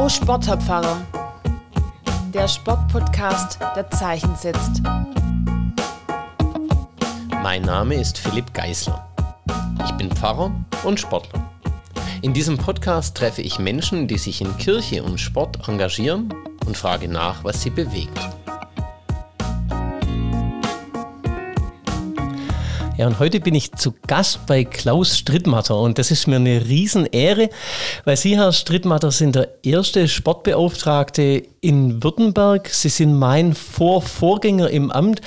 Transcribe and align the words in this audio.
Oh 0.00 0.08
Sportpfarrer, 0.08 1.04
der 2.32 2.46
Sportpodcast, 2.46 3.58
der 3.74 3.90
Zeichen 3.90 4.36
setzt. 4.36 4.80
Mein 7.42 7.62
Name 7.62 7.96
ist 7.96 8.16
Philipp 8.16 8.54
Geisler. 8.54 9.08
Ich 9.84 9.90
bin 9.92 10.08
Pfarrer 10.12 10.52
und 10.84 11.00
Sportler. 11.00 11.50
In 12.22 12.32
diesem 12.32 12.56
Podcast 12.56 13.16
treffe 13.16 13.42
ich 13.42 13.58
Menschen, 13.58 14.06
die 14.06 14.18
sich 14.18 14.40
in 14.40 14.56
Kirche 14.56 15.02
und 15.02 15.18
Sport 15.18 15.68
engagieren 15.68 16.32
und 16.64 16.76
frage 16.76 17.08
nach, 17.08 17.42
was 17.42 17.60
sie 17.60 17.70
bewegt. 17.70 18.37
Ja, 22.98 23.06
und 23.06 23.20
heute 23.20 23.38
bin 23.38 23.54
ich 23.54 23.70
zu 23.74 23.94
Gast 24.08 24.44
bei 24.46 24.64
Klaus 24.64 25.16
Strittmatter 25.16 25.78
und 25.78 25.98
das 25.98 26.10
ist 26.10 26.26
mir 26.26 26.34
eine 26.34 26.66
Riesenehre, 26.66 27.48
weil 28.04 28.16
Sie, 28.16 28.36
Herr 28.36 28.50
Strittmatter, 28.50 29.12
sind 29.12 29.36
der 29.36 29.50
erste 29.62 30.08
Sportbeauftragte 30.08 31.44
in 31.60 32.02
Württemberg. 32.02 32.68
Sie 32.68 32.88
sind 32.88 33.16
mein 33.16 33.54
Vorvorgänger 33.54 34.70
im 34.70 34.90
Amt 34.90 35.20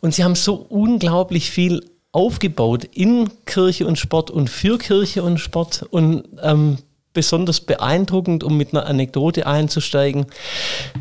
und 0.00 0.12
Sie 0.12 0.24
haben 0.24 0.34
so 0.34 0.66
unglaublich 0.68 1.52
viel 1.52 1.88
aufgebaut 2.10 2.88
in 2.92 3.30
Kirche 3.46 3.86
und 3.86 4.00
Sport 4.00 4.32
und 4.32 4.50
für 4.50 4.76
Kirche 4.78 5.22
und 5.22 5.38
Sport 5.38 5.86
und 5.90 6.24
ähm, 6.42 6.78
besonders 7.12 7.60
beeindruckend, 7.60 8.42
um 8.42 8.56
mit 8.56 8.74
einer 8.74 8.86
Anekdote 8.86 9.46
einzusteigen, 9.46 10.26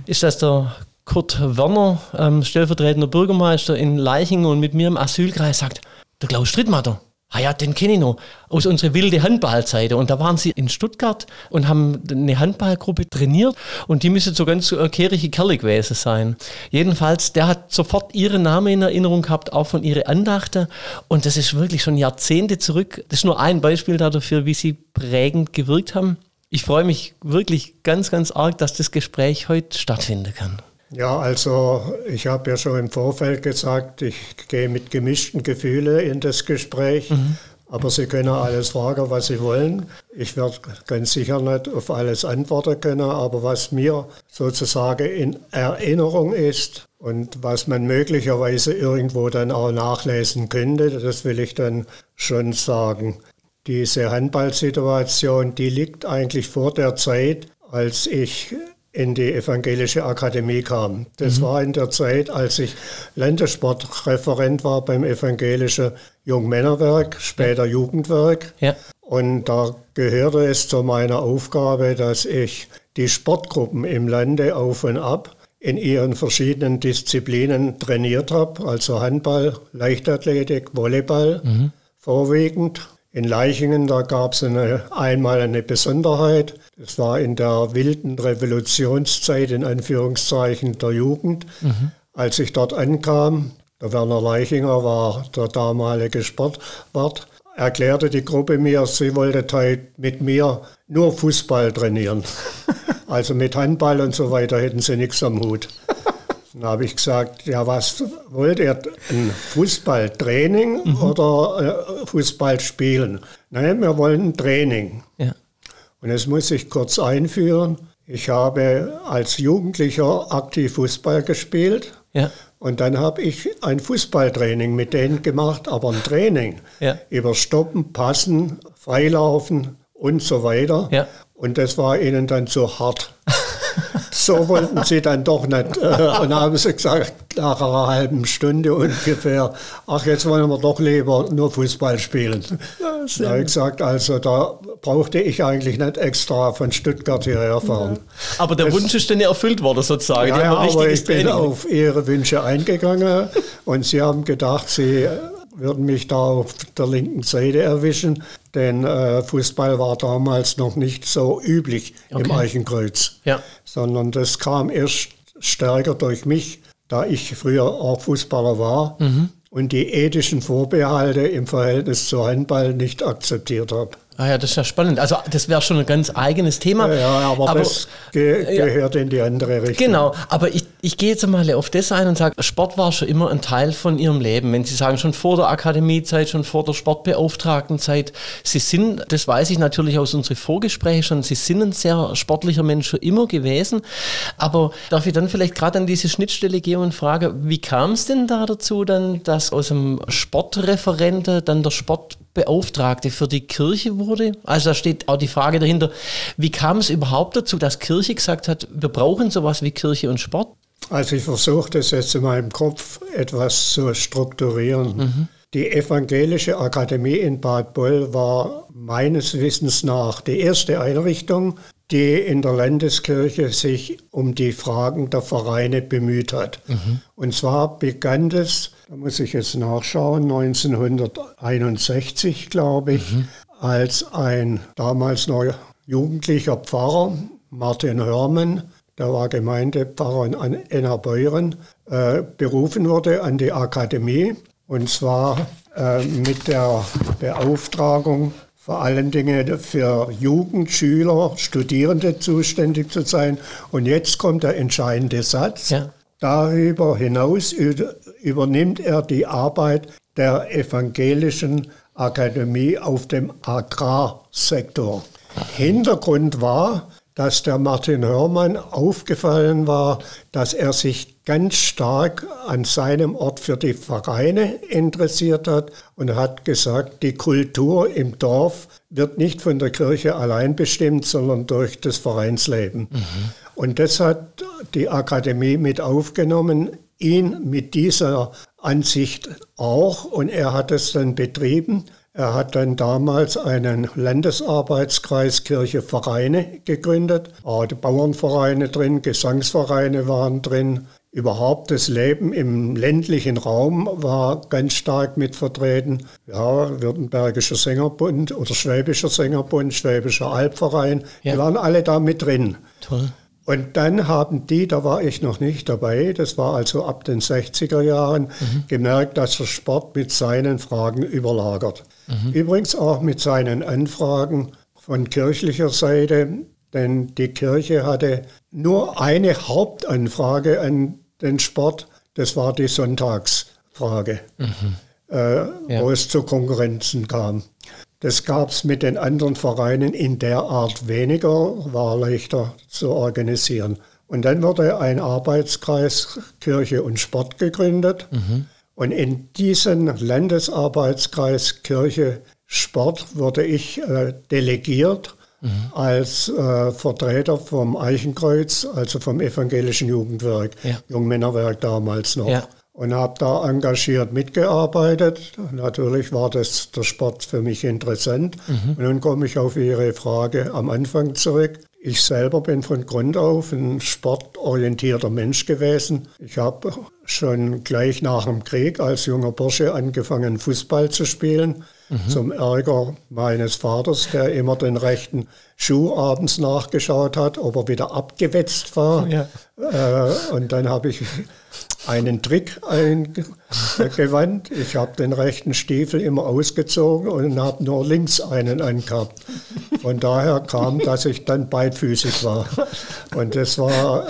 ist, 0.06 0.22
dass 0.22 0.38
der 0.38 0.76
Kurt 1.04 1.40
Werner, 1.42 2.00
ähm, 2.16 2.44
stellvertretender 2.44 3.08
Bürgermeister 3.08 3.76
in 3.76 3.98
Leichingen 3.98 4.46
und 4.46 4.60
mit 4.60 4.76
mir 4.76 4.88
im 4.88 4.98
Asylkreis 4.98 5.58
sagt, 5.58 5.82
der 6.22 6.30
Klaus 6.30 6.50
Strittmatter. 6.50 7.02
Ah 7.34 7.40
ja, 7.40 7.54
den 7.54 7.74
kenne 7.74 7.94
ich 7.94 8.00
noch 8.00 8.18
aus 8.50 8.66
unserer 8.66 8.94
wilde 8.94 9.24
Handballseite. 9.24 9.96
Und 9.96 10.10
da 10.10 10.20
waren 10.20 10.36
sie 10.36 10.52
in 10.52 10.68
Stuttgart 10.68 11.28
und 11.50 11.70
haben 11.70 12.04
eine 12.12 12.38
Handballgruppe 12.38 13.10
trainiert 13.10 13.56
und 13.88 14.04
die 14.04 14.10
müssen 14.10 14.36
so 14.36 14.44
ganz 14.46 14.74
äh, 14.74 14.90
kehrige 14.90 15.30
Kerle 15.30 15.58
gewesen 15.58 15.94
sein. 15.94 16.36
Jedenfalls, 16.72 17.32
der 17.32 17.48
hat 17.48 17.72
sofort 17.72 18.14
ihren 18.14 18.42
Namen 18.42 18.68
in 18.68 18.82
Erinnerung 18.82 19.22
gehabt, 19.22 19.54
auch 19.54 19.68
von 19.68 19.84
ihren 19.84 20.04
Andachten. 20.04 20.68
Und 21.08 21.26
das 21.26 21.38
ist 21.38 21.54
wirklich 21.54 21.84
schon 21.84 21.96
Jahrzehnte 21.96 22.58
zurück. 22.58 23.02
Das 23.08 23.20
ist 23.20 23.26
nur 23.26 23.40
ein 23.40 23.62
Beispiel 23.62 23.96
dafür, 23.96 24.46
wie 24.46 24.54
sie 24.54 24.74
prägend 24.74 25.54
gewirkt 25.54 25.96
haben. 25.96 26.18
Ich 26.50 26.64
freue 26.64 26.84
mich 26.84 27.14
wirklich 27.24 27.82
ganz, 27.84 28.12
ganz 28.12 28.32
arg, 28.32 28.58
dass 28.58 28.74
das 28.74 28.92
Gespräch 28.92 29.48
heute 29.48 29.78
stattfinden 29.78 30.34
kann. 30.34 30.62
Ja, 30.92 31.20
also 31.20 31.96
ich 32.06 32.28
habe 32.28 32.50
ja 32.50 32.58
schon 32.58 32.78
im 32.78 32.90
Vorfeld 32.92 33.44
gesagt, 33.44 34.02
ich 34.02 34.16
gehe 34.50 34.68
mit 34.68 34.92
gemischten 34.92 35.42
Gefühlen 35.42 36.00
in 36.00 36.20
das 36.20 36.46
Gespräch. 36.46 37.10
Mhm. 37.10 37.38
Aber 37.70 37.90
Sie 37.90 38.06
können 38.06 38.28
alles 38.28 38.70
fragen, 38.70 39.10
was 39.10 39.28
Sie 39.28 39.40
wollen. 39.40 39.86
Ich 40.14 40.36
werde 40.36 40.58
ganz 40.88 41.14
sicher 41.14 41.40
nicht 41.40 41.70
auf 41.70 41.90
alles 41.90 42.26
antworten 42.26 42.82
können, 42.82 43.00
aber 43.10 43.44
was 43.44 43.72
mir 43.72 44.08
sozusagen 44.28 45.10
in 45.10 45.40
Erinnerung 45.52 46.34
ist 46.34 46.90
und 46.98 47.42
was 47.42 47.68
man 47.68 47.88
möglicherweise 47.88 48.74
irgendwo 48.74 49.30
dann 49.30 49.52
auch 49.52 49.72
nachlesen 49.72 50.50
könnte, 50.50 50.90
das 50.90 51.24
will 51.24 51.40
ich 51.40 51.56
dann 51.56 51.86
schon 52.16 52.52
sagen. 52.52 53.20
Diese 53.68 54.12
Handballsituation, 54.12 55.56
die 55.56 55.70
liegt 55.70 56.06
eigentlich 56.06 56.50
vor 56.50 56.74
der 56.74 56.98
Zeit, 56.98 57.48
als 57.72 58.06
ich 58.06 58.54
in 58.94 59.16
die 59.16 59.34
Evangelische 59.34 60.04
Akademie 60.04 60.62
kam. 60.62 61.06
Das 61.18 61.40
mhm. 61.40 61.44
war 61.44 61.64
in 61.64 61.74
der 61.74 61.90
Zeit, 61.90 62.30
als 62.30 62.60
ich 62.60 62.76
Landessportreferent 63.16 64.64
war 64.64 64.84
beim 64.84 65.04
Evangelischen 65.04 65.92
Jungmännerwerk, 66.26 67.18
später 67.20 67.66
ja. 67.66 67.72
Jugendwerk. 67.72 68.54
Ja. 68.60 68.76
Und 69.00 69.46
da 69.46 69.76
gehörte 69.94 70.46
es 70.46 70.68
zu 70.68 70.84
meiner 70.84 71.20
Aufgabe, 71.20 71.96
dass 71.96 72.26
ich 72.26 72.68
die 72.98 73.10
Sportgruppen 73.10 73.84
im 73.86 74.08
Lande 74.08 74.56
auf 74.56 74.84
und 74.84 74.98
ab 74.98 75.36
in 75.60 75.78
ihren 75.78 76.16
verschiedenen 76.16 76.80
Disziplinen 76.80 77.78
trainiert 77.78 78.32
habe, 78.32 78.68
also 78.68 79.00
Handball, 79.00 79.58
Leichtathletik, 79.74 80.76
Volleyball 80.76 81.42
mhm. 81.44 81.72
vorwiegend. 81.98 82.90
In 83.14 83.26
Leichingen, 83.26 83.88
da 83.88 84.04
gab 84.04 84.34
es 84.34 84.44
einmal 84.44 85.42
eine 85.42 85.62
Besonderheit. 85.64 86.54
Das 86.78 86.98
war 86.98 87.20
in 87.20 87.36
der 87.36 87.74
wilden 87.74 88.18
Revolutionszeit, 88.18 89.52
in 89.52 89.66
Anführungszeichen, 89.66 90.78
der 90.78 90.92
Jugend. 90.92 91.46
Mhm. 91.60 91.92
Als 92.14 92.40
ich 92.40 92.54
dort 92.54 92.74
ankam, 92.74 93.52
der 93.82 93.92
Werner 93.92 94.22
Leichinger 94.22 94.84
war 94.84 95.26
der 95.36 95.50
damalige 95.50 96.24
Sportwart, 96.24 97.28
erklärte 97.58 98.10
die 98.10 98.24
Gruppe 98.24 98.58
mir, 98.58 98.86
sie 98.86 99.14
wollte 99.14 99.46
heute 99.52 99.88
mit 99.98 100.22
mir 100.22 100.62
nur 100.88 101.12
Fußball 101.12 101.74
trainieren. 101.74 102.24
also 103.08 103.36
mit 103.36 103.58
Handball 103.58 104.00
und 104.00 104.16
so 104.16 104.32
weiter 104.32 104.62
hätten 104.62 104.80
sie 104.80 104.96
nichts 104.96 105.22
am 105.22 105.42
Hut. 105.42 105.68
Dann 106.54 106.66
habe 106.66 106.86
ich 106.86 106.96
gesagt, 106.96 107.46
ja, 107.46 107.66
was 107.66 108.04
wollt 108.30 108.60
ihr? 108.60 108.78
Ein 109.10 109.32
Fußballtraining 109.32 110.82
mhm. 110.84 111.02
oder 111.02 111.86
äh, 112.02 112.06
Fußball 112.06 112.60
spielen? 112.60 113.22
Nein, 113.50 113.82
wir 113.82 113.98
wollen 113.98 114.30
ein 114.30 114.38
Training. 114.38 115.04
Ja. 115.18 115.34
Und 116.02 116.10
jetzt 116.10 116.28
muss 116.28 116.52
ich 116.52 116.70
kurz 116.70 117.00
einführen. 117.00 117.78
Ich 118.06 118.30
habe 118.30 119.00
als 119.06 119.38
Jugendlicher 119.38 120.32
aktiv 120.32 120.74
Fußball 120.74 121.24
gespielt. 121.24 121.94
Ja. 122.14 122.32
Und 122.60 122.80
dann 122.80 122.98
habe 123.00 123.22
ich 123.22 123.50
ein 123.64 123.80
Fußballtraining 123.80 124.76
mit 124.76 124.94
denen 124.94 125.22
gemacht, 125.22 125.68
aber 125.68 125.90
ein 125.90 126.04
Training 126.04 126.60
ja. 126.80 127.00
über 127.10 127.34
Stoppen, 127.34 127.94
Passen, 127.94 128.60
Freilaufen 128.76 129.78
und 129.94 130.22
so 130.22 130.44
weiter. 130.44 130.90
Ja. 130.92 131.08
Und 131.34 131.58
das 131.58 131.78
war 131.78 132.00
ihnen 132.00 132.28
dann 132.28 132.48
zu 132.48 132.80
hart. 132.80 133.14
so 134.12 134.48
wollten 134.48 134.84
sie 134.84 135.02
dann 135.02 135.24
doch 135.24 135.48
nicht. 135.48 135.78
Äh, 135.78 136.22
und 136.22 136.34
haben 136.34 136.58
sie 136.58 136.74
gesagt, 136.74 137.14
nach 137.38 137.62
einer 137.62 137.88
halben 137.88 138.26
Stunde 138.26 138.76
ungefähr, 138.76 139.54
ach, 139.88 140.06
jetzt 140.06 140.26
wollen 140.28 140.50
wir 140.50 140.58
doch 140.58 140.80
lieber 140.80 141.28
nur 141.32 141.50
Fußball 141.52 141.98
spielen. 141.98 142.44
Ja, 142.80 143.06
da 143.20 143.30
habe 143.30 143.40
ich 143.40 143.46
gesagt, 143.46 143.82
also 143.82 144.20
da 144.20 144.60
brauchte 144.82 145.20
ich 145.20 145.44
eigentlich 145.44 145.78
nicht 145.78 145.98
extra 145.98 146.54
von 146.54 146.72
Stuttgart 146.72 147.24
hierher 147.24 147.62
fahren. 147.62 147.96
Ja. 147.96 148.44
Aber 148.44 148.56
der 148.56 148.68
das, 148.68 148.76
Wunsch 148.76 148.94
ist 148.94 149.10
dann 149.10 149.20
ja 149.20 149.30
erfüllt 149.30 149.62
worden 149.62 149.82
sozusagen. 149.82 150.30
Ja, 150.30 150.42
ja 150.42 150.54
aber 150.56 150.90
ich 150.90 151.04
bin 151.06 151.28
auf 151.28 151.70
ihre 151.70 152.06
Wünsche 152.06 152.44
eingegangen 152.44 153.30
und 153.66 153.86
sie 153.86 154.02
haben 154.02 154.26
gedacht, 154.26 154.70
sie 154.70 155.08
würden 155.56 155.86
mich 155.86 156.08
da 156.08 156.16
auf 156.16 156.54
der 156.78 156.88
linken 156.88 157.24
Seite 157.24 157.62
erwischen, 157.62 158.24
denn 158.54 158.84
äh, 158.84 159.24
Fußball 159.24 159.80
war 159.80 159.98
damals 159.98 160.58
noch 160.58 160.76
nicht 160.76 161.06
so 161.06 161.42
üblich 161.42 161.94
okay. 162.12 162.24
im 162.24 162.32
Eichenkreuz, 162.32 163.20
ja. 163.24 163.42
sondern 163.64 164.12
das 164.12 164.40
kam 164.40 164.70
erst 164.70 165.10
stärker 165.40 165.96
durch 165.96 166.26
mich, 166.26 166.62
da 166.88 167.06
ich 167.06 167.36
früher 167.36 167.66
auch 167.66 168.02
Fußballer 168.02 168.60
war 168.60 168.98
mhm. 169.00 169.30
und 169.50 169.72
die 169.72 169.94
ethischen 169.94 170.42
Vorbehalte 170.42 171.22
im 171.22 171.48
Verhältnis 171.48 172.08
zu 172.08 172.26
Handball 172.26 172.74
nicht 172.74 173.04
akzeptiert 173.04 173.72
habe. 173.72 173.92
Ah 174.18 174.28
ja, 174.28 174.38
das 174.38 174.52
ist 174.52 174.56
ja 174.58 174.64
spannend. 174.64 175.00
Also 175.00 175.16
das 175.32 175.50
wäre 175.50 175.62
schon 175.62 175.80
ein 175.80 175.86
ganz 175.86 176.12
eigenes 176.14 176.60
Thema. 176.60 176.94
Ja, 176.94 177.32
aber, 177.32 177.50
aber 177.50 177.60
das 177.60 177.88
ge 178.12 178.56
gehört 178.56 178.94
ja, 178.94 179.02
in 179.02 179.10
die 179.10 179.22
andere 179.22 179.64
Richtung. 179.64 179.88
Genau, 179.88 180.14
aber 180.30 180.54
ich, 180.54 180.66
ich 180.82 180.98
gehe 180.98 181.10
jetzt 181.10 181.26
mal 181.28 181.50
auf 181.54 181.70
das 181.70 181.92
ein 181.92 182.08
und 182.08 182.18
sage, 182.18 182.42
Sport 182.42 182.78
war 182.78 182.92
schon 182.92 183.08
immer 183.08 183.30
ein 183.30 183.42
Teil 183.42 183.72
von 183.72 184.00
Ihrem 184.00 184.20
Leben. 184.20 184.52
Wenn 184.52 184.64
Sie 184.64 184.76
sagen, 184.76 184.98
schon 184.98 185.14
vor 185.14 185.36
der 185.38 185.50
Akademiezeit, 185.50 186.30
schon 186.30 186.44
vor 186.44 186.64
der 186.64 186.74
Sportbeauftragtenzeit, 186.74 188.14
Sie 188.44 188.60
sind, 188.60 189.04
das 189.10 189.28
weiß 189.28 189.52
ich 189.52 189.60
natürlich 189.60 190.00
aus 190.00 190.14
unseren 190.14 190.36
Vorgesprächen 190.36 191.04
schon, 191.04 191.24
Sie 191.24 191.36
sind 191.36 191.62
ein 191.62 191.72
sehr 191.72 192.16
sportlicher 192.16 192.64
Mensch 192.64 192.90
schon 192.90 193.00
immer 193.02 193.28
gewesen. 193.28 193.82
Aber 194.38 194.72
darf 194.90 195.06
ich 195.06 195.14
dann 195.14 195.30
vielleicht 195.30 195.56
gerade 195.56 195.78
an 195.78 195.88
diese 195.88 196.10
Schnittstelle 196.10 196.62
gehen 196.62 196.80
und 196.80 196.94
frage, 196.94 197.36
wie 197.44 197.60
kam 197.60 197.92
es 197.92 198.06
denn 198.06 198.28
da 198.28 198.46
dazu, 198.46 198.84
dann, 198.84 199.22
dass 199.24 199.54
aus 199.54 199.68
dem 199.68 200.02
Sportreferente 200.08 201.42
dann 201.42 201.62
der 201.62 201.72
Sportbeauftragte 202.32 203.12
für 203.12 203.28
die 203.28 203.42
Kirche 203.42 203.98
wurde? 203.98 204.34
Also 204.44 204.70
da 204.70 204.74
steht 204.74 205.08
auch 205.08 205.18
die 205.18 205.28
Frage 205.28 205.60
dahinter, 205.60 205.92
wie 206.38 206.52
kam 206.52 206.78
es 206.78 206.90
überhaupt 206.90 207.36
dazu, 207.36 207.58
dass 207.58 207.80
Kirche 207.80 208.16
gesagt 208.16 208.48
hat, 208.48 208.68
wir 208.74 208.90
brauchen 208.90 209.32
sowas 209.32 209.62
wie 209.62 209.72
Kirche 209.72 210.10
und 210.10 210.20
Sport? 210.20 210.50
Also 210.90 211.16
ich 211.16 211.24
versuche 211.24 211.70
das 211.70 211.92
jetzt 211.92 212.16
in 212.16 212.24
meinem 212.24 212.50
Kopf 212.50 213.00
etwas 213.16 213.72
zu 213.72 213.94
strukturieren. 213.94 214.98
Mhm. 214.98 215.28
Die 215.54 215.70
Evangelische 215.70 216.58
Akademie 216.58 217.18
in 217.18 217.42
Bad 217.42 217.74
Boll 217.74 218.14
war 218.14 218.68
meines 218.74 219.34
Wissens 219.34 219.84
nach 219.84 220.22
die 220.22 220.40
erste 220.40 220.80
Einrichtung, 220.80 221.60
die 221.92 222.14
in 222.14 222.42
der 222.42 222.54
Landeskirche 222.54 223.50
sich 223.50 223.98
um 224.12 224.36
die 224.36 224.54
Fragen 224.54 225.10
der 225.10 225.22
Vereine 225.22 225.82
bemüht 225.82 226.32
hat. 226.34 226.60
Mhm. 226.68 227.02
Und 227.16 227.34
zwar 227.34 227.78
begann 227.78 228.32
es, 228.32 228.72
da 228.88 228.96
muss 228.96 229.20
ich 229.20 229.34
jetzt 229.34 229.56
nachschauen, 229.56 230.24
1961, 230.24 232.50
glaube 232.50 232.94
ich, 232.94 233.12
mhm 233.12 233.28
als 233.62 234.12
ein 234.12 234.60
damals 234.76 235.28
noch 235.28 235.46
jugendlicher 235.86 236.58
Pfarrer, 236.58 237.14
Martin 237.52 238.04
Hörmann, 238.04 238.64
der 238.98 239.14
war 239.14 239.30
Gemeindepfarrer 239.30 240.26
in 240.26 240.54
Ennerbeuren, 240.70 241.56
äh, 241.86 242.24
berufen 242.38 242.90
wurde 242.90 243.24
an 243.24 243.38
die 243.38 243.52
Akademie 243.52 244.36
und 244.68 244.90
zwar 244.90 245.48
äh, 245.76 246.04
mit 246.04 246.48
der 246.48 246.84
Beauftragung 247.20 248.34
vor 248.64 248.84
allen 248.84 249.10
Dingen 249.10 249.58
für 249.58 250.12
Jugend, 250.12 250.70
Schüler, 250.70 251.34
Studierende 251.36 252.20
zuständig 252.20 252.92
zu 252.92 253.02
sein. 253.02 253.40
Und 253.72 253.88
jetzt 253.88 254.20
kommt 254.20 254.44
der 254.44 254.56
entscheidende 254.56 255.24
Satz. 255.24 255.72
Ja. 255.72 255.90
Darüber 256.20 256.96
hinaus 256.96 257.56
übernimmt 258.22 258.80
er 258.80 259.02
die 259.02 259.26
Arbeit 259.26 259.88
der 260.16 260.56
evangelischen 260.56 261.72
Akademie 261.96 262.78
auf 262.78 263.08
dem 263.08 263.34
Agrarsektor. 263.42 265.04
Hintergrund 265.56 266.40
war, 266.40 266.90
dass 267.16 267.42
der 267.42 267.58
Martin 267.58 268.06
Hörmann 268.06 268.58
aufgefallen 268.58 269.66
war, 269.66 270.00
dass 270.32 270.54
er 270.54 270.74
sich 270.74 271.21
ganz 271.32 271.56
stark 271.56 272.28
an 272.46 272.66
seinem 272.66 273.16
Ort 273.16 273.40
für 273.40 273.56
die 273.56 273.74
Vereine 273.74 274.56
interessiert 274.68 275.48
hat 275.48 275.72
und 275.96 276.14
hat 276.14 276.44
gesagt, 276.44 277.04
die 277.04 277.14
Kultur 277.14 277.90
im 277.90 278.20
Dorf 278.20 278.68
wird 278.90 279.18
nicht 279.18 279.42
von 279.42 279.58
der 279.58 279.70
Kirche 279.70 280.18
allein 280.18 280.58
bestimmt, 280.58 281.06
sondern 281.06 281.48
durch 281.48 281.80
das 281.80 281.96
Vereinsleben. 281.96 282.90
Mhm. 282.92 283.06
Und 283.56 283.80
das 283.80 284.02
hat 284.02 284.44
die 284.74 284.90
Akademie 284.90 285.56
mit 285.56 285.80
aufgenommen, 285.80 286.72
ihn 287.00 287.50
mit 287.50 287.76
dieser 287.76 288.34
Ansicht 288.58 289.30
auch, 289.56 290.04
und 290.04 290.28
er 290.28 290.52
hat 290.52 290.70
es 290.72 290.92
dann 290.92 291.16
betrieben. 291.16 291.86
Er 292.12 292.34
hat 292.34 292.56
dann 292.56 292.76
damals 292.76 293.38
einen 293.38 293.90
Landesarbeitskreis 293.96 295.46
Kirche 295.46 295.82
Vereine 295.82 296.60
gegründet. 296.66 297.30
Da 297.46 297.66
die 297.68 297.76
Bauernvereine 297.76 298.68
drin, 298.68 299.02
Gesangsvereine 299.02 300.10
waren 300.10 300.42
drin. 300.42 300.88
Überhaupt 301.14 301.72
das 301.72 301.90
Leben 301.90 302.32
im 302.32 302.78
ländlichen 302.78 303.38
Raum 303.38 303.90
war 303.92 304.40
ganz 304.48 304.74
stark 304.74 305.18
mit 305.18 305.36
vertreten. 305.36 306.04
Ja, 306.26 306.82
Württembergischer 306.82 307.56
Sängerbund 307.56 308.34
oder 308.34 308.54
Schwäbischer 308.54 309.10
Sängerbund, 309.10 309.74
Schwäbischer 309.74 310.32
Albverein, 310.32 311.04
ja. 311.22 311.34
die 311.34 311.38
waren 311.38 311.58
alle 311.58 311.84
da 311.84 312.00
mit 312.00 312.22
drin. 312.22 312.56
Toll. 312.80 313.10
Und 313.44 313.76
dann 313.76 314.08
haben 314.08 314.48
die, 314.48 314.68
da 314.68 314.86
war 314.86 315.04
ich 315.04 315.22
noch 315.22 315.42
nicht 315.42 315.68
dabei, 315.68 316.14
das 316.14 316.38
war 316.38 316.56
also 316.56 316.86
ab 316.86 317.04
den 317.04 317.20
60er 317.20 317.82
Jahren, 317.82 318.30
mhm. 318.40 318.64
gemerkt, 318.70 319.18
dass 319.18 319.36
der 319.36 319.46
Sport 319.46 319.96
mit 319.98 320.12
seinen 320.12 320.60
Fragen 320.60 321.04
überlagert. 321.04 321.84
Mhm. 322.08 322.32
Übrigens 322.32 322.74
auch 322.74 323.02
mit 323.02 323.20
seinen 323.20 323.64
Anfragen 323.64 324.54
von 324.76 325.10
kirchlicher 325.10 325.68
Seite, 325.68 326.46
denn 326.74 327.14
die 327.16 327.30
Kirche 327.30 327.86
hatte 327.86 328.22
nur 328.52 329.02
eine 329.02 329.34
Hauptanfrage 329.34 330.62
an 330.62 331.01
den 331.22 331.40
Sport, 331.40 331.88
das 332.16 332.36
war 332.36 332.54
die 332.54 332.68
Sonntagsfrage, 332.68 334.20
mhm. 334.38 334.76
äh, 335.10 335.36
ja. 335.36 335.82
wo 335.82 335.92
es 335.92 336.10
zu 336.10 336.24
Konkurrenzen 336.24 337.08
kam. 337.08 337.44
Das 338.00 338.26
gab 338.26 338.50
es 338.50 338.64
mit 338.64 338.82
den 338.82 338.98
anderen 338.98 339.36
Vereinen 339.36 339.94
in 339.94 340.18
der 340.18 340.40
Art 340.40 340.88
weniger, 340.88 341.30
war 341.72 341.98
leichter 341.98 342.56
zu 342.68 342.90
organisieren. 342.90 343.78
Und 344.08 344.24
dann 344.24 344.42
wurde 344.42 344.80
ein 344.80 345.00
Arbeitskreis 345.00 346.20
Kirche 346.40 346.84
und 346.84 347.00
Sport 347.00 347.38
gegründet. 347.38 348.08
Mhm. 348.12 348.48
Und 348.76 348.92
in 348.92 349.32
diesen 349.34 349.86
Landesarbeitskreis 349.86 351.62
Kirche 351.62 352.22
Sport 352.46 353.16
wurde 353.16 353.46
ich 353.46 353.78
äh, 353.78 354.14
delegiert 354.30 355.16
mhm. 355.42 355.50
als 355.74 356.30
äh, 356.30 356.72
Vertreter 356.72 357.38
vom 357.38 357.76
Eichenkreuz, 357.76 358.68
also 358.74 359.00
vom 359.00 359.20
evangelischen 359.20 359.90
Jugendwerk, 359.90 360.52
ja. 360.64 360.78
Jungmännerwerk 360.88 361.62
damals 361.62 362.16
noch. 362.16 362.30
Ja 362.30 362.48
und 362.74 362.94
habe 362.94 363.16
da 363.20 363.48
engagiert 363.50 364.14
mitgearbeitet. 364.14 365.34
Natürlich 365.52 366.12
war 366.14 366.30
das 366.30 366.72
der 366.72 366.84
Sport 366.84 367.24
für 367.24 367.42
mich 367.42 367.64
interessant. 367.64 368.38
Mhm. 368.48 368.70
Und 368.72 368.80
nun 368.80 369.02
komme 369.02 369.26
ich 369.26 369.38
auf 369.38 369.58
Ihre 369.58 369.94
Frage 369.94 370.52
am 370.54 370.70
Anfang 370.70 371.16
zurück. 371.16 371.60
Ich 371.84 372.02
selber 372.02 372.42
bin 372.42 372.64
von 372.64 372.86
Grund 372.86 373.18
auf 373.18 373.52
ein 373.52 373.82
sportorientierter 373.82 375.10
Mensch 375.10 375.46
gewesen. 375.46 376.08
Ich 376.20 376.38
habe 376.38 376.74
schon 377.04 377.64
gleich 377.64 378.02
nach 378.02 378.26
dem 378.26 378.44
Krieg 378.44 378.80
als 378.80 379.06
junger 379.06 379.32
Bursche 379.32 379.74
angefangen, 379.74 380.38
Fußball 380.38 380.90
zu 380.90 381.06
spielen. 381.06 381.64
Mhm. 381.92 382.10
Zum 382.10 382.32
Ärger 382.32 382.96
meines 383.10 383.56
Vaters, 383.56 384.08
der 384.14 384.34
immer 384.34 384.56
den 384.56 384.78
rechten 384.78 385.28
Schuh 385.58 385.94
abends 385.94 386.38
nachgeschaut 386.38 387.18
hat, 387.18 387.38
ob 387.38 387.58
er 387.58 387.68
wieder 387.68 387.92
abgewetzt 387.92 388.78
war. 388.78 389.08
Ja. 389.08 389.28
Äh, 389.58 390.34
und 390.34 390.54
dann 390.54 390.70
habe 390.70 390.88
ich 390.88 391.02
einen 391.86 392.22
Trick 392.22 392.62
eingewandt. 392.66 394.52
Ich 394.52 394.78
habe 394.78 394.96
den 394.96 395.12
rechten 395.12 395.54
Stiefel 395.54 396.00
immer 396.00 396.26
ausgezogen 396.28 397.10
und 397.10 397.38
habe 397.42 397.62
nur 397.62 397.86
links 397.86 398.22
einen 398.22 398.62
angehabt. 398.62 399.20
Von 399.82 400.00
daher 400.00 400.40
kam, 400.40 400.80
dass 400.80 401.04
ich 401.04 401.26
dann 401.26 401.50
beidfüßig 401.50 402.24
war. 402.24 402.48
Und 403.16 403.36
das 403.36 403.58
war 403.58 404.08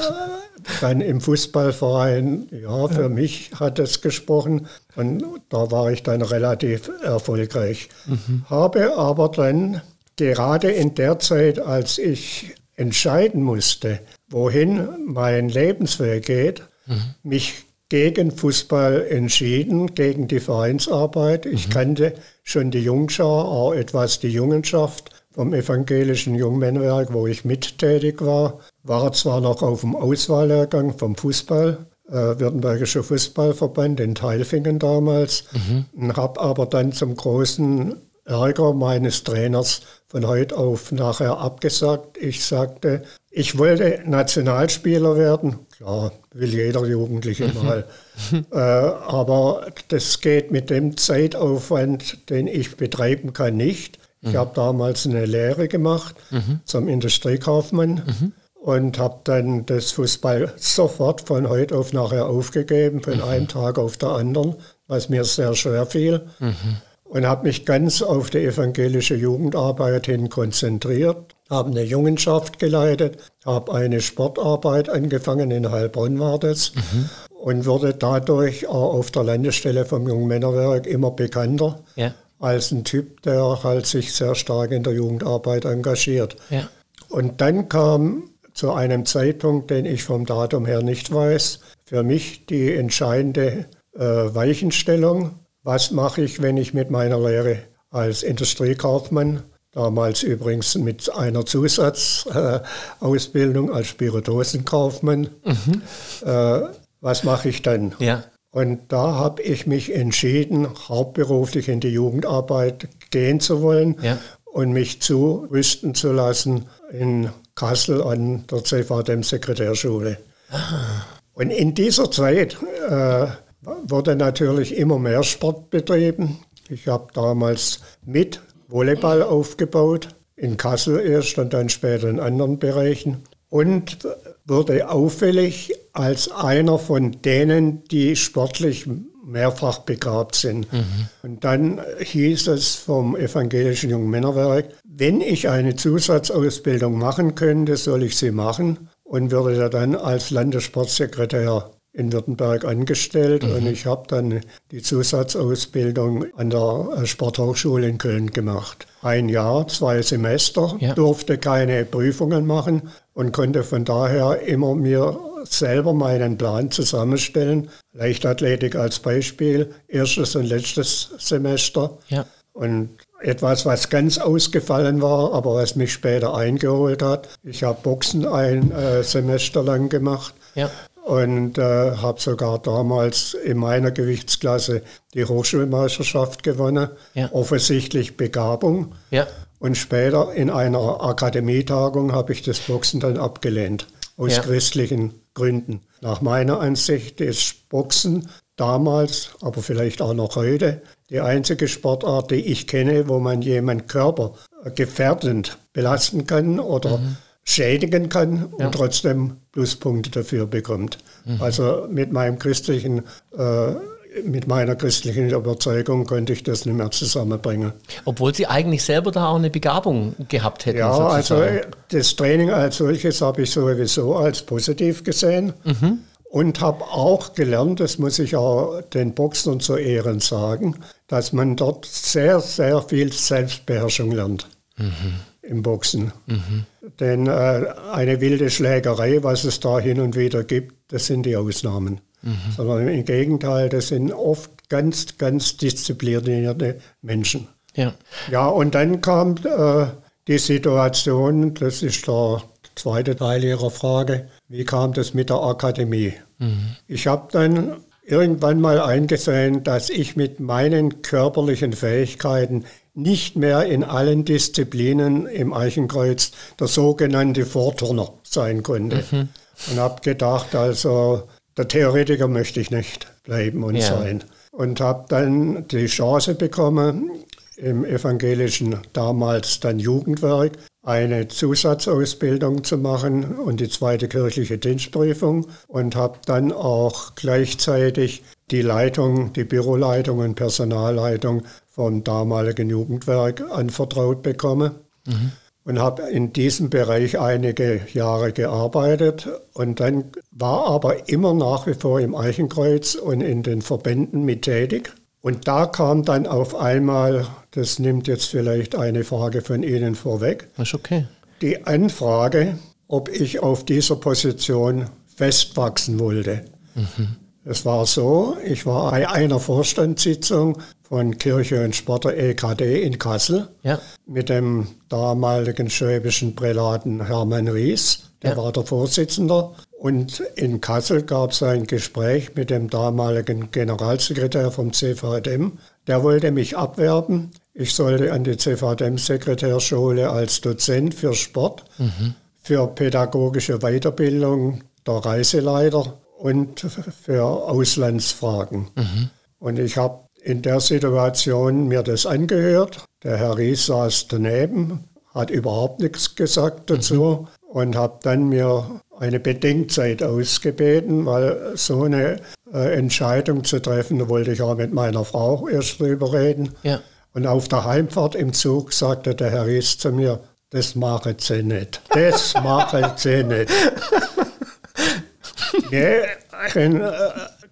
dann 0.80 1.02
im 1.02 1.22
Fußballverein, 1.22 2.48
ja, 2.52 2.88
für 2.88 3.10
mich 3.10 3.52
hat 3.60 3.80
es 3.80 4.02
gesprochen. 4.02 4.68
Und 4.96 5.24
da 5.50 5.72
war 5.72 5.92
ich 5.92 6.04
dann 6.04 6.22
relativ 6.22 6.90
erfolgreich. 7.04 7.90
Mhm. 8.06 8.46
Habe 8.50 8.96
aber 8.98 9.30
dann 9.30 9.82
gerade 10.16 10.72
in 10.72 10.96
der 10.96 11.20
Zeit, 11.20 11.60
als 11.60 11.98
ich 11.98 12.56
entscheiden 12.76 13.44
musste, 13.44 14.00
wohin 14.30 14.88
mein 15.06 15.50
Lebensweg 15.50 16.26
geht, 16.26 16.64
mhm. 16.88 17.16
mich 17.24 17.66
gegen 17.90 18.32
Fußball 18.32 19.06
entschieden, 19.08 19.96
gegen 19.96 20.28
die 20.28 20.40
Vereinsarbeit. 20.40 21.46
Ich 21.46 21.68
mhm. 21.68 21.72
kannte 21.72 22.14
schon 22.44 22.72
die 22.72 22.84
Jungschar, 22.84 23.46
auch 23.46 23.74
etwas 23.74 24.20
die 24.20 24.30
Jungenschaft 24.30 25.10
vom 25.34 25.54
evangelischen 25.54 26.36
Jungmännerwerk, 26.36 27.14
wo 27.14 27.28
ich 27.28 27.46
mittätig 27.46 28.22
war. 28.22 28.60
War 28.84 29.14
zwar 29.14 29.42
noch 29.42 29.62
auf 29.62 29.82
dem 29.82 29.96
Auswahllehrgang 29.96 30.98
vom 30.98 31.16
Fußball, 31.16 31.86
äh, 32.10 32.14
Württembergischer 32.14 33.04
Fußballverband 33.04 34.00
in 34.00 34.16
Teilfingen 34.16 34.80
damals, 34.80 35.46
mhm. 35.54 36.16
habe 36.16 36.40
aber 36.42 36.66
dann 36.66 36.92
zum 36.92 37.16
großen 37.16 37.96
Ärger 38.26 38.74
meines 38.74 39.24
Trainers 39.24 39.82
von 40.08 40.28
heute 40.28 40.58
auf 40.58 40.92
nachher 40.92 41.38
abgesagt. 41.38 42.18
Ich 42.18 42.46
sagte, 42.46 43.04
ich 43.30 43.58
wollte 43.58 44.02
Nationalspieler 44.06 45.16
werden. 45.16 45.60
Klar, 45.78 46.12
will 46.34 46.54
jeder 46.54 46.86
Jugendliche 46.86 47.48
mhm. 47.48 47.64
mal. 47.64 47.86
äh, 48.52 48.58
aber 48.58 49.68
das 49.88 50.20
geht 50.20 50.52
mit 50.52 50.70
dem 50.70 50.98
Zeitaufwand, 50.98 52.30
den 52.30 52.48
ich 52.48 52.76
betreiben 52.76 53.34
kann, 53.34 53.58
nicht. 53.58 54.01
Ich 54.22 54.36
habe 54.36 54.52
damals 54.54 55.08
eine 55.08 55.26
Lehre 55.26 55.68
gemacht 55.68 56.16
mhm. 56.30 56.60
zum 56.64 56.88
Industriekaufmann 56.88 58.04
mhm. 58.06 58.34
und 58.54 59.00
habe 59.00 59.22
dann 59.24 59.66
das 59.66 59.92
Fußball 59.92 60.54
sofort 60.58 61.22
von 61.22 61.50
heute 61.50 61.76
auf 61.76 61.92
nachher 61.92 62.28
aufgegeben, 62.28 63.02
von 63.02 63.22
einem 63.22 63.48
Tag 63.48 63.80
auf 63.80 63.98
den 63.98 64.10
anderen, 64.10 64.56
was 64.88 65.10
mir 65.10 65.24
sehr 65.24 65.56
schwer 65.56 65.86
fiel. 65.88 66.22
Und 67.04 67.26
habe 67.28 67.48
mich 67.48 67.66
ganz 67.66 68.02
auf 68.02 68.30
die 68.30 68.38
evangelische 68.38 69.16
Jugendarbeit 69.16 70.06
hin 70.06 70.30
konzentriert, 70.30 71.36
habe 71.50 71.72
eine 71.72 71.84
Jungenschaft 71.84 72.58
geleitet, 72.58 73.18
habe 73.44 73.74
eine 73.74 74.00
Sportarbeit 74.00 74.88
angefangen, 74.88 75.52
in 75.52 75.70
Heilbronn 75.72 76.20
war 76.20 76.40
das, 76.40 76.72
und 77.42 77.66
wurde 77.66 77.94
dadurch 77.96 78.68
auch 78.68 78.94
auf 78.94 79.12
der 79.12 79.26
Landesstelle 79.26 79.86
vom 79.86 80.08
Jungmännerwerk 80.08 80.88
immer 80.88 81.12
bekannter 81.12 81.80
ja. 81.96 82.14
Als 82.42 82.72
ein 82.72 82.84
Typ, 82.84 83.22
der 83.22 83.64
halt 83.64 83.86
sich 83.86 84.14
sehr 84.14 84.36
stark 84.36 84.72
in 84.72 84.84
der 84.84 84.94
Jugendarbeit 84.94 85.66
engagiert. 85.66 86.36
Ja. 86.50 86.68
Und 87.10 87.42
dann 87.42 87.70
kam 87.70 88.30
zu 88.54 88.74
einem 88.74 89.06
Zeitpunkt, 89.06 89.70
den 89.70 89.86
ich 89.86 90.04
vom 90.04 90.26
Datum 90.26 90.66
her 90.66 90.82
nicht 90.82 91.14
weiß, 91.14 91.60
für 91.86 92.04
mich 92.04 92.46
die 92.46 92.74
entscheidende 92.74 93.66
äh, 93.94 94.00
Weichenstellung 94.00 95.42
was 95.64 95.92
mache 95.92 96.24
ich, 96.24 96.42
wenn 96.42 96.58
ich 96.58 96.74
mit 96.74 96.90
meiner 96.90 97.20
Lehre 97.20 97.60
als 97.92 98.24
Industriekaufmann, 98.24 99.44
damals 99.72 100.24
übrigens 100.24 100.74
mit 100.76 101.14
einer 101.14 101.46
Zusatzausbildung 101.46 103.70
äh, 103.70 103.74
als 103.74 103.86
Spirituosenkaufmann, 103.88 105.30
mhm. 105.46 105.82
äh, 106.26 106.62
was 107.00 107.24
mache 107.24 107.48
ich 107.50 107.62
dann? 107.62 107.94
Ja. 108.00 108.24
Und 108.52 108.92
da 108.92 109.16
habe 109.16 109.42
ich 109.42 109.66
mich 109.66 109.94
entschieden, 109.94 110.68
hauptberuflich 110.90 111.70
in 111.70 111.80
die 111.80 111.90
Jugendarbeit 111.90 112.90
gehen 113.10 113.40
zu 113.40 113.62
wollen 113.62 113.96
ja. 114.02 114.18
und 114.44 114.74
mich 114.74 115.02
zurüsten 115.02 115.96
zu 115.96 116.12
lassen 116.12 116.66
in 116.92 117.30
Kassel 117.56 118.04
an 118.04 118.44
der 118.52 118.64
CVDM 118.64 119.24
Sekretärschule. 119.24 120.18
Ah. 120.50 121.06
Und 121.34 121.50
in 121.50 121.74
dieser 121.74 122.12
Zeit 122.12 122.58
äh, 122.90 123.28
wurde 123.84 124.18
natürlich 124.18 124.76
immer 124.76 125.00
mehr 125.00 125.24
Sport 125.24 125.70
betrieben. 125.70 126.40
Ich 126.68 126.88
habe 126.88 127.08
damals 127.14 127.80
mit 128.06 128.42
Volleyball 128.68 129.24
aufgebaut, 129.24 130.10
in 130.36 130.58
Kassel 130.58 131.00
erst 131.00 131.38
und 131.38 131.54
dann 131.54 131.70
später 131.70 132.10
in 132.10 132.20
anderen 132.20 132.60
Bereichen. 132.60 133.24
Und 133.50 134.08
wurde 134.46 134.90
auffällig 134.90 135.74
als 135.94 136.32
einer 136.32 136.80
von 136.80 137.22
denen, 137.22 137.84
die 137.86 138.16
sportlich 138.16 138.88
mehrfach 139.24 139.80
begabt 139.80 140.36
sind. 140.36 140.72
Mhm. 140.72 141.08
Und 141.24 141.44
dann 141.44 141.82
hieß 142.00 142.48
es 142.48 142.76
vom 142.76 143.16
Evangelischen 143.16 143.90
Jungmännerwerk, 143.90 144.70
wenn 144.84 145.22
ich 145.22 145.50
eine 145.50 145.76
Zusatzausbildung 145.76 146.98
machen 146.98 147.36
könnte, 147.36 147.78
soll 147.78 148.04
ich 148.04 148.18
sie 148.18 148.32
machen 148.32 148.90
und 149.04 149.32
würde 149.32 149.70
dann 149.70 149.96
als 149.96 150.32
Landessportsekretär 150.32 151.72
in 151.94 152.14
Württemberg 152.14 152.64
angestellt 152.64 153.44
mhm. 153.44 153.52
und 153.56 153.68
ich 153.68 153.86
habe 153.86 154.08
dann 154.08 154.42
die 154.72 154.82
Zusatzausbildung 154.82 156.26
an 156.38 156.50
der 156.50 157.06
Sporthochschule 157.06 157.88
in 157.88 157.98
Köln 157.98 158.32
gemacht. 158.32 158.88
Ein 159.02 159.28
Jahr, 159.28 159.68
zwei 159.68 160.02
Semester, 160.02 160.78
ja. 160.80 160.94
durfte 160.94 161.38
keine 161.38 161.84
Prüfungen 161.84 162.46
machen 162.46 162.92
und 163.14 163.34
konnte 163.34 163.64
von 163.64 163.84
daher 163.84 164.42
immer 164.42 164.74
mir 164.74 165.20
selber 165.44 165.94
meinen 165.94 166.38
Plan 166.38 166.72
zusammenstellen. 166.72 167.70
Leichtathletik 167.94 168.76
als 168.76 169.00
Beispiel, 169.00 169.74
erstes 169.88 170.36
und 170.36 170.46
letztes 170.46 171.10
Semester. 171.18 171.98
Ja. 172.08 172.26
Und 172.54 172.90
etwas, 173.22 173.66
was 173.66 173.90
ganz 173.90 174.18
ausgefallen 174.18 175.02
war, 175.02 175.34
aber 175.34 175.56
was 175.56 175.76
mich 175.76 175.94
später 175.94 176.36
eingeholt 176.36 177.02
hat. 177.02 177.30
Ich 177.44 177.64
habe 177.64 177.80
Boxen 177.82 178.26
ein 178.26 178.72
äh, 178.72 179.04
Semester 179.04 179.64
lang 179.64 179.90
gemacht. 179.90 180.34
Ja 180.56 180.70
und 181.04 181.58
äh, 181.58 181.96
habe 181.98 182.22
sogar 182.22 182.60
damals 182.60 183.34
in 183.34 183.58
meiner 183.58 183.92
Gewichtsklasse 183.92 184.84
die 185.14 185.26
Hochschulmeisterschaft 185.26 186.44
gewonnen. 186.44 186.90
Ja. 187.14 187.32
Offensichtlich 187.32 188.18
Begabung. 188.18 188.94
Ja. 189.10 189.28
Und 189.60 189.78
später 189.78 190.34
in 190.34 190.50
einer 190.50 191.04
Akademietagung 191.04 192.14
habe 192.14 192.34
ich 192.34 192.42
das 192.42 192.60
Boxen 192.60 193.00
dann 193.00 193.18
abgelehnt, 193.18 193.88
aus 194.18 194.36
ja. 194.36 194.42
christlichen 194.42 195.14
Gründen. 195.34 195.82
Nach 196.02 196.22
meiner 196.22 196.60
Ansicht 196.60 197.22
ist 197.22 197.70
Boxen 197.70 198.30
damals, 198.56 199.30
aber 199.42 199.62
vielleicht 199.62 200.02
auch 200.02 200.14
noch 200.14 200.36
heute, 200.36 200.82
die 201.10 201.20
einzige 201.20 201.68
Sportart, 201.68 202.32
die 202.32 202.36
ich 202.36 202.68
kenne, 202.68 203.08
wo 203.08 203.20
man 203.20 203.42
jemanden 203.42 203.88
Körper 203.88 204.34
gefährdend 204.76 205.58
belasten 205.74 206.28
kann 206.28 206.60
oder 206.60 207.00
mhm 207.00 207.18
schädigen 207.44 208.10
kann 208.10 208.46
und 208.46 208.62
ja. 208.62 208.70
trotzdem 208.70 209.38
Pluspunkte 209.52 210.12
dafür 210.12 210.46
bekommt. 210.46 210.98
Mhm. 211.26 211.42
Also 211.42 211.88
mit 211.90 212.12
meinem 212.12 212.40
christlichen 212.40 213.04
äh, 213.38 213.74
mit 214.26 214.48
meiner 214.48 214.76
christlichen 214.76 215.30
Überzeugung 215.30 216.06
könnte 216.06 216.34
ich 216.34 216.44
das 216.44 216.66
nicht 216.66 216.76
mehr 216.76 216.92
zusammenbringen. 216.92 217.72
Obwohl 218.06 218.36
Sie 218.36 218.46
eigentlich 218.46 218.84
selber 218.84 219.12
da 219.12 219.28
auch 219.28 219.36
eine 219.36 219.50
Begabung 219.50 220.16
gehabt 220.28 220.66
hätten. 220.66 220.80
Ja, 220.80 220.94
sozusagen. 220.94 221.42
also 221.42 221.42
äh, 221.42 221.62
das 221.90 222.16
Training 222.16 222.50
als 222.50 222.78
solches 222.78 223.22
habe 223.22 223.44
ich 223.44 223.52
sowieso 223.52 224.16
als 224.16 224.42
positiv 224.42 225.04
gesehen 225.04 225.54
mhm. 225.64 226.00
und 226.30 226.60
habe 226.60 226.84
auch 226.84 227.34
gelernt, 227.34 227.80
das 227.80 228.00
muss 228.00 228.20
ich 228.20 228.36
auch 228.36 228.82
den 228.82 229.14
Boxern 229.14 229.62
zu 229.62 229.78
Ehren 229.78 230.20
sagen, 230.20 230.76
dass 231.08 231.32
man 231.32 231.56
dort 231.56 231.86
sehr, 231.86 232.42
sehr 232.42 232.82
viel 232.82 233.14
Selbstbeherrschung 233.14 234.12
lernt. 234.12 234.50
Mhm 234.76 235.22
im 235.42 235.64
Boxen. 235.64 236.12
Mhm. 236.26 236.66
Denn 237.00 237.28
äh, 237.28 237.66
eine 237.92 238.22
wilde 238.22 238.50
Schlägerei, 238.50 239.24
was 239.24 239.44
es 239.44 239.60
da 239.60 239.80
hin 239.80 240.00
und 240.00 240.16
wieder 240.16 240.44
gibt, 240.44 240.76
das 240.90 241.08
sind 241.08 241.26
die 241.26 241.36
Ausnahmen. 241.36 242.02
Mhm. 242.22 242.38
Sondern 242.56 242.88
im 242.88 243.06
Gegenteil, 243.06 243.70
das 243.70 243.88
sind 243.88 244.12
oft 244.12 244.70
ganz, 244.70 245.18
ganz 245.18 245.58
disziplinierte 245.58 246.80
Menschen. 247.02 247.48
Ja, 247.76 247.94
ja 248.30 248.48
und 248.48 248.76
dann 248.76 249.02
kam 249.02 249.36
äh, 249.38 249.88
die 250.28 250.38
Situation, 250.38 251.54
das 251.54 251.82
ist 251.82 252.08
der 252.08 252.44
zweite 252.76 253.16
Teil 253.16 253.44
Ihrer 253.44 253.72
Frage, 253.72 254.28
wie 254.48 254.66
kam 254.66 254.94
das 254.94 255.14
mit 255.14 255.30
der 255.30 255.38
Akademie? 255.38 256.14
Mhm. 256.38 256.76
Ich 256.88 257.08
habe 257.08 257.28
dann 257.32 257.78
irgendwann 258.04 258.60
mal 258.60 258.80
eingesehen, 258.80 259.64
dass 259.64 259.90
ich 259.90 260.16
mit 260.16 260.40
meinen 260.40 261.02
körperlichen 261.02 261.74
Fähigkeiten 261.74 262.66
nicht 262.94 263.36
mehr 263.36 263.66
in 263.66 263.84
allen 263.84 264.26
Disziplinen 264.26 265.26
im 265.26 265.54
Eichenkreuz 265.54 266.32
der 266.60 266.68
sogenannte 266.68 267.46
Vorturner 267.46 268.14
sein 268.24 268.64
konnte. 268.64 269.04
Mhm. 269.12 269.30
Und 269.72 269.80
habe 269.80 270.02
gedacht, 270.02 270.56
also 270.56 271.24
der 271.58 271.68
Theoretiker 271.68 272.28
möchte 272.28 272.60
ich 272.60 272.72
nicht 272.72 273.08
bleiben 273.24 273.64
und 273.64 273.76
ja. 273.76 273.88
sein. 273.88 274.24
Und 274.52 274.80
habe 274.82 275.06
dann 275.08 275.68
die 275.68 275.86
Chance 275.86 276.36
bekommen, 276.36 277.12
im 277.58 277.86
evangelischen 277.86 278.78
damals 278.92 279.60
dann 279.60 279.78
Jugendwerk 279.78 280.58
eine 280.84 281.28
Zusatzausbildung 281.28 282.64
zu 282.64 282.78
machen 282.78 283.36
und 283.36 283.60
die 283.60 283.70
zweite 283.70 284.08
kirchliche 284.08 284.58
Dienstprüfung 284.58 285.48
und 285.68 285.96
habe 285.96 286.18
dann 286.26 286.52
auch 286.52 287.14
gleichzeitig 287.14 288.24
die 288.52 288.62
Leitung, 288.62 289.34
die 289.34 289.44
Büroleitung 289.44 290.20
und 290.20 290.36
Personalleitung 290.36 291.44
vom 291.70 292.04
damaligen 292.04 292.70
Jugendwerk 292.70 293.44
anvertraut 293.52 294.22
bekommen. 294.22 294.72
Mhm. 295.06 295.32
Und 295.64 295.78
habe 295.78 296.10
in 296.10 296.34
diesem 296.34 296.72
Bereich 296.72 297.20
einige 297.20 297.82
Jahre 297.94 298.34
gearbeitet 298.34 299.30
und 299.54 299.80
dann 299.80 300.06
war 300.32 300.66
aber 300.66 301.08
immer 301.08 301.36
nach 301.36 301.68
wie 301.68 301.76
vor 301.76 302.00
im 302.00 302.16
Eichenkreuz 302.16 302.96
und 302.96 303.22
in 303.22 303.44
den 303.44 303.62
Verbänden 303.62 304.26
mit 304.26 304.42
tätig. 304.42 304.92
Und 305.22 305.48
da 305.48 305.68
kam 305.68 306.04
dann 306.04 306.26
auf 306.26 306.56
einmal, 306.56 307.28
das 307.52 307.78
nimmt 307.78 308.08
jetzt 308.08 308.26
vielleicht 308.26 308.76
eine 308.76 309.04
Frage 309.04 309.44
von 309.44 309.62
Ihnen 309.62 309.94
vorweg, 309.94 310.48
okay. 310.58 311.06
die 311.44 311.64
Anfrage, 311.64 312.58
ob 312.88 313.10
ich 313.10 313.40
auf 313.40 313.64
dieser 313.64 313.98
Position 313.98 314.90
festwachsen 315.16 316.00
wollte. 316.00 316.44
Mhm. 316.74 317.18
Es 317.44 317.66
war 317.66 317.88
so, 317.88 318.38
ich 318.46 318.66
war 318.68 318.92
bei 318.92 319.10
einer 319.10 319.40
Vorstandssitzung 319.40 320.60
von 320.84 321.18
Kirche 321.18 321.64
und 321.64 321.76
Sport 321.76 322.06
der 322.06 322.20
EKD 322.20 322.84
in 322.84 323.00
Kassel 323.00 323.48
ja. 323.64 323.80
mit 324.06 324.30
dem 324.30 324.68
damaligen 324.90 325.70
schwäbischen 325.70 326.36
Prälaten 326.36 327.08
Hermann 327.08 327.48
Ries, 327.48 328.12
der 328.22 328.32
ja. 328.32 328.38
war 328.38 328.52
der 328.52 328.64
Vorsitzende. 328.64 329.50
Und 329.72 330.20
in 330.36 330.62
Kassel 330.62 331.02
gab 331.02 331.32
es 331.32 331.42
ein 331.42 331.66
Gespräch 331.66 332.36
mit 332.36 332.52
dem 332.52 332.70
damaligen 332.70 333.50
Generalsekretär 333.50 334.52
vom 334.52 334.72
CVDM. 334.72 335.54
Der 335.88 336.04
wollte 336.04 336.30
mich 336.30 336.56
abwerben. 336.56 337.32
Ich 337.56 337.74
sollte 337.74 338.14
an 338.14 338.24
die 338.24 338.38
CVDM-Sekretärschule 338.38 340.12
als 340.12 340.42
Dozent 340.42 340.94
für 340.94 341.16
Sport, 341.16 341.64
mhm. 341.80 342.14
für 342.44 342.68
pädagogische 342.68 343.58
Weiterbildung 343.58 344.62
der 344.86 344.98
Reiseleiter 344.98 345.98
und 346.22 346.60
für 346.60 347.24
Auslandsfragen. 347.24 348.68
Mhm. 348.76 349.10
Und 349.40 349.60
ich 349.60 349.78
habe 349.78 350.02
in 350.22 350.44
der 350.44 350.60
Situation 350.60 351.68
mir 351.68 351.82
das 351.82 352.06
angehört. 352.06 352.86
Der 353.04 353.18
Herr 353.18 353.38
Ries 353.38 353.66
saß 353.66 354.08
daneben, 354.08 354.84
hat 355.14 355.32
überhaupt 355.32 355.80
nichts 355.80 356.16
gesagt 356.16 356.70
dazu 356.70 357.28
mhm. 357.44 357.48
und 357.48 357.76
habe 357.76 358.00
dann 358.04 358.30
mir 358.30 358.82
eine 359.00 359.20
Bedenkzeit 359.20 360.04
ausgebeten, 360.04 361.08
weil 361.08 361.54
so 361.56 361.84
eine 361.84 362.22
äh, 362.54 362.78
Entscheidung 362.78 363.44
zu 363.44 363.60
treffen, 363.60 363.98
da 363.98 364.08
wollte 364.08 364.32
ich 364.32 364.44
auch 364.44 364.56
mit 364.56 364.74
meiner 364.74 365.04
Frau 365.04 365.48
erst 365.48 365.80
drüber 365.80 366.14
reden. 366.14 366.50
Ja. 366.62 366.82
Und 367.14 367.26
auf 367.26 367.48
der 367.48 367.66
Heimfahrt 367.66 368.14
im 368.14 368.32
Zug 368.32 368.74
sagte 368.74 369.16
der 369.16 369.32
Herr 369.32 369.48
Ries 369.48 369.80
zu 369.80 369.92
mir, 369.92 370.20
das 370.52 370.76
machen 370.76 371.16
Sie 371.18 371.42
nicht. 371.42 371.82
Das 371.90 372.36
machen 372.36 372.92
Sie 372.96 373.24
nicht. 373.24 373.50
Nee, 375.72 376.02
ein 376.54 376.82
äh, 376.82 376.92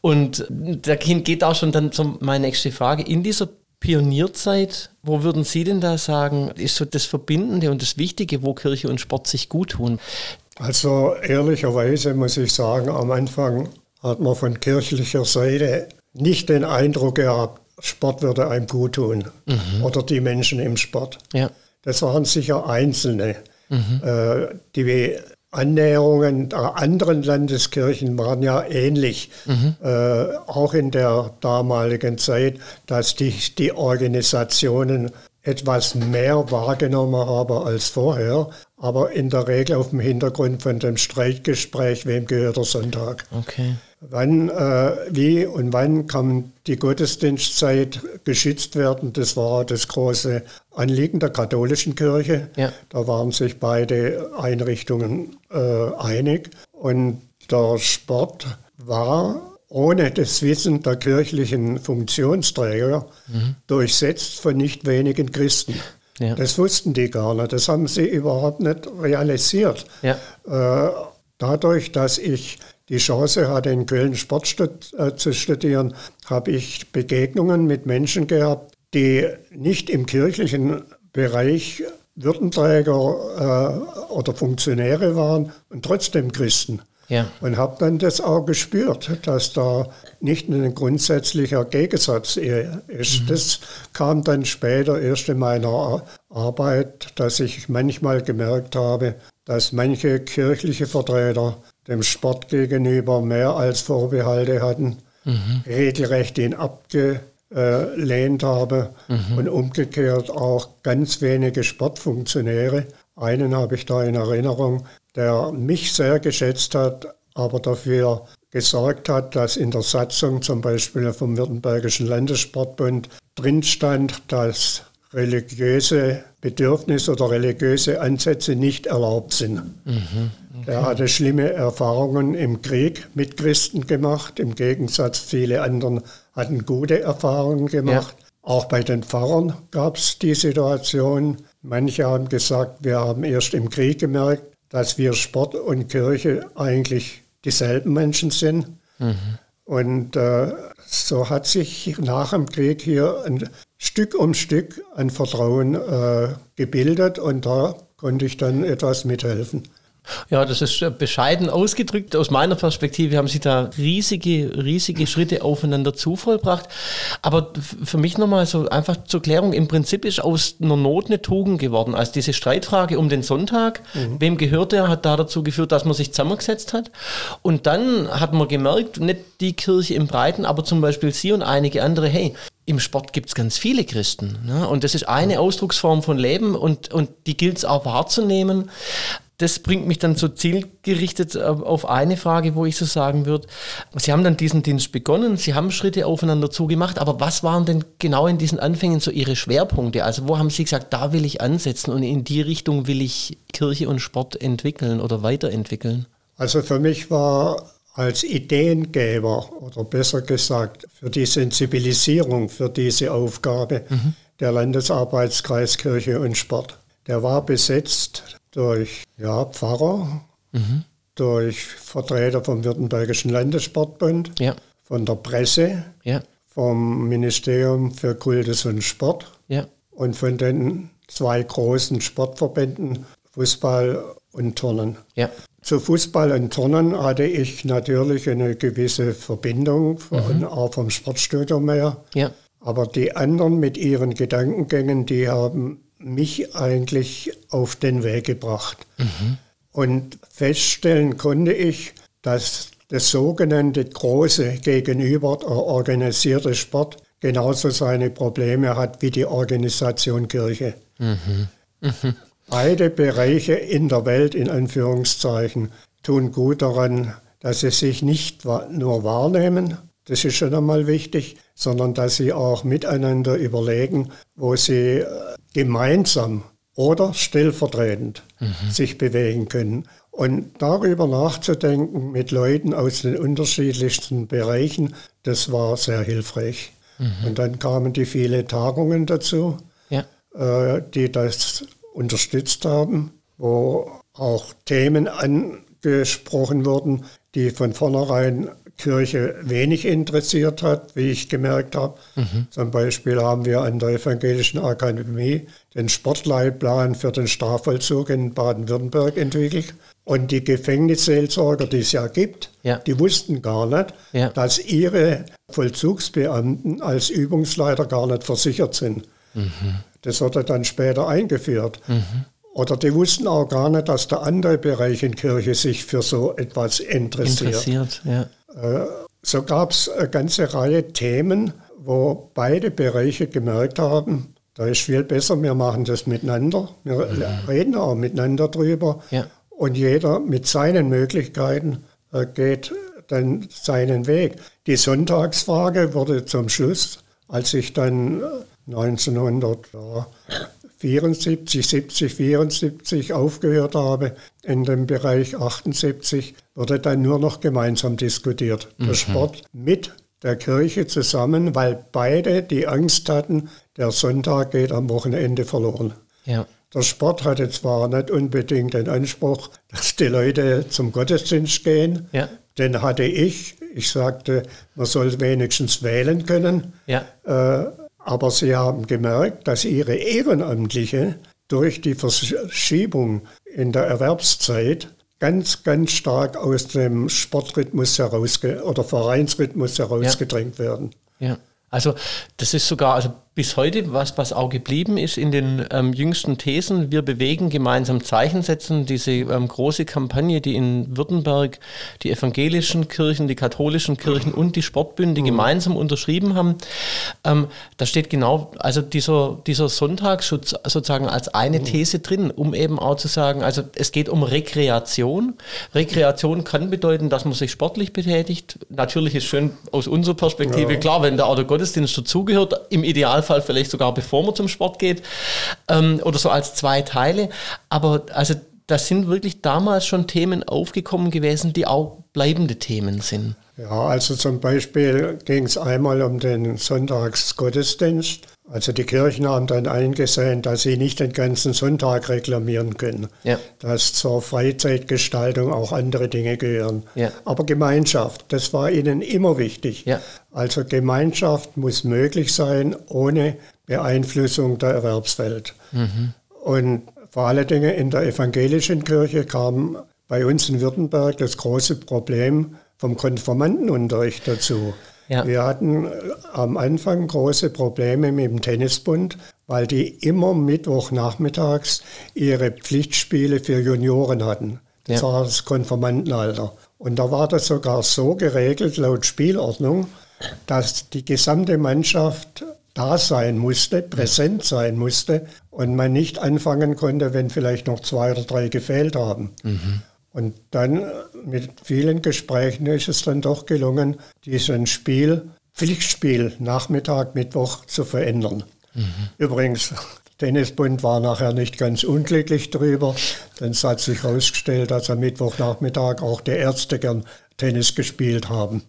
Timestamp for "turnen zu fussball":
234.57-236.33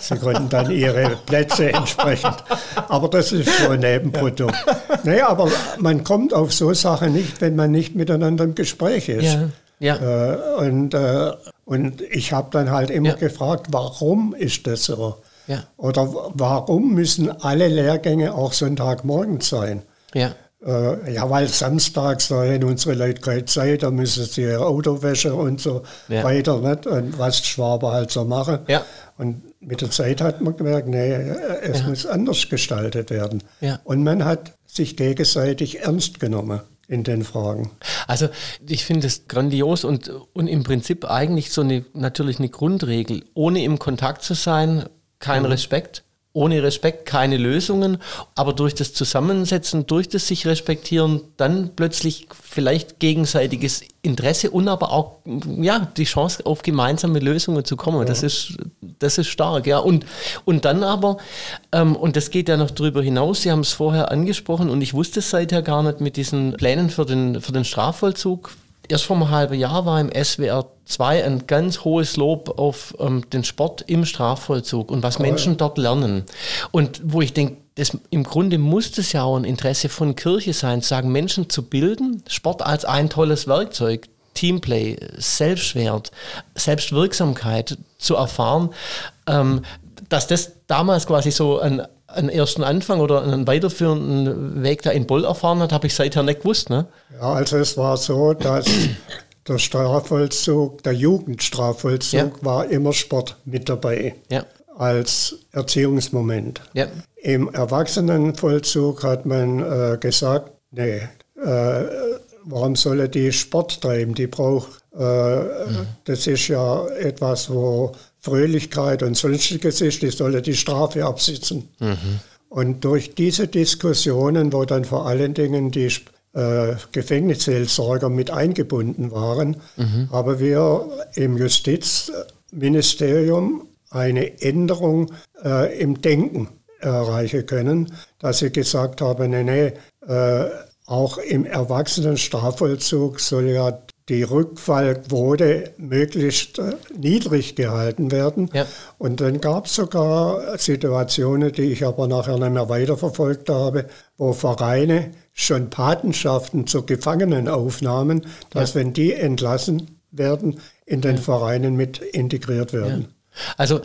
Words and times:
Sie 0.00 0.16
konnten 0.16 0.48
dann 0.48 0.70
ihre 0.70 1.18
Plätze 1.26 1.70
entsprechend. 1.72 2.42
Aber 2.88 3.08
das 3.08 3.32
ist 3.32 3.50
so 3.58 3.68
ein 3.68 3.80
Nebenprodukt. 3.80 4.56
Naja, 5.04 5.28
aber 5.28 5.50
man 5.78 6.04
kommt 6.04 6.32
auf 6.32 6.54
so 6.54 6.72
Sachen 6.72 7.12
nicht, 7.12 7.42
wenn 7.42 7.54
man 7.54 7.70
nicht 7.70 7.94
miteinander 7.94 8.44
im 8.44 8.54
Gespräch 8.54 9.10
ist. 9.10 9.24
Ja. 9.24 9.50
Ja. 9.80 9.96
Äh, 9.96 10.66
und, 10.66 10.94
äh, 10.94 11.32
und 11.64 12.00
ich 12.02 12.32
habe 12.32 12.48
dann 12.50 12.70
halt 12.70 12.90
immer 12.90 13.10
ja. 13.10 13.14
gefragt, 13.14 13.68
warum 13.70 14.34
ist 14.34 14.66
das 14.66 14.84
so? 14.84 15.16
Ja. 15.46 15.64
Oder 15.76 16.08
warum 16.34 16.94
müssen 16.94 17.30
alle 17.30 17.68
Lehrgänge 17.68 18.34
auch 18.34 18.52
Sonntagmorgen 18.52 19.40
sein? 19.40 19.82
Ja. 20.14 20.34
Äh, 20.64 21.14
ja, 21.14 21.30
weil 21.30 21.46
samstags, 21.46 22.28
da 22.28 22.42
hätten 22.42 22.64
unsere 22.64 22.94
Leute 22.94 23.20
keine 23.20 23.44
Zeit, 23.44 23.84
da 23.84 23.90
müssen 23.90 24.24
sie 24.24 24.42
ihre 24.42 24.66
Autowäsche 24.66 25.32
und 25.34 25.60
so 25.60 25.82
ja. 26.08 26.24
weiter, 26.24 26.58
nicht? 26.60 26.86
Und 26.86 27.18
was 27.18 27.46
Schwaber 27.46 27.92
halt 27.92 28.10
so 28.10 28.24
machen. 28.24 28.60
Ja. 28.66 28.84
Und 29.16 29.42
mit 29.60 29.80
der 29.80 29.90
Zeit 29.90 30.20
hat 30.20 30.40
man 30.40 30.56
gemerkt, 30.56 30.88
nee, 30.88 31.12
es 31.12 31.80
ja. 31.80 31.88
muss 31.88 32.06
anders 32.06 32.48
gestaltet 32.48 33.10
werden. 33.10 33.42
Ja. 33.60 33.78
Und 33.84 34.02
man 34.02 34.24
hat 34.24 34.52
sich 34.66 34.96
gegenseitig 34.96 35.80
ernst 35.82 36.18
genommen. 36.18 36.60
In 36.88 37.04
den 37.04 37.22
Fragen. 37.22 37.70
Also 38.06 38.28
ich 38.66 38.84
finde 38.84 39.06
es 39.06 39.28
grandios 39.28 39.84
und, 39.84 40.10
und 40.32 40.48
im 40.48 40.64
Prinzip 40.64 41.04
eigentlich 41.04 41.52
so 41.52 41.60
eine 41.60 41.84
natürlich 41.92 42.38
eine 42.38 42.48
Grundregel. 42.48 43.24
Ohne 43.34 43.62
im 43.62 43.78
Kontakt 43.78 44.22
zu 44.22 44.34
sein, 44.34 44.88
kein 45.18 45.42
mhm. 45.42 45.50
Respekt 45.50 46.02
ohne 46.38 46.62
Respekt 46.62 47.04
keine 47.04 47.36
Lösungen, 47.36 47.98
aber 48.36 48.52
durch 48.52 48.74
das 48.74 48.92
Zusammensetzen, 48.92 49.86
durch 49.86 50.08
das 50.08 50.28
sich 50.28 50.46
respektieren, 50.46 51.22
dann 51.36 51.70
plötzlich 51.74 52.28
vielleicht 52.40 53.00
gegenseitiges 53.00 53.82
Interesse 54.02 54.50
und 54.50 54.68
aber 54.68 54.92
auch 54.92 55.16
ja, 55.60 55.90
die 55.96 56.04
Chance 56.04 56.46
auf 56.46 56.62
gemeinsame 56.62 57.18
Lösungen 57.18 57.64
zu 57.64 57.76
kommen. 57.76 57.98
Ja. 57.98 58.04
Das, 58.04 58.22
ist, 58.22 58.56
das 58.98 59.18
ist 59.18 59.28
stark. 59.28 59.66
Ja. 59.66 59.78
Und, 59.78 60.06
und 60.44 60.64
dann 60.64 60.82
aber, 60.82 61.18
ähm, 61.72 61.96
und 61.96 62.16
das 62.16 62.30
geht 62.30 62.48
ja 62.48 62.56
noch 62.56 62.70
darüber 62.70 63.02
hinaus, 63.02 63.42
Sie 63.42 63.50
haben 63.50 63.60
es 63.60 63.72
vorher 63.72 64.10
angesprochen 64.10 64.70
und 64.70 64.82
ich 64.82 64.94
wusste 64.94 65.20
es 65.20 65.30
seither 65.30 65.62
gar 65.62 65.82
nicht 65.82 66.00
mit 66.00 66.16
diesen 66.16 66.54
Plänen 66.54 66.90
für 66.90 67.06
den, 67.06 67.40
für 67.40 67.52
den 67.52 67.64
Strafvollzug 67.64 68.50
erst 68.88 69.04
vor 69.04 69.16
einem 69.16 69.30
halben 69.30 69.54
Jahr 69.54 69.86
war 69.86 70.00
im 70.00 70.10
SWR 70.10 70.66
2 70.86 71.24
ein 71.24 71.46
ganz 71.46 71.84
hohes 71.84 72.16
Lob 72.16 72.58
auf 72.58 72.94
ähm, 72.98 73.28
den 73.30 73.44
Sport 73.44 73.84
im 73.86 74.04
Strafvollzug 74.04 74.90
und 74.90 75.02
was 75.02 75.20
oh, 75.20 75.22
Menschen 75.22 75.52
ja. 75.52 75.56
dort 75.58 75.78
lernen. 75.78 76.24
Und 76.70 77.00
wo 77.04 77.20
ich 77.20 77.32
denke, 77.32 77.58
das, 77.74 77.96
im 78.10 78.24
Grunde 78.24 78.58
muss 78.58 78.90
das 78.92 79.12
ja 79.12 79.22
auch 79.22 79.36
ein 79.36 79.44
Interesse 79.44 79.88
von 79.88 80.16
Kirche 80.16 80.52
sein, 80.52 80.80
sagen, 80.80 81.12
Menschen 81.12 81.48
zu 81.48 81.62
bilden, 81.62 82.22
Sport 82.26 82.62
als 82.62 82.84
ein 82.84 83.08
tolles 83.08 83.46
Werkzeug, 83.46 84.08
Teamplay, 84.38 84.96
Selbstwert, 85.16 86.12
Selbstwirksamkeit 86.54 87.76
zu 87.98 88.14
erfahren, 88.14 88.70
ähm, 89.26 89.62
dass 90.08 90.28
das 90.28 90.52
damals 90.68 91.06
quasi 91.06 91.32
so 91.32 91.58
ein 91.58 91.82
einen 92.06 92.30
ersten 92.30 92.64
Anfang 92.64 93.00
oder 93.00 93.22
einen 93.22 93.46
weiterführenden 93.46 94.62
Weg 94.62 94.80
da 94.80 94.90
in 94.90 95.06
Boll 95.06 95.24
erfahren 95.26 95.58
hat, 95.58 95.72
habe 95.72 95.88
ich 95.88 95.94
seither 95.94 96.22
nicht 96.22 96.40
gewusst. 96.40 96.70
Ne? 96.70 96.86
Ja, 97.20 97.34
also 97.34 97.58
es 97.58 97.76
war 97.76 97.98
so, 97.98 98.32
dass 98.32 98.64
der 99.46 99.58
Strafvollzug, 99.58 100.82
der 100.84 100.94
Jugendstrafvollzug 100.94 102.18
ja. 102.18 102.30
war 102.40 102.66
immer 102.70 102.94
Sport 102.94 103.36
mit 103.44 103.68
dabei. 103.68 104.14
Ja. 104.30 104.46
Als 104.78 105.36
Erziehungsmoment. 105.52 106.62
Ja. 106.72 106.86
Im 107.16 107.52
Erwachsenenvollzug 107.52 109.04
hat 109.04 109.26
man 109.26 109.58
äh, 109.60 109.98
gesagt, 109.98 110.52
nee, 110.70 111.02
äh, 111.44 111.84
warum 112.48 112.76
solle 112.76 113.08
die 113.08 113.32
Sport 113.32 113.80
treiben? 113.80 114.14
Die 114.14 114.26
braucht, 114.26 114.82
äh, 114.94 115.38
mhm. 115.38 115.86
das 116.04 116.26
ist 116.26 116.48
ja 116.48 116.86
etwas, 116.88 117.48
wo 117.50 117.92
Fröhlichkeit 118.20 119.02
und 119.02 119.16
sonstiges 119.16 119.80
ist, 119.80 120.02
die 120.02 120.10
solle 120.10 120.42
die 120.42 120.56
Strafe 120.56 121.04
absitzen. 121.04 121.68
Mhm. 121.78 122.20
Und 122.48 122.84
durch 122.84 123.14
diese 123.14 123.46
Diskussionen, 123.46 124.52
wo 124.52 124.64
dann 124.64 124.84
vor 124.84 125.06
allen 125.06 125.34
Dingen 125.34 125.70
die 125.70 125.92
äh, 126.32 126.74
Gefängnisseelsorger 126.92 128.08
mit 128.08 128.30
eingebunden 128.30 129.10
waren, 129.10 129.58
mhm. 129.76 130.08
haben 130.10 130.38
wir 130.38 130.88
im 131.14 131.36
Justizministerium 131.36 133.68
eine 133.90 134.40
Änderung 134.40 135.12
äh, 135.44 135.78
im 135.78 136.00
Denken 136.00 136.48
erreichen 136.80 137.44
können, 137.46 137.92
dass 138.18 138.38
sie 138.38 138.50
gesagt 138.50 139.00
haben, 139.00 139.30
nee, 139.30 139.42
nee, 139.42 139.72
äh, 140.06 140.48
auch 140.88 141.18
im 141.18 141.44
Erwachsenenstrafvollzug 141.44 143.20
soll 143.20 143.50
ja 143.50 143.78
die 144.08 144.22
Rückfallquote 144.22 145.74
möglichst 145.76 146.58
äh, 146.58 146.76
niedrig 146.96 147.56
gehalten 147.56 148.10
werden. 148.10 148.48
Ja. 148.54 148.64
Und 148.96 149.20
dann 149.20 149.42
gab 149.42 149.66
es 149.66 149.74
sogar 149.74 150.56
Situationen, 150.56 151.52
die 151.52 151.64
ich 151.72 151.84
aber 151.84 152.08
nachher 152.08 152.38
nicht 152.38 152.52
mehr 152.52 152.70
weiterverfolgt 152.70 153.50
habe, 153.50 153.84
wo 154.16 154.32
Vereine 154.32 155.10
schon 155.34 155.68
Patenschaften 155.68 156.66
zu 156.66 156.86
Gefangenen 156.86 157.48
aufnahmen, 157.48 158.26
dass 158.48 158.72
ja. 158.72 158.80
wenn 158.80 158.94
die 158.94 159.12
entlassen 159.12 159.98
werden, 160.10 160.58
in 160.86 161.02
den 161.02 161.16
ja. 161.16 161.22
Vereinen 161.22 161.76
mit 161.76 161.98
integriert 161.98 162.72
werden. 162.72 163.08
Also 163.58 163.80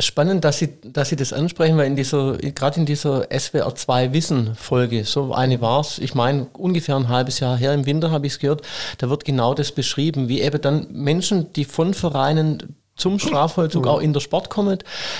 spannend, 0.00 0.44
dass 0.44 0.58
Sie, 0.58 0.68
dass 0.82 1.08
Sie 1.08 1.16
das 1.16 1.32
ansprechen, 1.32 1.76
weil 1.76 1.86
in 1.86 1.96
dieser, 1.96 2.38
gerade 2.38 2.80
in 2.80 2.86
dieser 2.86 3.26
SWR 3.36 3.74
2 3.74 4.12
Wissen-Folge, 4.12 5.04
so 5.04 5.32
eine 5.32 5.60
war 5.60 5.80
es, 5.80 5.98
ich 5.98 6.14
meine, 6.14 6.46
ungefähr 6.52 6.96
ein 6.96 7.08
halbes 7.08 7.40
Jahr 7.40 7.56
her 7.56 7.74
im 7.74 7.86
Winter 7.86 8.10
habe 8.10 8.26
ich 8.26 8.34
es 8.34 8.38
gehört, 8.38 8.62
da 8.98 9.10
wird 9.10 9.24
genau 9.24 9.54
das 9.54 9.72
beschrieben, 9.72 10.28
wie 10.28 10.40
eben 10.40 10.60
dann 10.60 10.86
Menschen, 10.92 11.52
die 11.52 11.64
von 11.64 11.94
Vereinen 11.94 12.76
zum 12.98 13.18
Strafvollzug 13.18 13.84
mhm. 13.84 13.90
auch 13.90 14.00
in 14.00 14.12
der 14.12 14.20
Sport 14.20 14.50
kommen, 14.50 14.78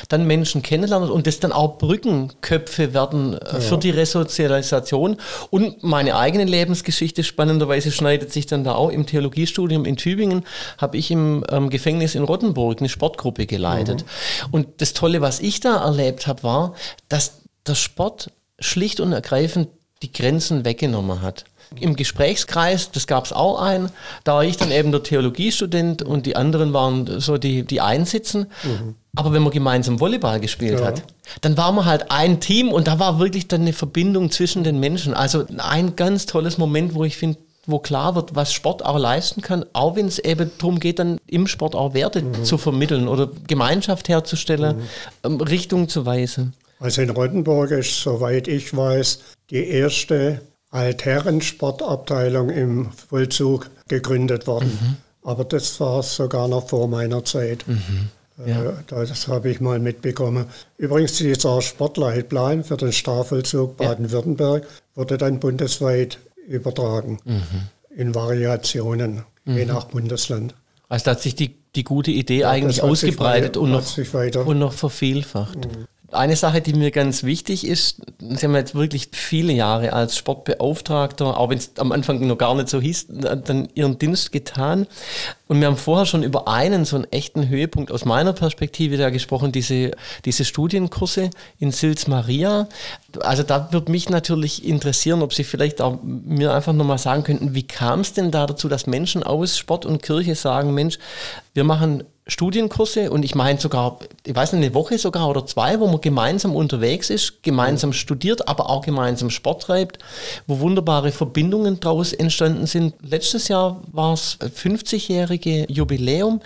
dann 0.08 0.26
Menschen 0.26 0.62
kennenlernen 0.62 1.10
und 1.10 1.26
das 1.26 1.40
dann 1.40 1.52
auch 1.52 1.78
Brückenköpfe 1.78 2.92
werden 2.92 3.34
äh, 3.34 3.54
ja. 3.54 3.60
für 3.60 3.78
die 3.78 3.90
Resozialisation. 3.90 5.16
Und 5.50 5.82
meine 5.82 6.16
eigene 6.16 6.44
Lebensgeschichte 6.44 7.24
spannenderweise 7.24 7.90
schneidet 7.90 8.32
sich 8.32 8.46
dann 8.46 8.64
da 8.64 8.74
auch. 8.74 8.90
Im 8.90 9.06
Theologiestudium 9.06 9.84
in 9.84 9.96
Tübingen 9.96 10.44
habe 10.76 10.96
ich 10.96 11.10
im 11.10 11.44
ähm, 11.50 11.70
Gefängnis 11.70 12.14
in 12.14 12.24
Rottenburg 12.24 12.80
eine 12.80 12.88
Sportgruppe 12.88 13.46
geleitet. 13.46 14.04
Mhm. 14.04 14.54
Und 14.54 14.68
das 14.78 14.92
Tolle, 14.92 15.20
was 15.20 15.40
ich 15.40 15.60
da 15.60 15.82
erlebt 15.84 16.26
habe, 16.26 16.42
war, 16.42 16.74
dass 17.08 17.42
der 17.66 17.76
Sport 17.76 18.30
schlicht 18.58 19.00
und 19.00 19.12
ergreifend 19.12 19.68
die 20.02 20.12
Grenzen 20.12 20.64
weggenommen 20.64 21.22
hat 21.22 21.44
im 21.80 21.96
Gesprächskreis, 21.96 22.90
das 22.90 23.06
gab 23.06 23.24
es 23.24 23.32
auch 23.32 23.60
ein. 23.60 23.90
Da 24.24 24.34
war 24.34 24.44
ich 24.44 24.56
dann 24.56 24.70
eben 24.70 24.90
der 24.90 25.02
Theologiestudent 25.02 26.02
und 26.02 26.26
die 26.26 26.36
anderen 26.36 26.72
waren 26.72 27.20
so 27.20 27.38
die, 27.38 27.64
die 27.64 27.80
Einsitzen. 27.80 28.46
Mhm. 28.62 28.94
Aber 29.16 29.32
wenn 29.32 29.42
man 29.42 29.52
gemeinsam 29.52 30.00
Volleyball 30.00 30.40
gespielt 30.40 30.80
ja. 30.80 30.86
hat, 30.86 31.02
dann 31.40 31.56
waren 31.56 31.74
wir 31.74 31.84
halt 31.84 32.10
ein 32.10 32.40
Team 32.40 32.70
und 32.70 32.86
da 32.86 32.98
war 32.98 33.18
wirklich 33.18 33.48
dann 33.48 33.62
eine 33.62 33.72
Verbindung 33.72 34.30
zwischen 34.30 34.64
den 34.64 34.80
Menschen. 34.80 35.14
Also 35.14 35.44
ein 35.58 35.96
ganz 35.96 36.26
tolles 36.26 36.58
Moment, 36.58 36.94
wo 36.94 37.04
ich 37.04 37.16
finde, 37.16 37.38
wo 37.66 37.78
klar 37.78 38.14
wird, 38.14 38.34
was 38.34 38.52
Sport 38.52 38.84
auch 38.84 38.98
leisten 38.98 39.42
kann, 39.42 39.64
auch 39.74 39.94
wenn 39.94 40.06
es 40.06 40.18
eben 40.18 40.50
darum 40.58 40.80
geht, 40.80 40.98
dann 40.98 41.18
im 41.26 41.46
Sport 41.46 41.74
auch 41.74 41.92
Werte 41.92 42.22
mhm. 42.22 42.44
zu 42.44 42.56
vermitteln 42.56 43.08
oder 43.08 43.30
Gemeinschaft 43.46 44.08
herzustellen, 44.08 44.78
mhm. 44.78 44.82
Ähm, 45.24 45.40
Richtung 45.40 45.88
zu 45.88 46.06
weisen. 46.06 46.54
Also 46.80 47.02
in 47.02 47.10
Rottenburg 47.10 47.72
ist, 47.72 48.00
soweit 48.00 48.48
ich 48.48 48.74
weiß, 48.74 49.20
die 49.50 49.66
erste 49.66 50.40
Altherrensportabteilung 50.70 52.50
im 52.50 52.90
Vollzug 52.92 53.70
gegründet 53.88 54.46
worden. 54.46 54.78
Mhm. 54.80 54.96
Aber 55.28 55.44
das 55.44 55.78
war 55.80 56.02
sogar 56.02 56.48
noch 56.48 56.68
vor 56.68 56.88
meiner 56.88 57.24
Zeit. 57.24 57.66
Mhm. 57.66 58.08
Äh, 58.46 58.50
ja. 58.50 58.72
Das 58.86 59.28
habe 59.28 59.50
ich 59.50 59.60
mal 59.60 59.78
mitbekommen. 59.78 60.46
Übrigens, 60.76 61.14
dieser 61.14 61.60
Sportleitplan 61.62 62.64
für 62.64 62.76
den 62.76 62.92
Strafvollzug 62.92 63.76
Baden-Württemberg 63.76 64.66
wurde 64.94 65.18
dann 65.18 65.40
bundesweit 65.40 66.18
übertragen. 66.46 67.18
Mhm. 67.24 67.42
In 67.96 68.14
Variationen, 68.14 69.24
je 69.44 69.64
mhm. 69.64 69.72
nach 69.72 69.84
Bundesland. 69.86 70.54
Also 70.88 71.06
da 71.06 71.10
hat 71.12 71.20
sich 71.20 71.34
die, 71.34 71.54
die 71.74 71.84
gute 71.84 72.10
Idee 72.10 72.40
ja, 72.40 72.50
eigentlich 72.50 72.82
ausgebreitet 72.82 73.56
und, 73.56 73.70
noch, 73.70 74.46
und 74.46 74.58
noch 74.58 74.72
vervielfacht. 74.72 75.56
Mhm. 75.58 75.86
Eine 76.10 76.36
Sache, 76.36 76.62
die 76.62 76.72
mir 76.72 76.90
ganz 76.90 77.22
wichtig 77.22 77.66
ist, 77.66 78.00
Sie 78.18 78.46
haben 78.46 78.54
jetzt 78.54 78.74
wirklich 78.74 79.10
viele 79.12 79.52
Jahre 79.52 79.92
als 79.92 80.16
Sportbeauftragter, 80.16 81.36
auch 81.38 81.50
wenn 81.50 81.58
es 81.58 81.72
am 81.76 81.92
Anfang 81.92 82.26
noch 82.26 82.38
gar 82.38 82.54
nicht 82.54 82.70
so 82.70 82.80
hieß, 82.80 83.08
dann 83.08 83.68
Ihren 83.74 83.98
Dienst 83.98 84.32
getan. 84.32 84.86
Und 85.48 85.60
wir 85.60 85.66
haben 85.66 85.76
vorher 85.76 86.06
schon 86.06 86.22
über 86.22 86.48
einen 86.48 86.86
so 86.86 86.96
einen 86.96 87.12
echten 87.12 87.48
Höhepunkt 87.48 87.92
aus 87.92 88.06
meiner 88.06 88.32
Perspektive 88.32 88.96
da 88.96 89.10
gesprochen, 89.10 89.52
diese, 89.52 89.90
diese 90.24 90.46
Studienkurse 90.46 91.28
in 91.58 91.72
Sils 91.72 92.06
Maria. 92.06 92.68
Also 93.20 93.42
da 93.42 93.70
würde 93.72 93.92
mich 93.92 94.08
natürlich 94.08 94.64
interessieren, 94.66 95.20
ob 95.20 95.34
Sie 95.34 95.44
vielleicht 95.44 95.82
auch 95.82 95.98
mir 96.02 96.54
einfach 96.54 96.72
nochmal 96.72 96.98
sagen 96.98 97.22
könnten, 97.22 97.54
wie 97.54 97.66
kam 97.66 98.00
es 98.00 98.14
denn 98.14 98.30
da 98.30 98.46
dazu, 98.46 98.68
dass 98.68 98.86
Menschen 98.86 99.22
aus 99.22 99.58
Sport 99.58 99.84
und 99.84 100.02
Kirche 100.02 100.34
sagen, 100.34 100.72
Mensch, 100.72 100.98
wir 101.52 101.64
machen 101.64 102.04
Studienkurse 102.28 103.10
und 103.10 103.24
ich 103.24 103.34
meine 103.34 103.58
sogar, 103.58 103.98
ich 104.24 104.36
weiß 104.36 104.52
nicht, 104.52 104.64
eine 104.64 104.74
Woche 104.74 104.98
sogar 104.98 105.28
oder 105.28 105.46
zwei, 105.46 105.80
wo 105.80 105.86
man 105.86 106.00
gemeinsam 106.00 106.54
unterwegs 106.54 107.08
ist, 107.08 107.42
gemeinsam 107.42 107.94
studiert, 107.94 108.46
aber 108.46 108.68
auch 108.68 108.84
gemeinsam 108.84 109.30
Sport 109.30 109.62
treibt, 109.62 109.98
wo 110.46 110.60
wunderbare 110.60 111.10
Verbindungen 111.10 111.80
daraus 111.80 112.12
entstanden 112.12 112.66
sind. 112.66 112.94
Letztes 113.02 113.48
Jahr 113.48 113.80
war 113.92 114.12
es 114.12 114.38
50-jährige 114.40 115.66
Jubiläum 115.68 116.40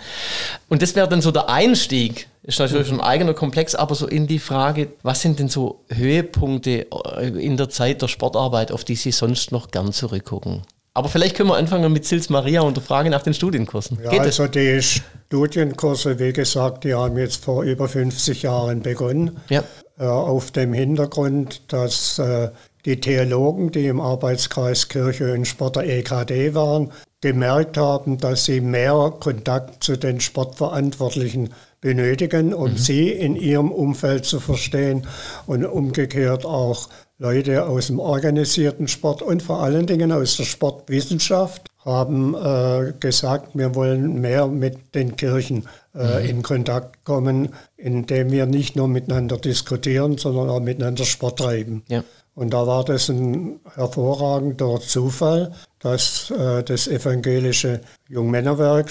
und 0.69 0.81
das 0.81 0.95
wäre 0.95 1.09
dann 1.09 1.21
so 1.21 1.31
der 1.31 1.49
Einstieg. 1.49 2.27
Ist 2.43 2.59
natürlich 2.59 2.91
ein 2.91 2.99
eigener 2.99 3.33
Komplex, 3.33 3.73
aber 3.73 3.95
so 3.95 4.05
in 4.05 4.27
die 4.27 4.39
Frage, 4.39 4.89
was 5.01 5.21
sind 5.21 5.39
denn 5.39 5.47
so 5.47 5.79
Höhepunkte 5.89 6.87
äh, 7.17 7.27
in 7.27 7.55
der 7.55 7.69
Zeit 7.69 8.01
der 8.01 8.09
Sportarbeit, 8.09 8.71
auf 8.71 8.83
die 8.83 8.95
Sie 8.95 9.11
sonst 9.11 9.53
noch 9.53 9.71
gern 9.71 9.93
zurückgucken? 9.93 10.63
Aber 10.95 11.09
vielleicht 11.09 11.35
können 11.35 11.49
wir 11.49 11.57
anfangen 11.57 11.91
mit 11.91 12.05
Sils 12.05 12.29
Maria 12.29 12.61
und 12.61 12.77
der 12.77 12.83
Frage 12.83 13.09
nach 13.09 13.23
den 13.23 13.33
Studienkursen. 13.33 13.97
Ja, 14.03 14.11
Geht 14.11 14.19
also 14.19 14.45
die 14.45 14.79
Studienkurse, 14.81 16.19
wie 16.19 16.33
gesagt, 16.33 16.83
die 16.83 16.93
haben 16.93 17.17
jetzt 17.17 17.43
vor 17.43 17.63
über 17.63 17.87
50 17.87 18.43
Jahren 18.43 18.81
begonnen. 18.81 19.37
Ja. 19.49 19.63
Äh, 19.97 20.05
auf 20.05 20.51
dem 20.51 20.73
Hintergrund, 20.73 21.61
dass 21.69 22.19
äh, 22.19 22.49
die 22.85 22.99
Theologen, 22.99 23.71
die 23.71 23.87
im 23.87 24.01
Arbeitskreis 24.01 24.87
Kirche 24.87 25.33
und 25.33 25.45
Sport 25.45 25.77
der 25.77 25.87
EKD 25.87 26.53
waren, 26.53 26.91
gemerkt 27.21 27.77
haben, 27.77 28.17
dass 28.17 28.45
sie 28.45 28.59
mehr 28.59 29.13
Kontakt 29.19 29.83
zu 29.83 29.97
den 29.97 30.19
Sportverantwortlichen 30.19 31.53
benötigen, 31.79 32.53
um 32.53 32.71
mhm. 32.71 32.77
sie 32.77 33.09
in 33.09 33.35
ihrem 33.35 33.71
Umfeld 33.71 34.25
zu 34.25 34.39
verstehen 34.39 35.07
und 35.47 35.65
umgekehrt 35.65 36.45
auch 36.45 36.89
Leute 37.19 37.65
aus 37.65 37.87
dem 37.87 37.99
organisierten 37.99 38.87
Sport 38.87 39.21
und 39.21 39.43
vor 39.43 39.61
allen 39.61 39.85
Dingen 39.85 40.11
aus 40.11 40.37
der 40.37 40.45
Sportwissenschaft 40.45 41.69
haben 41.85 42.33
äh, 42.35 42.93
gesagt, 42.99 43.49
wir 43.53 43.75
wollen 43.75 44.21
mehr 44.21 44.47
mit 44.47 44.95
den 44.95 45.15
Kirchen 45.15 45.67
äh, 45.93 46.21
mhm. 46.21 46.29
in 46.29 46.43
Kontakt 46.43 47.03
kommen, 47.03 47.49
indem 47.77 48.31
wir 48.31 48.45
nicht 48.45 48.75
nur 48.75 48.87
miteinander 48.87 49.37
diskutieren, 49.37 50.17
sondern 50.17 50.49
auch 50.49 50.59
miteinander 50.59 51.05
Sport 51.05 51.39
treiben. 51.39 51.83
Ja. 51.87 52.03
Und 52.35 52.53
da 52.53 52.65
war 52.65 52.83
das 52.83 53.09
ein 53.09 53.59
hervorragender 53.75 54.79
Zufall, 54.81 55.53
dass 55.79 56.31
äh, 56.31 56.63
das 56.63 56.87
evangelische 56.87 57.81
Jungmännerwerk, 58.09 58.89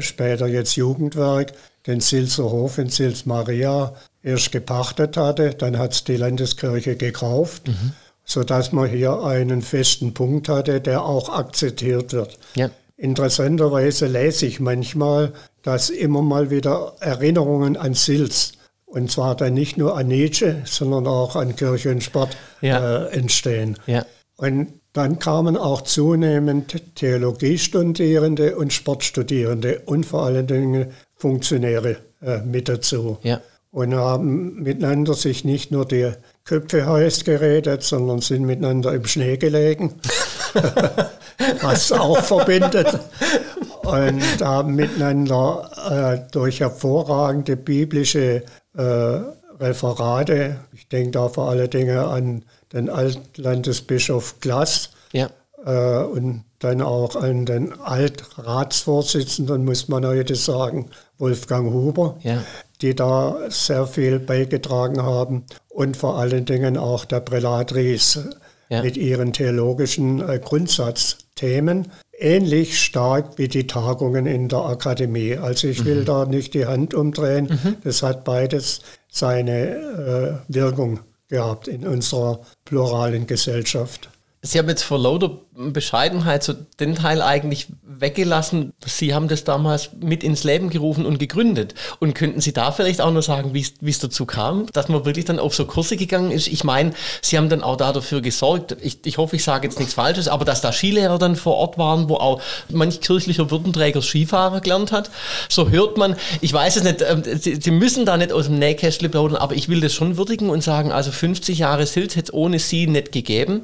später 0.00 0.46
jetzt 0.48 0.74
Jugendwerk, 0.74 1.52
den 1.86 2.00
Silzer 2.00 2.50
Hof 2.50 2.78
in 2.78 2.88
Sils 2.88 3.26
Maria 3.26 3.94
erst 4.24 4.50
gepachtet 4.50 5.16
hatte. 5.16 5.50
Dann 5.50 5.78
hat 5.78 5.92
es 5.92 6.02
die 6.02 6.16
Landeskirche 6.16 6.96
gekauft, 6.96 7.68
mhm. 7.68 7.92
sodass 8.24 8.72
man 8.72 8.88
hier 8.88 9.22
einen 9.22 9.62
festen 9.62 10.14
Punkt 10.14 10.48
hatte, 10.48 10.80
der 10.80 11.04
auch 11.04 11.28
akzeptiert 11.28 12.12
wird. 12.12 12.38
Ja. 12.56 12.70
Interessanterweise 12.96 14.06
lese 14.06 14.46
ich 14.46 14.60
manchmal, 14.60 15.32
dass 15.62 15.90
immer 15.90 16.22
mal 16.22 16.50
wieder 16.50 16.94
Erinnerungen 17.00 17.76
an 17.76 17.94
Sils, 17.94 18.52
und 18.86 19.10
zwar 19.10 19.34
dann 19.34 19.54
nicht 19.54 19.76
nur 19.76 19.96
an 19.96 20.08
Nietzsche, 20.08 20.62
sondern 20.64 21.06
auch 21.06 21.34
an 21.36 21.56
Kirche 21.56 21.90
und 21.90 22.02
Sport 22.02 22.36
ja. 22.60 23.06
äh, 23.06 23.10
entstehen. 23.10 23.76
Ja. 23.86 24.06
Und 24.36 24.80
dann 24.92 25.18
kamen 25.18 25.56
auch 25.56 25.82
zunehmend 25.82 26.94
Theologiestudierende 26.94 28.56
und 28.56 28.72
Sportstudierende 28.72 29.82
und 29.86 30.06
vor 30.06 30.24
allen 30.24 30.46
Dingen 30.46 30.92
Funktionäre 31.16 31.96
äh, 32.22 32.38
mit 32.42 32.68
dazu. 32.68 33.18
Ja. 33.22 33.40
Und 33.74 33.92
haben 33.92 34.62
miteinander 34.62 35.14
sich 35.14 35.44
nicht 35.44 35.72
nur 35.72 35.84
die 35.84 36.12
Köpfe 36.44 36.86
heiß 36.86 37.24
geredet, 37.24 37.82
sondern 37.82 38.20
sind 38.20 38.44
miteinander 38.44 38.94
im 38.94 39.04
Schnee 39.04 39.36
gelegen, 39.36 39.94
was 41.60 41.90
auch 41.90 42.20
verbindet. 42.20 43.00
Und 43.82 44.22
haben 44.40 44.76
miteinander 44.76 45.70
äh, 45.90 46.30
durch 46.30 46.60
hervorragende 46.60 47.56
biblische 47.56 48.44
äh, 48.76 49.20
Referate, 49.60 50.60
ich 50.72 50.86
denke 50.86 51.10
da 51.10 51.28
vor 51.28 51.50
allen 51.50 51.68
Dingen 51.68 51.98
an 51.98 52.44
den 52.72 52.88
Altlandesbischof 52.88 54.38
Glass 54.38 54.90
ja. 55.12 55.30
äh, 55.66 56.04
und 56.04 56.44
dann 56.60 56.80
auch 56.80 57.16
an 57.16 57.44
den 57.44 57.72
Altratsvorsitzenden, 57.80 59.64
muss 59.64 59.88
man 59.88 60.06
heute 60.06 60.36
sagen, 60.36 60.90
Wolfgang 61.18 61.72
Huber, 61.72 62.16
ja. 62.22 62.42
Die 62.84 62.94
da 62.94 63.38
sehr 63.48 63.86
viel 63.86 64.18
beigetragen 64.18 65.02
haben 65.02 65.44
und 65.70 65.96
vor 65.96 66.18
allen 66.18 66.44
Dingen 66.44 66.76
auch 66.76 67.06
der 67.06 67.20
Prälat 67.20 67.74
Ries 67.74 68.20
ja. 68.68 68.82
mit 68.82 68.98
ihren 68.98 69.32
theologischen 69.32 70.20
äh, 70.20 70.38
Grundsatzthemen, 70.38 71.88
ähnlich 72.18 72.78
stark 72.78 73.38
wie 73.38 73.48
die 73.48 73.66
Tagungen 73.66 74.26
in 74.26 74.50
der 74.50 74.66
Akademie. 74.66 75.38
Also 75.38 75.66
ich 75.66 75.86
will 75.86 76.02
mhm. 76.02 76.04
da 76.04 76.24
nicht 76.26 76.52
die 76.52 76.66
Hand 76.66 76.92
umdrehen, 76.92 77.48
mhm. 77.50 77.76
das 77.84 78.02
hat 78.02 78.22
beides 78.22 78.82
seine 79.10 80.42
äh, 80.48 80.54
Wirkung 80.54 81.00
gehabt 81.28 81.66
in 81.66 81.86
unserer 81.86 82.40
pluralen 82.66 83.26
Gesellschaft. 83.26 84.10
Sie 84.42 84.58
haben 84.58 84.68
jetzt 84.68 84.82
vor 84.82 84.98
lauter 84.98 85.40
Bescheidenheit 85.56 86.42
so 86.42 86.52
den 86.80 86.96
Teil 86.96 87.22
eigentlich 87.22 87.68
weggelassen. 87.82 88.72
Sie 88.84 89.14
haben 89.14 89.28
das 89.28 89.44
damals 89.44 89.90
mit 90.00 90.24
ins 90.24 90.42
Leben 90.42 90.68
gerufen 90.68 91.06
und 91.06 91.18
gegründet. 91.18 91.74
Und 92.00 92.14
könnten 92.14 92.40
Sie 92.40 92.52
da 92.52 92.72
vielleicht 92.72 93.00
auch 93.00 93.12
noch 93.12 93.22
sagen, 93.22 93.54
wie 93.54 93.90
es 93.90 93.98
dazu 94.00 94.26
kam, 94.26 94.66
dass 94.72 94.88
man 94.88 95.04
wirklich 95.04 95.26
dann 95.26 95.38
auf 95.38 95.54
so 95.54 95.64
Kurse 95.64 95.96
gegangen 95.96 96.32
ist? 96.32 96.48
Ich 96.48 96.64
meine, 96.64 96.92
Sie 97.22 97.36
haben 97.36 97.48
dann 97.48 97.62
auch 97.62 97.76
da 97.76 97.92
dafür 97.92 98.20
gesorgt, 98.20 98.76
ich, 98.82 98.98
ich 99.06 99.16
hoffe, 99.18 99.36
ich 99.36 99.44
sage 99.44 99.68
jetzt 99.68 99.78
nichts 99.78 99.94
Falsches, 99.94 100.26
aber 100.26 100.44
dass 100.44 100.60
da 100.60 100.72
Skilehrer 100.72 101.18
dann 101.18 101.36
vor 101.36 101.54
Ort 101.54 101.78
waren, 101.78 102.08
wo 102.08 102.16
auch 102.16 102.42
manch 102.68 103.00
kirchlicher 103.00 103.50
Würdenträger 103.50 104.02
Skifahrer 104.02 104.60
gelernt 104.60 104.90
hat. 104.90 105.10
So 105.48 105.70
hört 105.70 105.96
man, 105.98 106.16
ich 106.40 106.52
weiß 106.52 106.76
es 106.76 106.82
nicht, 106.82 107.00
ähm, 107.00 107.22
Sie, 107.40 107.60
Sie 107.60 107.70
müssen 107.70 108.06
da 108.06 108.16
nicht 108.16 108.32
aus 108.32 108.46
dem 108.46 108.58
Nähkästchen 108.58 109.10
plaudern, 109.10 109.36
aber 109.36 109.54
ich 109.54 109.68
will 109.68 109.80
das 109.80 109.92
schon 109.92 110.16
würdigen 110.16 110.50
und 110.50 110.64
sagen, 110.64 110.90
also 110.90 111.12
50 111.12 111.58
Jahre 111.58 111.86
Silt 111.86 112.16
hätte 112.16 112.32
es 112.32 112.34
ohne 112.34 112.58
Sie 112.58 112.88
nicht 112.88 113.12
gegeben. 113.12 113.62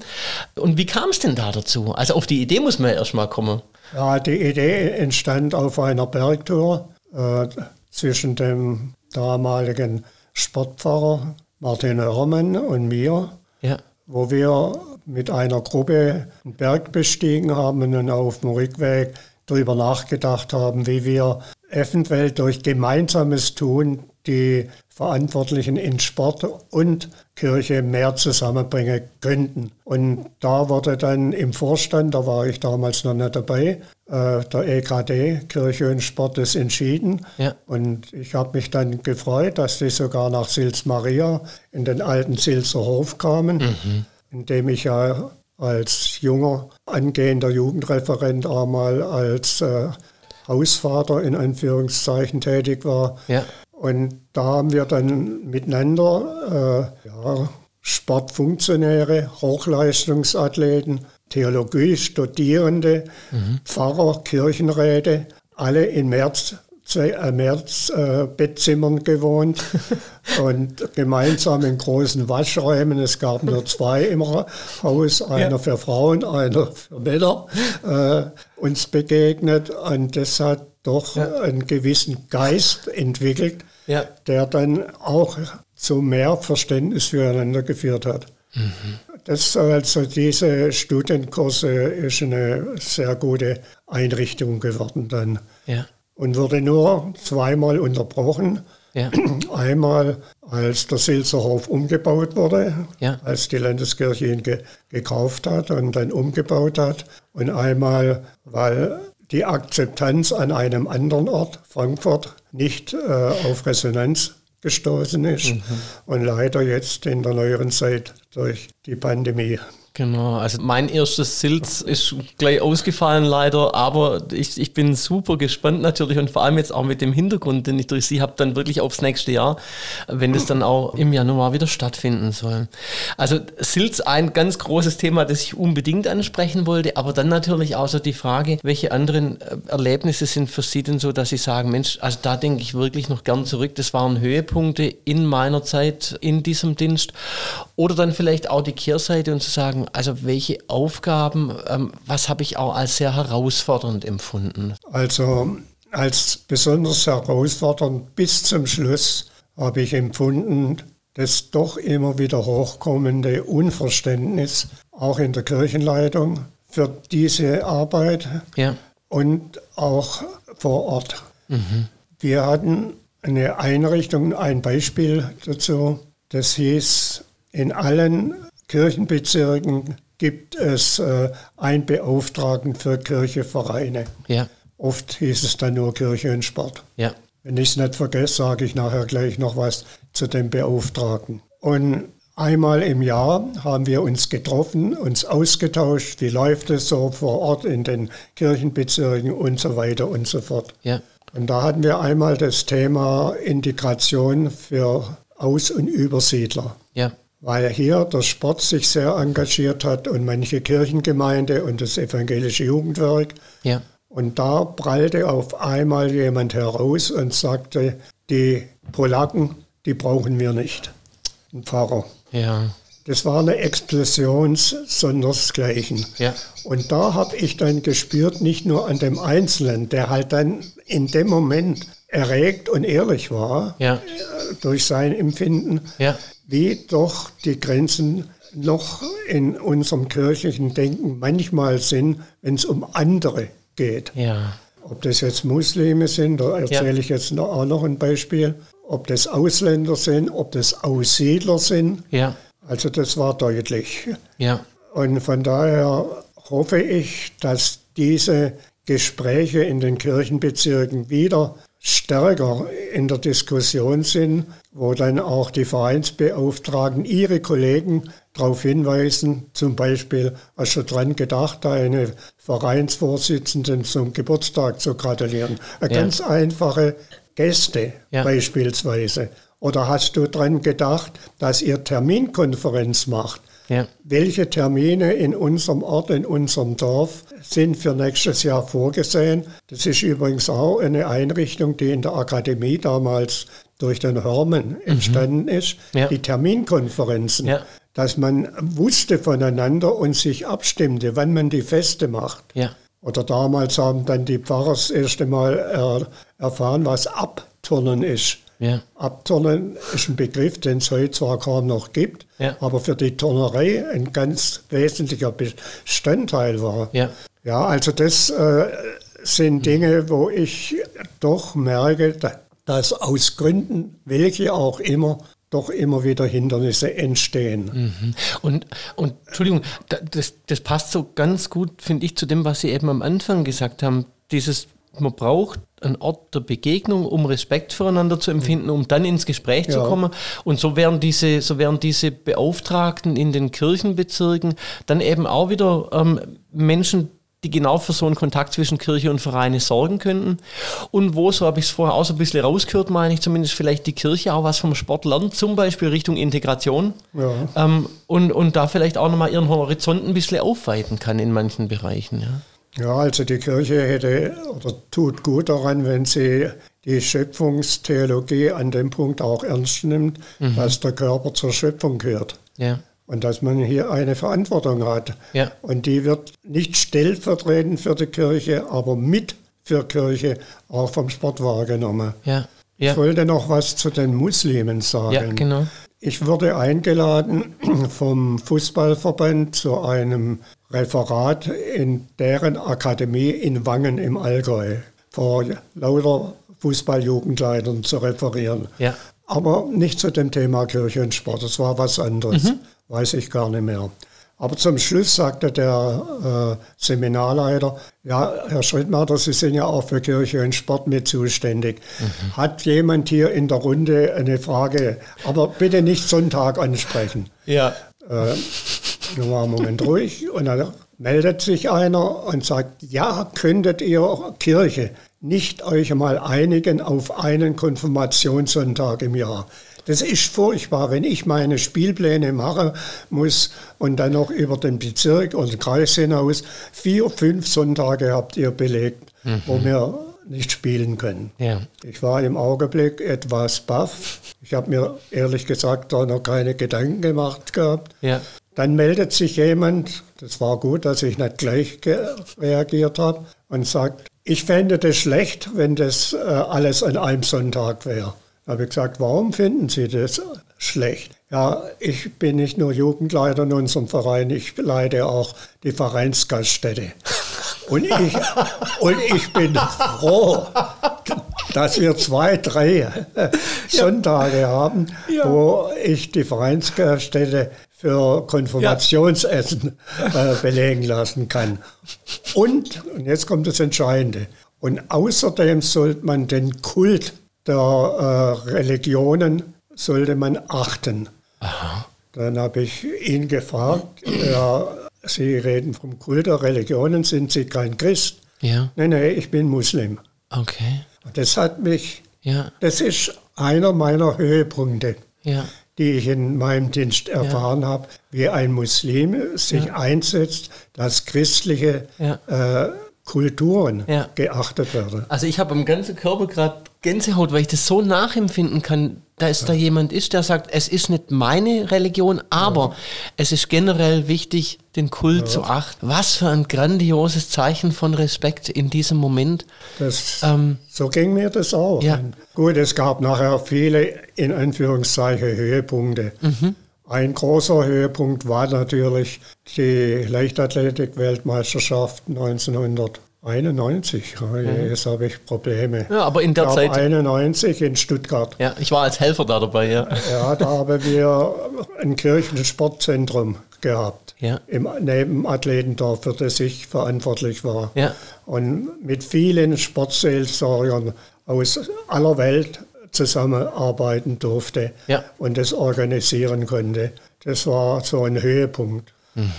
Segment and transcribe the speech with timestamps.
[0.55, 1.80] Und wie kam es denn da dazu?
[1.85, 1.95] Dazu?
[1.95, 3.63] Also auf die Idee muss man ja erstmal kommen.
[3.95, 7.49] Ja, die Idee entstand auf einer Bergtour äh,
[7.91, 13.79] zwischen dem damaligen Sportpfarrer Martin Hörmann und mir, ja.
[14.07, 19.15] wo wir mit einer Gruppe einen Berg bestiegen haben und dann auf dem Rückweg
[19.47, 21.41] darüber nachgedacht haben, wie wir
[21.71, 27.09] eventuell durch gemeinsames Tun die Verantwortlichen in Sport und
[27.41, 29.73] Kirche mehr zusammenbringen könnten.
[29.85, 34.69] Und da wurde dann im Vorstand, da war ich damals noch nicht dabei, äh, der
[34.69, 37.25] EKD, Kirche und Sport, ist entschieden.
[37.39, 37.55] Ja.
[37.67, 41.41] Und ich habe mich dann gefreut, dass die sogar nach Sils Maria
[41.73, 44.05] in den alten Silser Hof kamen, mhm.
[44.31, 49.89] in dem ich ja als junger, angehender Jugendreferent einmal als äh,
[50.47, 53.17] Hausvater in Anführungszeichen tätig war.
[53.29, 53.45] Ja.
[53.81, 57.49] Und da haben wir dann miteinander äh, ja,
[57.81, 63.61] Sportfunktionäre, Hochleistungsathleten, Theologie, Studierende, mhm.
[63.65, 66.57] Pfarrer, Kirchenräte, alle in März,
[66.95, 69.65] äh, März äh, Bettzimmern gewohnt
[70.43, 72.99] und gemeinsam in großen Waschräumen.
[72.99, 74.23] Es gab nur zwei im
[74.83, 75.59] Haus, einer ja.
[75.59, 77.47] für Frauen, einer für Männer,
[77.83, 79.71] äh, uns begegnet.
[79.71, 81.41] Und das hat doch ja.
[81.41, 84.05] einen gewissen Geist entwickelt, ja.
[84.27, 85.39] der dann auch
[85.75, 88.27] zu mehr Verständnis füreinander geführt hat.
[88.55, 88.99] Mhm.
[89.25, 95.39] Das also diese Studienkurse ist eine sehr gute Einrichtung geworden dann.
[95.67, 95.87] Ja.
[96.15, 98.61] Und wurde nur zweimal unterbrochen.
[98.93, 99.11] Ja.
[99.55, 103.21] Einmal, als der Silserhof umgebaut wurde, ja.
[103.25, 107.05] als die Landeskirche ihn ge gekauft hat und dann umgebaut hat.
[107.33, 115.25] Und einmal, weil die Akzeptanz an einem anderen Ort, Frankfurt, nicht äh, auf Resonanz gestoßen
[115.25, 115.63] ist mhm.
[116.07, 119.59] und leider jetzt in der neueren Zeit durch die Pandemie.
[119.95, 125.83] Genau, also mein erstes Silz ist gleich ausgefallen leider, aber ich, ich bin super gespannt
[125.83, 128.55] natürlich und vor allem jetzt auch mit dem Hintergrund, den ich durch Sie habe, dann
[128.55, 129.57] wirklich aufs nächste Jahr,
[130.07, 132.69] wenn das dann auch im Januar wieder stattfinden soll.
[133.17, 137.89] Also Silz ein ganz großes Thema, das ich unbedingt ansprechen wollte, aber dann natürlich auch
[137.89, 141.69] so die Frage, welche anderen äh, Erlebnisse sind für Sie denn so, dass Sie sagen,
[141.69, 146.17] Mensch, also da denke ich wirklich noch gern zurück, das waren Höhepunkte in meiner Zeit
[146.21, 147.13] in diesem Dienst
[147.75, 152.43] oder dann vielleicht auch die Kehrseite und zu sagen, also welche Aufgaben, ähm, was habe
[152.43, 154.75] ich auch als sehr herausfordernd empfunden?
[154.91, 155.57] Also
[155.91, 159.27] als besonders herausfordernd bis zum Schluss
[159.57, 160.79] habe ich empfunden,
[161.15, 168.77] das doch immer wieder hochkommende Unverständnis, auch in der Kirchenleitung, für diese Arbeit Ja.
[169.09, 170.23] und auch
[170.57, 171.23] vor Ort.
[171.49, 171.89] Mhm.
[172.21, 178.35] Wir hatten eine Einrichtung, ein Beispiel dazu, das hieß, in allen
[178.71, 184.05] Kirchenbezirken gibt es äh, einen Beauftragten für Kirchevereine.
[184.29, 184.47] Ja.
[184.79, 186.85] Oft hieß es dann nur Kirche und Sport.
[186.97, 187.13] Ja.
[187.43, 191.43] Wenn ich es nicht vergesse, sage ich nachher gleich noch was zu dem Beauftragten.
[191.59, 192.05] Und
[192.37, 197.65] einmal im Jahr haben wir uns getroffen, uns ausgetauscht, wie läuft es so vor Ort
[197.65, 200.75] in den Kirchenbezirken und so weiter und so fort.
[200.83, 201.03] Ja.
[201.33, 206.77] Und da hatten wir einmal das Thema Integration für Aus- und Übersiedler.
[206.95, 207.11] Ja.
[207.41, 213.35] Weil hier der Sport sich sehr engagiert hat und manche Kirchengemeinde und das evangelische Jugendwerk.
[213.63, 213.83] Ja.
[214.09, 217.97] Und da prallte auf einmal jemand heraus und sagte,
[218.29, 219.55] die Polacken,
[219.87, 220.93] die brauchen wir nicht.
[221.53, 222.05] Ein Pfarrer.
[222.33, 222.75] Ja.
[223.07, 226.05] Das war eine Explosion sondersgleichen.
[226.19, 226.35] Ja.
[226.65, 231.07] Und da habe ich dann gespürt, nicht nur an dem Einzelnen, der halt dann in
[231.07, 233.95] dem Moment erregt und ehrlich war Ja.
[233.97, 233.99] äh,
[234.61, 236.19] durch sein Empfinden, Ja.
[236.47, 243.49] wie doch die Grenzen noch in unserem kirchlichen Denken manchmal sind, wenn es um andere
[243.77, 244.11] geht.
[244.15, 244.55] Ja.
[244.83, 248.57] Ob das jetzt Muslime sind, da erzähle ich jetzt noch, auch noch ein Beispiel,
[248.89, 252.03] ob das Ausländer sind, ob das Aussiedler sind.
[252.67, 254.09] Also das war deutlich.
[254.95, 256.07] Und von daher
[256.49, 258.55] hoffe ich, dass diese
[258.87, 267.07] Gespräche in den Kirchenbezirken wieder stärker in der Diskussion sind, wo dann auch die Vereinsbeauftragten
[267.07, 274.95] ihre Kollegen darauf hinweisen, zum Beispiel, hast du dran gedacht, deine Vereinsvorsitzenden zum Geburtstag zu
[274.95, 275.59] gratulieren.
[275.81, 276.01] Eine Ja.
[276.03, 276.97] ganz einfache
[277.35, 278.25] Geste Ja.
[278.25, 279.31] beispielsweise.
[279.59, 283.41] Oder hast du dran gedacht, dass ihr Terminkonferenz macht?
[283.71, 283.87] Ja.
[284.03, 289.45] Welche Termine in unserem Ort, in unserem Dorf sind für nächstes Jahr vorgesehen?
[289.69, 293.47] Das ist übrigens auch eine Einrichtung, die in der Akademie damals
[293.79, 295.77] durch den Hörmann entstanden ist.
[295.95, 296.09] Ja.
[296.09, 297.61] Die Terminkonferenzen, Ja.
[297.95, 302.43] dass man wusste voneinander und sich abstimmte, wann man die Feste macht.
[303.03, 306.09] Oder damals haben dann die Pfarrer das erste Mal er,
[306.39, 308.39] erfahren, was Abturnen ist.
[308.61, 308.83] Ja.
[308.95, 312.57] Abturnen ist ein Begriff, den es heute zwar kaum noch gibt, Ja.
[312.61, 316.89] aber für die Turnerei ein ganz wesentlicher Bestandteil war.
[316.93, 317.11] Ja.
[317.43, 318.67] Ja, also das äh,
[319.23, 320.77] sind Dinge, wo ich
[321.21, 327.71] doch merke, da- dass aus Gründen, welche auch immer, doch immer wieder Hindernisse entstehen.
[327.73, 328.15] Mhm.
[328.43, 332.61] Und, und Entschuldigung, da- das, das passt so ganz gut, finde ich, zu dem, was
[332.61, 334.05] Sie eben am Anfang gesagt haben.
[334.31, 339.27] Dieses, man braucht einen Ort der Begegnung, um Respekt füreinander zu empfinden, um dann ins
[339.27, 339.85] Gespräch zu Ja.
[339.85, 340.11] kommen.
[340.45, 344.55] Und so werden diese, so werden diese Beauftragten in den Kirchenbezirken
[344.87, 346.21] dann eben auch wieder ähm,
[346.53, 347.11] Menschen,
[347.43, 350.37] die genau für so einen Kontakt zwischen Kirche und Vereine sorgen könnten.
[350.91, 353.55] Und wo, so habe ich es vorher auch so ein bisschen rausgehört, meine ich zumindest,
[353.55, 356.93] vielleicht die Kirche auch was vom Sport lernt, zum Beispiel Richtung Integration.
[357.15, 357.33] Ja.
[357.57, 361.69] Ähm, und, und da vielleicht auch nochmal ihren Horizont ein bisschen aufweiten kann in manchen
[361.69, 362.21] Bereichen.
[362.21, 362.43] Ja.
[362.79, 366.49] Ja, also die Kirche hätte oder tut gut daran, wenn sie
[366.85, 370.19] die Schöpfungstheologie an dem Punkt auch ernst nimmt,
[370.57, 372.39] dass der Körper zur Schöpfung gehört.
[372.57, 372.79] Ja.
[373.07, 375.15] Und dass man hier eine Verantwortung hat.
[375.33, 375.51] Ja.
[375.63, 381.43] Und die wird nicht stellvertretend für die Kirche, aber mit für Kirche auch vom Sport
[381.43, 382.15] wahrgenommen.
[382.25, 382.47] Ja.
[382.77, 385.37] Ich wollte noch was zu den Muslimen sagen.
[385.37, 385.67] genau.
[385.99, 387.55] Ich wurde eingeladen
[387.91, 390.39] vom Fußballverband zu einem
[390.71, 394.77] Referat in deren Akademie in Wangen im Allgäu
[395.11, 395.45] vor
[395.75, 398.69] lauter Fußballjugendleitern zu referieren.
[398.79, 398.95] Ja.
[399.27, 402.59] Aber nicht zu dem Thema Kirche und Sport, das war was anderes, Mhm.
[402.89, 403.91] weiß ich gar nicht mehr.
[404.39, 410.01] Aber zum Schluss sagte der äh, Seminarleiter, ja, Herr Schrittmacher, Sie sind ja auch für
[410.01, 411.81] Kirche und Sport mit zuständig.
[411.99, 412.37] Mhm.
[412.39, 414.97] Hat jemand hier in der Runde eine Frage?
[415.25, 417.29] Aber bitte nicht Sonntag ansprechen.
[417.45, 417.75] Ja.
[418.09, 418.35] Äh,
[419.17, 424.35] nur mal einen Moment ruhig und dann meldet sich einer und sagt, ja, könntet ihr
[424.39, 424.91] Kirche
[425.21, 429.47] nicht euch mal einigen auf einen Konfirmationssonntag im Jahr?
[429.87, 432.73] Das ist furchtbar, wenn ich meine Spielpläne machen
[433.09, 436.43] muss und dann noch über den Bezirk oder den Kreis hinaus
[436.73, 439.13] vier, fünf Sonntage habt ihr belegt,
[439.47, 439.99] wo wir
[440.29, 441.33] nicht spielen können.
[441.39, 441.63] Ja.
[441.83, 444.21] Ich war im Augenblick etwas baff.
[444.43, 447.95] Ich habe mir ehrlich gesagt da noch keine Gedanken gemacht gehabt.
[448.01, 448.21] Ja.
[448.55, 451.79] Dann meldet sich jemand, das war gut, dass ich nicht gleich
[452.39, 457.85] reagiert habe, und sagt, ich fände das schlecht, wenn das äh, alles an einem Sonntag
[457.85, 458.15] wäre.
[458.47, 460.23] Da habe ich gesagt, warum finden Sie das
[460.57, 461.13] schlecht?
[461.31, 466.93] Ja, ich bin nicht nur Jugendleiter in unserem Verein, ich leite auch die Vereinsgaststätte.
[467.69, 468.17] Und ich,
[468.81, 470.47] und ich bin froh,
[471.53, 473.07] dass wir zwei, drei
[473.69, 475.31] Sonntage haben, ja.
[475.31, 480.33] wo ich die Vereinsgaststätte für Konfirmationsessen ja.
[480.33, 481.59] äh, belegen lassen kann.
[482.35, 484.27] Und, und jetzt kommt das Entscheidende,
[484.61, 487.15] und außerdem sollte man den Kult
[487.47, 491.09] der äh, Religionen sollte man achten.
[491.41, 491.87] Aha.
[492.13, 494.69] Dann habe ich ihn gefragt, ja,
[495.03, 498.17] Sie reden vom Kult der Religionen, sind Sie kein Christ?
[498.43, 498.71] Ja.
[498.77, 499.99] Nein, nein, ich bin Muslim.
[500.29, 500.83] Okay.
[501.15, 502.53] Das hat mich, ja.
[502.61, 505.45] das ist einer meiner Höhepunkte, ja.
[505.81, 507.69] Die ich in meinem Dienst erfahren ja.
[507.69, 509.77] habe, wie ein Muslim sich ja.
[509.77, 512.67] einsetzt, dass christliche äh,
[513.07, 515.07] Kulturen geachtet werden.
[515.09, 519.45] Also ich habe am ganzen Körper gerade Gänsehaut, weil ich das so nachempfinden kann, dass
[519.45, 522.77] da jemand ist, der sagt, es ist nicht meine Religion, aber ja.
[523.17, 525.27] es ist generell wichtig, den Kult ja.
[525.27, 525.89] zu achten.
[525.89, 529.45] Was für ein grandioses Zeichen von Respekt in diesem Moment.
[529.79, 531.83] Das, ähm, so ging mir das auch.
[531.83, 532.01] Ja.
[532.35, 536.13] Gut, es gab nachher viele, in Anführungszeichen, Höhepunkte.
[536.21, 536.55] Mhm.
[536.89, 539.21] Ein großer Höhepunkt war natürlich
[539.57, 543.01] die Leichtathletik-Weltmeisterschaft 1900.
[543.23, 544.15] 91,
[544.71, 545.87] jetzt habe ich Probleme.
[545.91, 546.71] Ja, aber in der ich Zeit.
[546.71, 548.35] 91 in Stuttgart.
[548.39, 549.89] Ja, ich war als Helfer da dabei, ja.
[550.11, 551.35] Ja, da haben wir
[551.83, 554.15] ein Kirchensportzentrum gehabt.
[554.21, 554.41] Ja.
[554.47, 557.73] Im Nebenathletendorf, für das ich verantwortlich war.
[557.75, 557.95] Ja.
[558.25, 560.95] Und mit vielen Sportseelsorgern
[561.27, 562.61] aus aller Welt
[562.93, 565.05] zusammenarbeiten durfte ja.
[565.19, 566.93] und das organisieren konnte.
[567.25, 568.93] Das war so ein Höhepunkt.
[569.15, 569.31] Mhm.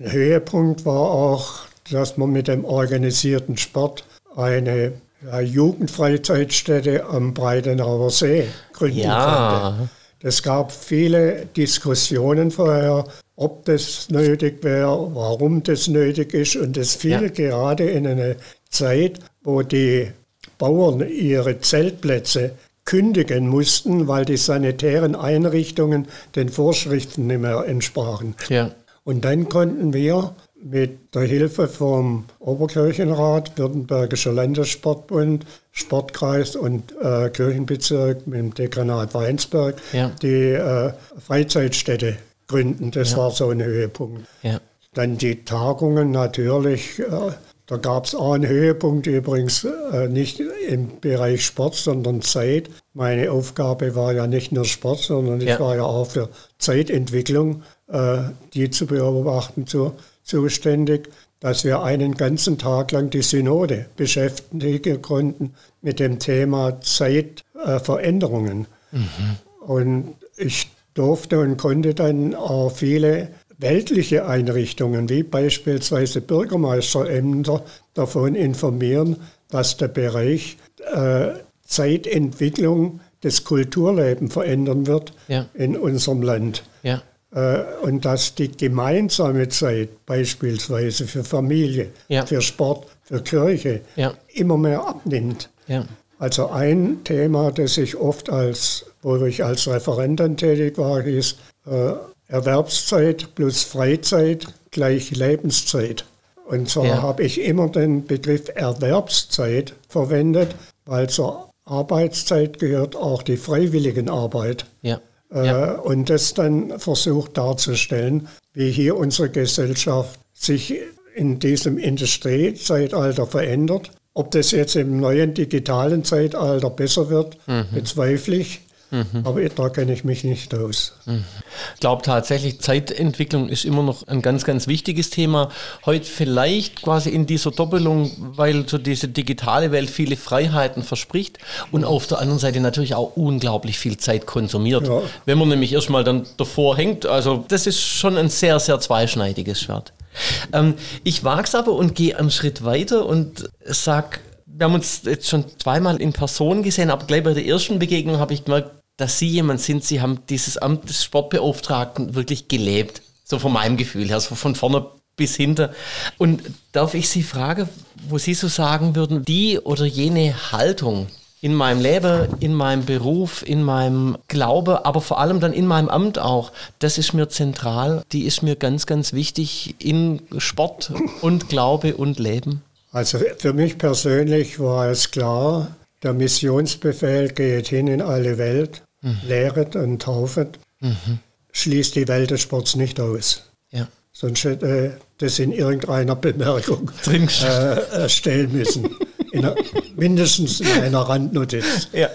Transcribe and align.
Ein 0.00 0.12
Höhepunkt 0.12 0.84
war 0.84 1.10
auch 1.10 1.66
dass 1.90 2.16
man 2.16 2.30
mit 2.30 2.48
dem 2.48 2.64
organisierten 2.64 3.56
Sport 3.56 4.04
eine 4.34 4.92
ja, 5.24 5.40
Jugendfreizeitstätte 5.40 7.06
am 7.06 7.34
Breitenauer 7.34 8.10
See 8.10 8.46
gründen 8.72 8.98
ja. 8.98 9.76
konnte. 9.76 9.90
Es 10.20 10.42
gab 10.42 10.72
viele 10.72 11.46
Diskussionen 11.56 12.50
vorher, 12.50 13.04
ob 13.36 13.64
das 13.66 14.08
nötig 14.10 14.64
wäre, 14.64 15.14
warum 15.14 15.62
das 15.62 15.88
nötig 15.88 16.34
ist. 16.34 16.56
Und 16.56 16.76
es 16.76 16.94
fiel 16.94 17.22
ja. 17.22 17.28
gerade 17.28 17.84
in 17.84 18.06
eine 18.06 18.36
Zeit, 18.70 19.20
wo 19.42 19.62
die 19.62 20.10
Bauern 20.58 21.06
ihre 21.08 21.60
Zeltplätze 21.60 22.52
kündigen 22.86 23.48
mussten, 23.48 24.08
weil 24.08 24.24
die 24.24 24.36
sanitären 24.36 25.14
Einrichtungen 25.14 26.08
den 26.34 26.48
Vorschriften 26.48 27.26
nicht 27.26 27.40
mehr 27.40 27.64
entsprachen. 27.66 28.34
Ja. 28.48 28.70
Und 29.06 29.24
dann 29.24 29.48
konnten 29.48 29.92
wir 29.92 30.34
mit 30.60 31.14
der 31.14 31.22
Hilfe 31.22 31.68
vom 31.68 32.24
Oberkirchenrat, 32.40 33.56
Württembergischer 33.56 34.32
Landessportbund, 34.32 35.46
Sportkreis 35.70 36.56
und 36.56 36.92
äh, 37.00 37.30
Kirchenbezirk 37.30 38.26
mit 38.26 38.38
dem 38.40 38.54
Dekanat 38.54 39.14
Weinsberg 39.14 39.76
ja. 39.92 40.10
die 40.20 40.50
äh, 40.50 40.92
Freizeitstätte 41.24 42.16
gründen. 42.48 42.90
Das 42.90 43.12
ja. 43.12 43.18
war 43.18 43.30
so 43.30 43.48
ein 43.50 43.62
Höhepunkt. 43.62 44.26
Ja. 44.42 44.60
Dann 44.92 45.16
die 45.16 45.44
Tagungen 45.44 46.10
natürlich. 46.10 46.98
Äh, 46.98 47.04
da 47.66 47.76
gab 47.76 48.06
es 48.06 48.16
auch 48.16 48.32
einen 48.32 48.48
Höhepunkt 48.48 49.06
übrigens, 49.06 49.64
äh, 49.92 50.08
nicht 50.08 50.40
im 50.40 50.98
Bereich 51.00 51.44
Sport, 51.44 51.76
sondern 51.76 52.22
Zeit. 52.22 52.70
Meine 52.92 53.30
Aufgabe 53.30 53.94
war 53.94 54.12
ja 54.12 54.26
nicht 54.26 54.50
nur 54.50 54.64
Sport, 54.64 54.98
sondern 54.98 55.40
ich 55.40 55.60
war 55.60 55.76
ja 55.76 55.84
auch 55.84 56.08
für 56.08 56.28
Zeitentwicklung, 56.58 57.62
die 58.52 58.70
zu 58.70 58.86
beobachten, 58.86 59.66
zu 59.66 59.92
zuständig, 60.24 61.08
dass 61.40 61.64
wir 61.64 61.82
einen 61.82 62.14
ganzen 62.14 62.58
Tag 62.58 62.92
lang 62.92 63.10
die 63.10 63.22
Synode 63.22 63.86
beschäftigen 63.96 65.02
konnten 65.02 65.54
mit 65.82 66.00
dem 66.00 66.18
Thema 66.18 66.80
Zeitveränderungen. 66.80 68.66
Äh, 68.92 68.96
mhm. 68.96 69.36
Und 69.60 70.14
ich 70.36 70.70
durfte 70.94 71.40
und 71.40 71.56
konnte 71.58 71.94
dann 71.94 72.34
auch 72.34 72.70
viele 72.70 73.28
weltliche 73.58 74.26
Einrichtungen, 74.26 75.08
wie 75.08 75.22
beispielsweise 75.22 76.20
Bürgermeisterämter, 76.20 77.62
davon 77.94 78.34
informieren, 78.34 79.16
dass 79.48 79.76
der 79.76 79.88
Bereich 79.88 80.56
äh, 80.92 81.28
Zeitentwicklung 81.64 83.00
das 83.22 83.44
Kulturleben 83.44 84.30
verändern 84.30 84.86
wird 84.86 85.12
ja. 85.28 85.46
in 85.54 85.76
unserem 85.76 86.22
Land. 86.22 86.64
Äh, 87.36 87.64
und 87.82 88.06
dass 88.06 88.34
die 88.34 88.50
gemeinsame 88.50 89.48
Zeit 89.50 90.06
beispielsweise 90.06 91.06
für 91.06 91.22
Familie, 91.22 91.90
ja. 92.08 92.24
für 92.24 92.40
Sport, 92.40 92.86
für 93.02 93.20
Kirche 93.22 93.82
ja. 93.94 94.14
immer 94.32 94.56
mehr 94.56 94.86
abnimmt. 94.86 95.50
Ja. 95.68 95.84
Also 96.18 96.48
ein 96.48 97.04
Thema, 97.04 97.52
das 97.52 97.76
ich 97.76 97.96
oft 97.96 98.30
als, 98.30 98.86
wo 99.02 99.16
ich 99.26 99.44
als 99.44 99.68
Referent 99.68 100.18
tätig 100.38 100.78
war, 100.78 101.02
hieß 101.02 101.36
äh, 101.66 101.92
Erwerbszeit 102.28 103.34
plus 103.34 103.64
Freizeit 103.64 104.46
gleich 104.70 105.10
Lebenszeit. 105.10 106.06
Und 106.46 106.70
so 106.70 106.86
habe 106.86 107.24
ich 107.24 107.42
immer 107.42 107.68
den 107.68 108.06
Begriff 108.06 108.48
Erwerbszeit 108.54 109.74
verwendet, 109.88 110.54
weil 110.86 111.10
zur 111.10 111.50
Arbeitszeit 111.66 112.58
gehört 112.58 112.96
auch 112.96 113.22
die 113.22 113.36
Freiwilligenarbeit. 113.36 114.64
Ja. 114.80 115.00
Ja. 115.32 115.74
Äh, 115.74 115.78
und 115.78 116.10
das 116.10 116.34
dann 116.34 116.78
versucht 116.78 117.36
darzustellen, 117.36 118.28
wie 118.52 118.70
hier 118.70 118.96
unsere 118.96 119.30
Gesellschaft 119.30 120.20
sich 120.32 120.74
in 121.14 121.38
diesem 121.38 121.78
Industriezeitalter 121.78 123.26
verändert. 123.26 123.90
Ob 124.14 124.30
das 124.30 124.50
jetzt 124.50 124.76
im 124.76 125.00
neuen 125.00 125.34
digitalen 125.34 126.04
Zeitalter 126.04 126.70
besser 126.70 127.10
wird, 127.10 127.36
mhm. 127.46 127.66
bezweifle 127.74 128.36
ich. 128.36 128.60
Mhm. 128.90 129.22
Aber 129.24 129.46
da 129.48 129.68
kenne 129.68 129.92
ich 129.92 130.04
mich 130.04 130.24
nicht 130.24 130.54
aus. 130.54 130.94
Ich 131.74 131.80
glaube 131.80 132.02
tatsächlich, 132.02 132.60
Zeitentwicklung 132.60 133.48
ist 133.48 133.64
immer 133.64 133.82
noch 133.82 134.06
ein 134.06 134.22
ganz, 134.22 134.44
ganz 134.44 134.66
wichtiges 134.66 135.10
Thema. 135.10 135.50
Heute 135.84 136.04
vielleicht 136.04 136.82
quasi 136.82 137.10
in 137.10 137.26
dieser 137.26 137.50
Doppelung, 137.50 138.12
weil 138.36 138.68
so 138.68 138.78
diese 138.78 139.08
digitale 139.08 139.72
Welt 139.72 139.90
viele 139.90 140.16
Freiheiten 140.16 140.82
verspricht 140.82 141.38
und 141.72 141.84
auf 141.84 142.06
der 142.06 142.20
anderen 142.20 142.38
Seite 142.38 142.60
natürlich 142.60 142.94
auch 142.94 143.16
unglaublich 143.16 143.78
viel 143.78 143.96
Zeit 143.96 144.26
konsumiert. 144.26 144.86
Ja. 144.86 145.02
Wenn 145.24 145.38
man 145.38 145.48
nämlich 145.48 145.72
erstmal 145.72 146.04
dann 146.04 146.26
davor 146.36 146.76
hängt, 146.76 147.06
also 147.06 147.44
das 147.48 147.66
ist 147.66 147.80
schon 147.80 148.16
ein 148.16 148.28
sehr, 148.28 148.60
sehr 148.60 148.78
zweischneidiges 148.78 149.60
Schwert. 149.60 149.92
Ähm, 150.52 150.74
ich 151.04 151.24
wage 151.24 151.44
es 151.44 151.54
aber 151.54 151.72
und 151.72 151.94
gehe 151.94 152.18
einen 152.18 152.30
Schritt 152.30 152.64
weiter 152.64 153.06
und 153.06 153.50
sage, 153.64 154.18
wir 154.46 154.64
haben 154.64 154.74
uns 154.74 155.02
jetzt 155.04 155.28
schon 155.28 155.44
zweimal 155.58 156.00
in 156.00 156.12
Person 156.12 156.62
gesehen, 156.62 156.90
aber 156.90 157.06
gleich 157.06 157.22
bei 157.22 157.34
der 157.34 157.44
ersten 157.44 157.78
Begegnung 157.78 158.18
habe 158.18 158.32
ich 158.32 158.44
gemerkt, 158.44 158.70
dass 158.96 159.18
Sie 159.18 159.28
jemand 159.28 159.60
sind, 159.60 159.84
Sie 159.84 160.00
haben 160.00 160.20
dieses 160.28 160.58
Amt 160.58 160.88
des 160.88 161.04
Sportbeauftragten 161.04 162.14
wirklich 162.14 162.48
gelebt. 162.48 163.02
So 163.24 163.38
von 163.38 163.52
meinem 163.52 163.76
Gefühl 163.76 164.08
her, 164.08 164.20
so 164.20 164.34
von 164.34 164.54
vorne 164.54 164.86
bis 165.16 165.36
hinter. 165.36 165.72
Und 166.18 166.42
darf 166.72 166.94
ich 166.94 167.08
Sie 167.08 167.22
fragen, 167.22 167.68
wo 168.08 168.18
Sie 168.18 168.34
so 168.34 168.48
sagen 168.48 168.94
würden, 168.94 169.24
die 169.24 169.58
oder 169.58 169.84
jene 169.84 170.52
Haltung 170.52 171.08
in 171.40 171.54
meinem 171.54 171.80
Leben, 171.80 172.28
in 172.40 172.54
meinem 172.54 172.84
Beruf, 172.84 173.42
in 173.46 173.62
meinem 173.62 174.16
Glaube, 174.28 174.84
aber 174.86 175.00
vor 175.00 175.20
allem 175.20 175.40
dann 175.40 175.52
in 175.52 175.66
meinem 175.66 175.88
Amt 175.88 176.18
auch, 176.18 176.52
das 176.78 176.98
ist 176.98 177.12
mir 177.12 177.28
zentral, 177.28 178.02
die 178.12 178.22
ist 178.22 178.42
mir 178.42 178.56
ganz, 178.56 178.86
ganz 178.86 179.12
wichtig 179.12 179.74
in 179.78 180.22
Sport 180.38 180.92
und 181.20 181.48
Glaube 181.48 181.96
und 181.96 182.18
Leben? 182.18 182.62
Also 182.90 183.18
für 183.38 183.52
mich 183.52 183.76
persönlich 183.76 184.58
war 184.58 184.88
es 184.88 185.10
klar, 185.10 185.75
der 186.02 186.12
Missionsbefehl 186.12 187.30
geht 187.30 187.68
hin 187.68 187.88
in 187.88 188.02
alle 188.02 188.38
Welt, 188.38 188.82
mhm. 189.02 189.18
lehret 189.26 189.76
und 189.76 190.02
taufet, 190.02 190.58
mhm. 190.80 191.18
schließt 191.52 191.94
die 191.96 192.08
Welt 192.08 192.30
des 192.30 192.42
Sports 192.42 192.76
nicht 192.76 193.00
aus. 193.00 193.44
Ja. 193.70 193.88
Sonst 194.12 194.44
hätte 194.44 194.66
äh, 194.66 194.90
das 195.18 195.38
in 195.38 195.52
irgendeiner 195.52 196.16
Bemerkung 196.16 196.90
äh, 197.06 198.08
stellen 198.08 198.52
müssen. 198.52 198.96
In 199.32 199.44
einer, 199.44 199.56
mindestens 199.96 200.60
in 200.60 200.68
einer 200.68 201.00
Randnotiz. 201.00 201.88
Ja. 201.92 202.08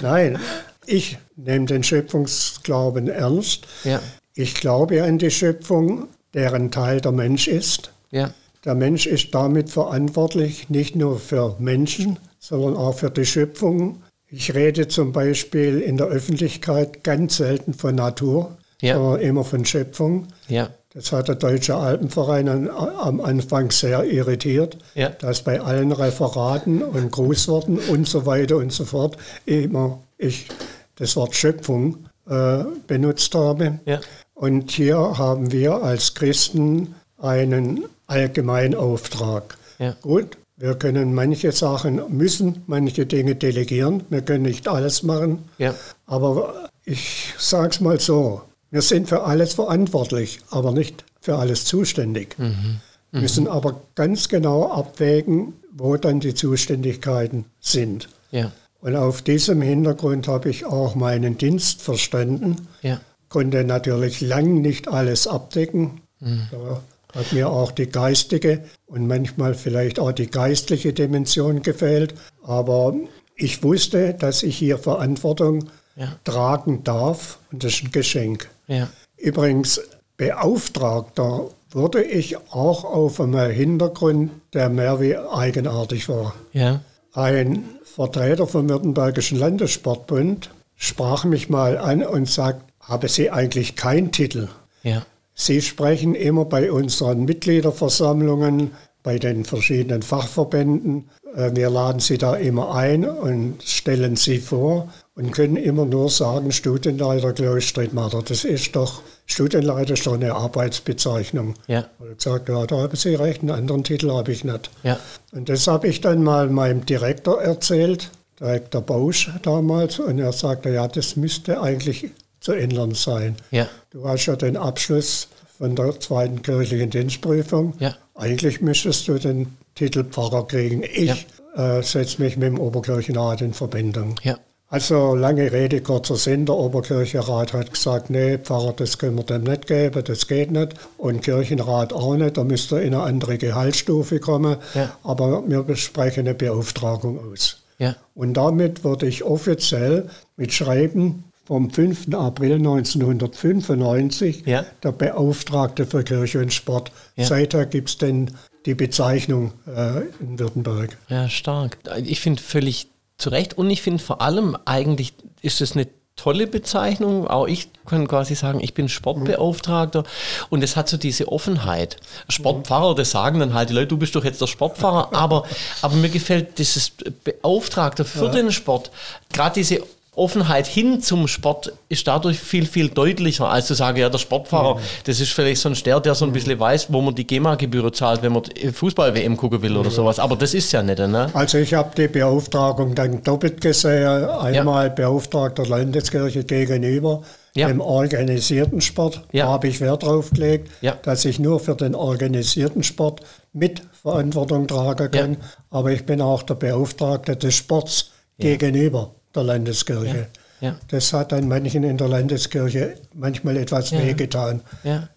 Nein, 0.00 0.38
ich 0.86 1.18
nehme 1.36 1.66
den 1.66 1.82
Schöpfungsglauben 1.82 3.08
ernst. 3.08 3.66
Ja. 3.84 4.00
Ich 4.34 4.54
glaube 4.54 5.02
an 5.02 5.18
die 5.18 5.30
Schöpfung, 5.30 6.08
deren 6.32 6.70
Teil 6.70 7.00
der 7.00 7.12
Mensch 7.12 7.48
ist. 7.48 7.92
Ja. 8.10 8.32
Der 8.64 8.74
Mensch 8.74 9.06
ist 9.06 9.34
damit 9.34 9.70
verantwortlich, 9.70 10.70
nicht 10.70 10.96
nur 10.96 11.18
für 11.20 11.56
Menschen, 11.58 12.18
sondern 12.44 12.76
auch 12.76 12.98
für 12.98 13.10
die 13.10 13.24
Schöpfung. 13.24 14.02
Ich 14.28 14.54
rede 14.54 14.86
zum 14.86 15.12
Beispiel 15.12 15.80
in 15.80 15.96
der 15.96 16.08
Öffentlichkeit 16.08 17.02
ganz 17.02 17.38
selten 17.38 17.72
von 17.72 17.94
Natur, 17.94 18.58
ja. 18.82 18.96
sondern 18.96 19.20
immer 19.20 19.44
von 19.44 19.64
Schöpfung. 19.64 20.28
Ja. 20.48 20.68
Das 20.92 21.10
hat 21.10 21.28
der 21.28 21.36
Deutsche 21.36 21.74
Alpenverein 21.74 22.48
an, 22.48 22.68
am 22.68 23.20
Anfang 23.22 23.70
sehr 23.70 24.04
irritiert, 24.04 24.76
ja. 24.94 25.08
dass 25.08 25.42
bei 25.42 25.60
allen 25.60 25.90
Referaten 25.90 26.82
und 26.82 27.10
Grußworten 27.10 27.78
und 27.78 28.06
so 28.06 28.26
weiter 28.26 28.56
und 28.56 28.72
so 28.72 28.84
fort 28.84 29.16
immer 29.46 30.02
ich 30.18 30.48
das 30.96 31.16
Wort 31.16 31.34
Schöpfung 31.34 32.10
äh, 32.28 32.64
benutzt 32.86 33.34
habe. 33.34 33.80
Ja. 33.86 34.00
Und 34.34 34.70
hier 34.70 34.98
haben 34.98 35.50
wir 35.50 35.82
als 35.82 36.14
Christen 36.14 36.94
einen 37.18 37.86
Allgemeinauftrag. 38.06 39.56
Ja. 39.78 39.96
Gut, 40.02 40.36
wir 40.64 40.76
können 40.76 41.12
manche 41.12 41.52
Sachen, 41.52 42.00
müssen 42.08 42.62
manche 42.66 43.04
Dinge 43.04 43.34
delegieren. 43.34 44.04
Wir 44.08 44.22
können 44.22 44.44
nicht 44.44 44.66
alles 44.66 45.02
machen. 45.02 45.44
Ja. 45.58 45.74
Aber 46.06 46.70
ich 46.86 47.34
sage 47.36 47.68
es 47.68 47.80
mal 47.80 48.00
so, 48.00 48.40
wir 48.70 48.80
sind 48.80 49.10
für 49.10 49.24
alles 49.24 49.52
verantwortlich, 49.52 50.40
aber 50.48 50.72
nicht 50.72 51.04
für 51.20 51.36
alles 51.36 51.66
zuständig. 51.66 52.38
Mhm. 52.38 52.46
Mhm. 52.46 52.80
Wir 53.10 53.20
müssen 53.20 53.46
aber 53.46 53.82
ganz 53.94 54.30
genau 54.30 54.72
abwägen, 54.72 55.52
wo 55.70 55.98
dann 55.98 56.20
die 56.20 56.32
Zuständigkeiten 56.32 57.44
sind. 57.60 58.08
Ja. 58.30 58.50
Und 58.80 58.96
auf 58.96 59.20
diesem 59.20 59.60
Hintergrund 59.60 60.28
habe 60.28 60.48
ich 60.48 60.64
auch 60.64 60.94
meinen 60.94 61.36
Dienst 61.36 61.82
verstanden. 61.82 62.68
Ja. 62.80 63.02
Konnte 63.28 63.64
natürlich 63.64 64.22
lang 64.22 64.62
nicht 64.62 64.88
alles 64.88 65.26
abdecken. 65.26 66.00
Mhm. 66.20 66.48
Da 66.50 66.80
hat 67.14 67.32
mir 67.32 67.48
auch 67.48 67.72
die 67.72 67.86
geistige 67.86 68.64
und 68.86 69.06
manchmal 69.06 69.54
vielleicht 69.54 69.98
auch 69.98 70.12
die 70.12 70.30
geistliche 70.30 70.92
Dimension 70.92 71.62
gefehlt. 71.62 72.14
Aber 72.42 72.94
ich 73.36 73.62
wusste, 73.62 74.14
dass 74.14 74.42
ich 74.42 74.56
hier 74.56 74.78
Verantwortung 74.78 75.70
ja. 75.96 76.16
tragen 76.24 76.84
darf 76.84 77.38
und 77.52 77.64
das 77.64 77.74
ist 77.74 77.84
ein 77.84 77.92
Geschenk. 77.92 78.48
Ja. 78.66 78.88
Übrigens, 79.16 79.80
Beauftragter 80.16 81.50
wurde 81.70 82.02
ich 82.02 82.36
auch 82.52 82.84
auf 82.84 83.20
einem 83.20 83.50
Hintergrund, 83.50 84.30
der 84.52 84.68
mehr 84.68 85.00
wie 85.00 85.16
eigenartig 85.16 86.08
war. 86.08 86.34
Ja. 86.52 86.80
Ein 87.12 87.64
Vertreter 87.84 88.46
vom 88.46 88.68
Württembergischen 88.68 89.38
Landessportbund 89.38 90.50
sprach 90.76 91.24
mich 91.24 91.48
mal 91.48 91.78
an 91.78 92.04
und 92.04 92.28
sagt, 92.28 92.62
habe 92.80 93.08
Sie 93.08 93.30
eigentlich 93.30 93.76
keinen 93.76 94.12
Titel? 94.12 94.48
Ja. 94.82 95.04
Sie 95.34 95.60
sprechen 95.60 96.14
immer 96.14 96.44
bei 96.44 96.70
unseren 96.70 97.24
Mitgliederversammlungen, 97.24 98.70
bei 99.02 99.18
den 99.18 99.44
verschiedenen 99.44 100.02
Fachverbänden. 100.02 101.10
Äh, 101.36 101.50
wir 101.54 101.70
laden 101.70 102.00
Sie 102.00 102.18
da 102.18 102.34
immer 102.36 102.74
ein 102.74 103.04
und 103.04 103.62
stellen 103.62 104.16
Sie 104.16 104.38
vor 104.38 104.88
und 105.14 105.30
können 105.32 105.56
immer 105.56 105.84
nur 105.84 106.08
sagen, 106.08 106.50
Studienleiter 106.52 107.32
Klaus 107.32 107.64
Strittmatter. 107.64 108.22
Das 108.22 108.44
ist 108.44 108.74
doch, 108.74 109.02
Studienleiter 109.26 109.92
ist 109.94 110.06
doch 110.06 110.14
eine 110.14 110.34
Arbeitsbezeichnung. 110.34 111.54
Ja. 111.66 111.84
Und 111.98 112.12
ich 112.16 112.22
sagte, 112.22 112.52
ja, 112.52 112.66
da 112.66 112.76
haben 112.78 112.96
Sie 112.96 113.14
recht, 113.14 113.42
einen 113.42 113.50
anderen 113.50 113.84
Titel 113.84 114.10
habe 114.10 114.32
ich 114.32 114.42
nicht. 114.42 114.70
Ja. 114.82 114.98
Und 115.32 115.48
das 115.48 115.66
habe 115.66 115.86
ich 115.86 116.00
dann 116.00 116.22
mal 116.22 116.48
meinem 116.48 116.86
Direktor 116.86 117.42
erzählt, 117.42 118.10
Direktor 118.40 118.80
Bausch 118.80 119.30
damals, 119.42 119.98
und 119.98 120.18
er 120.18 120.32
sagte, 120.32 120.70
ja, 120.70 120.88
das 120.88 121.16
müsste 121.16 121.60
eigentlich 121.60 122.10
zu 122.44 122.52
ändern 122.52 122.94
sein. 122.94 123.36
Ja. 123.50 123.66
Du 123.90 124.06
hast 124.06 124.26
ja 124.26 124.36
den 124.36 124.56
Abschluss 124.56 125.28
von 125.56 125.74
der 125.74 125.98
zweiten 125.98 126.42
kirchlichen 126.42 126.90
Dienstprüfung. 126.90 127.72
Ja. 127.78 127.94
Eigentlich 128.14 128.60
müsstest 128.60 129.08
du 129.08 129.18
den 129.18 129.56
Titel 129.74 130.04
Pfarrer 130.04 130.46
kriegen. 130.46 130.82
Ich 130.82 131.26
ja. 131.56 131.78
äh, 131.78 131.82
setze 131.82 132.22
mich 132.22 132.36
mit 132.36 132.48
dem 132.48 132.60
Oberkirchenrat 132.60 133.40
in 133.40 133.54
Verbindung. 133.54 134.16
Ja. 134.22 134.38
Also 134.68 135.14
lange 135.14 135.52
Rede, 135.52 135.80
kurzer 135.80 136.16
Sinn, 136.16 136.44
der 136.44 136.56
Oberkirchenrat 136.56 137.54
hat 137.54 137.72
gesagt, 137.72 138.10
nee, 138.10 138.36
Pfarrer, 138.36 138.74
das 138.74 138.98
können 138.98 139.16
wir 139.16 139.24
dem 139.24 139.44
nicht 139.44 139.66
geben, 139.66 140.02
das 140.04 140.26
geht 140.26 140.50
nicht. 140.50 140.74
Und 140.98 141.22
Kirchenrat 141.22 141.94
auch 141.94 142.16
nicht, 142.16 142.36
da 142.36 142.44
müsste 142.44 142.80
in 142.80 142.94
eine 142.94 143.04
andere 143.04 143.38
Gehaltsstufe 143.38 144.20
kommen. 144.20 144.56
Ja. 144.74 144.96
Aber 145.02 145.48
wir 145.48 145.62
besprechen 145.62 146.26
eine 146.26 146.34
Beauftragung 146.34 147.32
aus. 147.32 147.62
Ja. 147.78 147.96
Und 148.14 148.34
damit 148.34 148.84
wurde 148.84 149.06
ich 149.06 149.22
offiziell 149.22 150.10
mit 150.36 150.52
Schreiben 150.52 151.24
vom 151.44 151.70
5. 151.70 152.14
April 152.14 152.54
1995 152.54 154.44
ja. 154.46 154.64
der 154.82 154.92
Beauftragte 154.92 155.86
für 155.86 156.02
Kirche 156.02 156.40
und 156.40 156.52
Sport. 156.52 156.90
Ja. 157.16 157.24
Seither 157.24 157.66
gibt 157.66 157.90
es 157.90 157.98
denn 157.98 158.30
die 158.66 158.74
Bezeichnung 158.74 159.52
äh, 159.66 160.02
in 160.20 160.38
Württemberg. 160.38 160.96
Ja, 161.08 161.28
stark. 161.28 161.78
Ich 162.04 162.20
finde 162.20 162.42
völlig 162.42 162.88
zu 163.18 163.30
Recht. 163.30 163.58
Und 163.58 163.70
ich 163.70 163.82
finde 163.82 164.02
vor 164.02 164.20
allem 164.20 164.56
eigentlich 164.64 165.14
ist 165.42 165.60
es 165.60 165.72
eine 165.72 165.86
tolle 166.16 166.46
Bezeichnung. 166.46 167.26
Auch 167.26 167.46
ich 167.46 167.68
kann 167.86 168.06
quasi 168.08 168.34
sagen, 168.34 168.60
ich 168.60 168.74
bin 168.74 168.88
Sportbeauftragter 168.88 170.04
und 170.48 170.62
es 170.62 170.76
hat 170.76 170.88
so 170.88 170.96
diese 170.96 171.30
Offenheit. 171.30 171.96
Sportpfarrer, 172.28 172.94
das 172.94 173.10
sagen 173.10 173.40
dann 173.40 173.54
halt 173.54 173.70
die 173.70 173.74
Leute, 173.74 173.88
du 173.88 173.96
bist 173.98 174.14
doch 174.14 174.24
jetzt 174.24 174.40
der 174.40 174.46
Sportpfarrer, 174.46 175.14
aber, 175.14 175.44
aber 175.82 175.94
mir 175.96 176.08
gefällt 176.08 176.58
dieses 176.58 176.92
Beauftragter 177.24 178.04
für 178.04 178.26
ja. 178.26 178.30
den 178.30 178.52
Sport, 178.52 178.90
gerade 179.32 179.54
diese 179.54 179.82
Offenheit 180.16 180.66
hin 180.66 181.00
zum 181.00 181.28
Sport 181.28 181.72
ist 181.88 182.06
dadurch 182.06 182.38
viel, 182.38 182.66
viel 182.66 182.88
deutlicher, 182.88 183.48
als 183.48 183.66
zu 183.66 183.74
sagen, 183.74 183.98
ja, 183.98 184.08
der 184.08 184.18
Sportfahrer, 184.18 184.76
mhm. 184.76 184.80
das 185.04 185.20
ist 185.20 185.32
vielleicht 185.32 185.60
so 185.60 185.68
ein 185.68 185.74
der, 185.84 186.00
der 186.00 186.14
so 186.14 186.24
ein 186.24 186.32
bisschen 186.32 186.58
weiß, 186.58 186.92
wo 186.92 187.00
man 187.00 187.14
die 187.14 187.26
GEMA-Gebühr 187.26 187.92
zahlt, 187.92 188.22
wenn 188.22 188.32
man 188.32 188.42
Fußball-WM 188.72 189.36
gucken 189.36 189.62
will 189.62 189.76
oder 189.76 189.90
sowas. 189.90 190.18
Aber 190.18 190.36
das 190.36 190.54
ist 190.54 190.72
ja 190.72 190.82
nicht, 190.82 190.98
ne? 190.98 191.30
Also 191.34 191.58
ich 191.58 191.74
habe 191.74 191.90
die 191.96 192.08
Beauftragung 192.08 192.94
dann 192.94 193.22
doppelt 193.22 193.60
gesehen. 193.60 194.28
Einmal 194.28 194.86
ja. 194.86 194.92
Beauftragter 194.92 195.66
Landeskirche 195.66 196.44
gegenüber 196.44 197.22
ja. 197.54 197.68
dem 197.68 197.80
organisierten 197.80 198.80
Sport. 198.80 199.22
Ja. 199.32 199.46
Da 199.46 199.52
habe 199.52 199.68
ich 199.68 199.80
Wert 199.80 200.02
drauf 200.02 200.30
gelegt, 200.30 200.70
ja. 200.80 200.96
dass 201.02 201.24
ich 201.24 201.38
nur 201.38 201.60
für 201.60 201.74
den 201.74 201.94
organisierten 201.94 202.82
Sport 202.82 203.20
mit 203.52 203.82
Verantwortung 204.02 204.66
tragen 204.66 205.10
kann. 205.10 205.36
Aber 205.70 205.92
ich 205.92 206.04
bin 206.04 206.20
auch 206.20 206.42
der 206.42 206.54
Beauftragte 206.54 207.36
des 207.36 207.54
Sports 207.54 208.10
gegenüber 208.38 209.14
der 209.34 209.42
Landeskirche. 209.42 210.28
Ja. 210.60 210.68
Ja. 210.68 210.76
Das 210.88 211.12
hat 211.12 211.32
dann 211.32 211.48
manchen 211.48 211.84
in 211.84 211.98
der 211.98 212.08
Landeskirche 212.08 212.94
manchmal 213.12 213.56
etwas 213.56 213.90
ja. 213.90 214.02
wehgetan, 214.02 214.62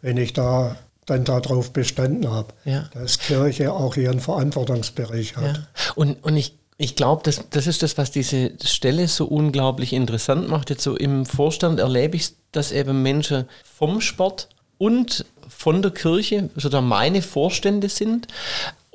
wenn 0.02 0.18
ich 0.18 0.34
da 0.34 0.76
dann 1.06 1.24
darauf 1.24 1.72
bestanden 1.72 2.30
habe, 2.30 2.54
dass 2.94 3.20
Kirche 3.20 3.72
auch 3.72 3.96
ihren 3.96 4.20
Verantwortungsbereich 4.20 5.38
hat. 5.38 5.68
Und, 5.96 6.22
und 6.24 6.36
ich 6.36 6.58
ich 6.80 6.96
glaube, 6.96 7.24
das, 7.24 7.42
das 7.50 7.66
ist 7.66 7.82
das, 7.82 7.98
was 7.98 8.12
diese 8.12 8.52
Stelle 8.64 9.08
so 9.08 9.26
unglaublich 9.26 9.94
interessant 9.94 10.48
macht. 10.48 10.70
Jetzt 10.70 10.84
so 10.84 10.96
im 10.96 11.26
Vorstand 11.26 11.80
erlebe 11.80 12.16
ich, 12.16 12.34
dass 12.52 12.72
eben 12.72 13.02
Menschen 13.02 13.46
vom 13.64 14.00
Sport 14.00 14.48
und 14.78 15.26
von 15.48 15.82
der 15.82 15.90
Kirche, 15.90 16.52
also 16.56 16.82
meine 16.82 17.24
Vorstände 17.24 17.90
sind, 17.90 18.28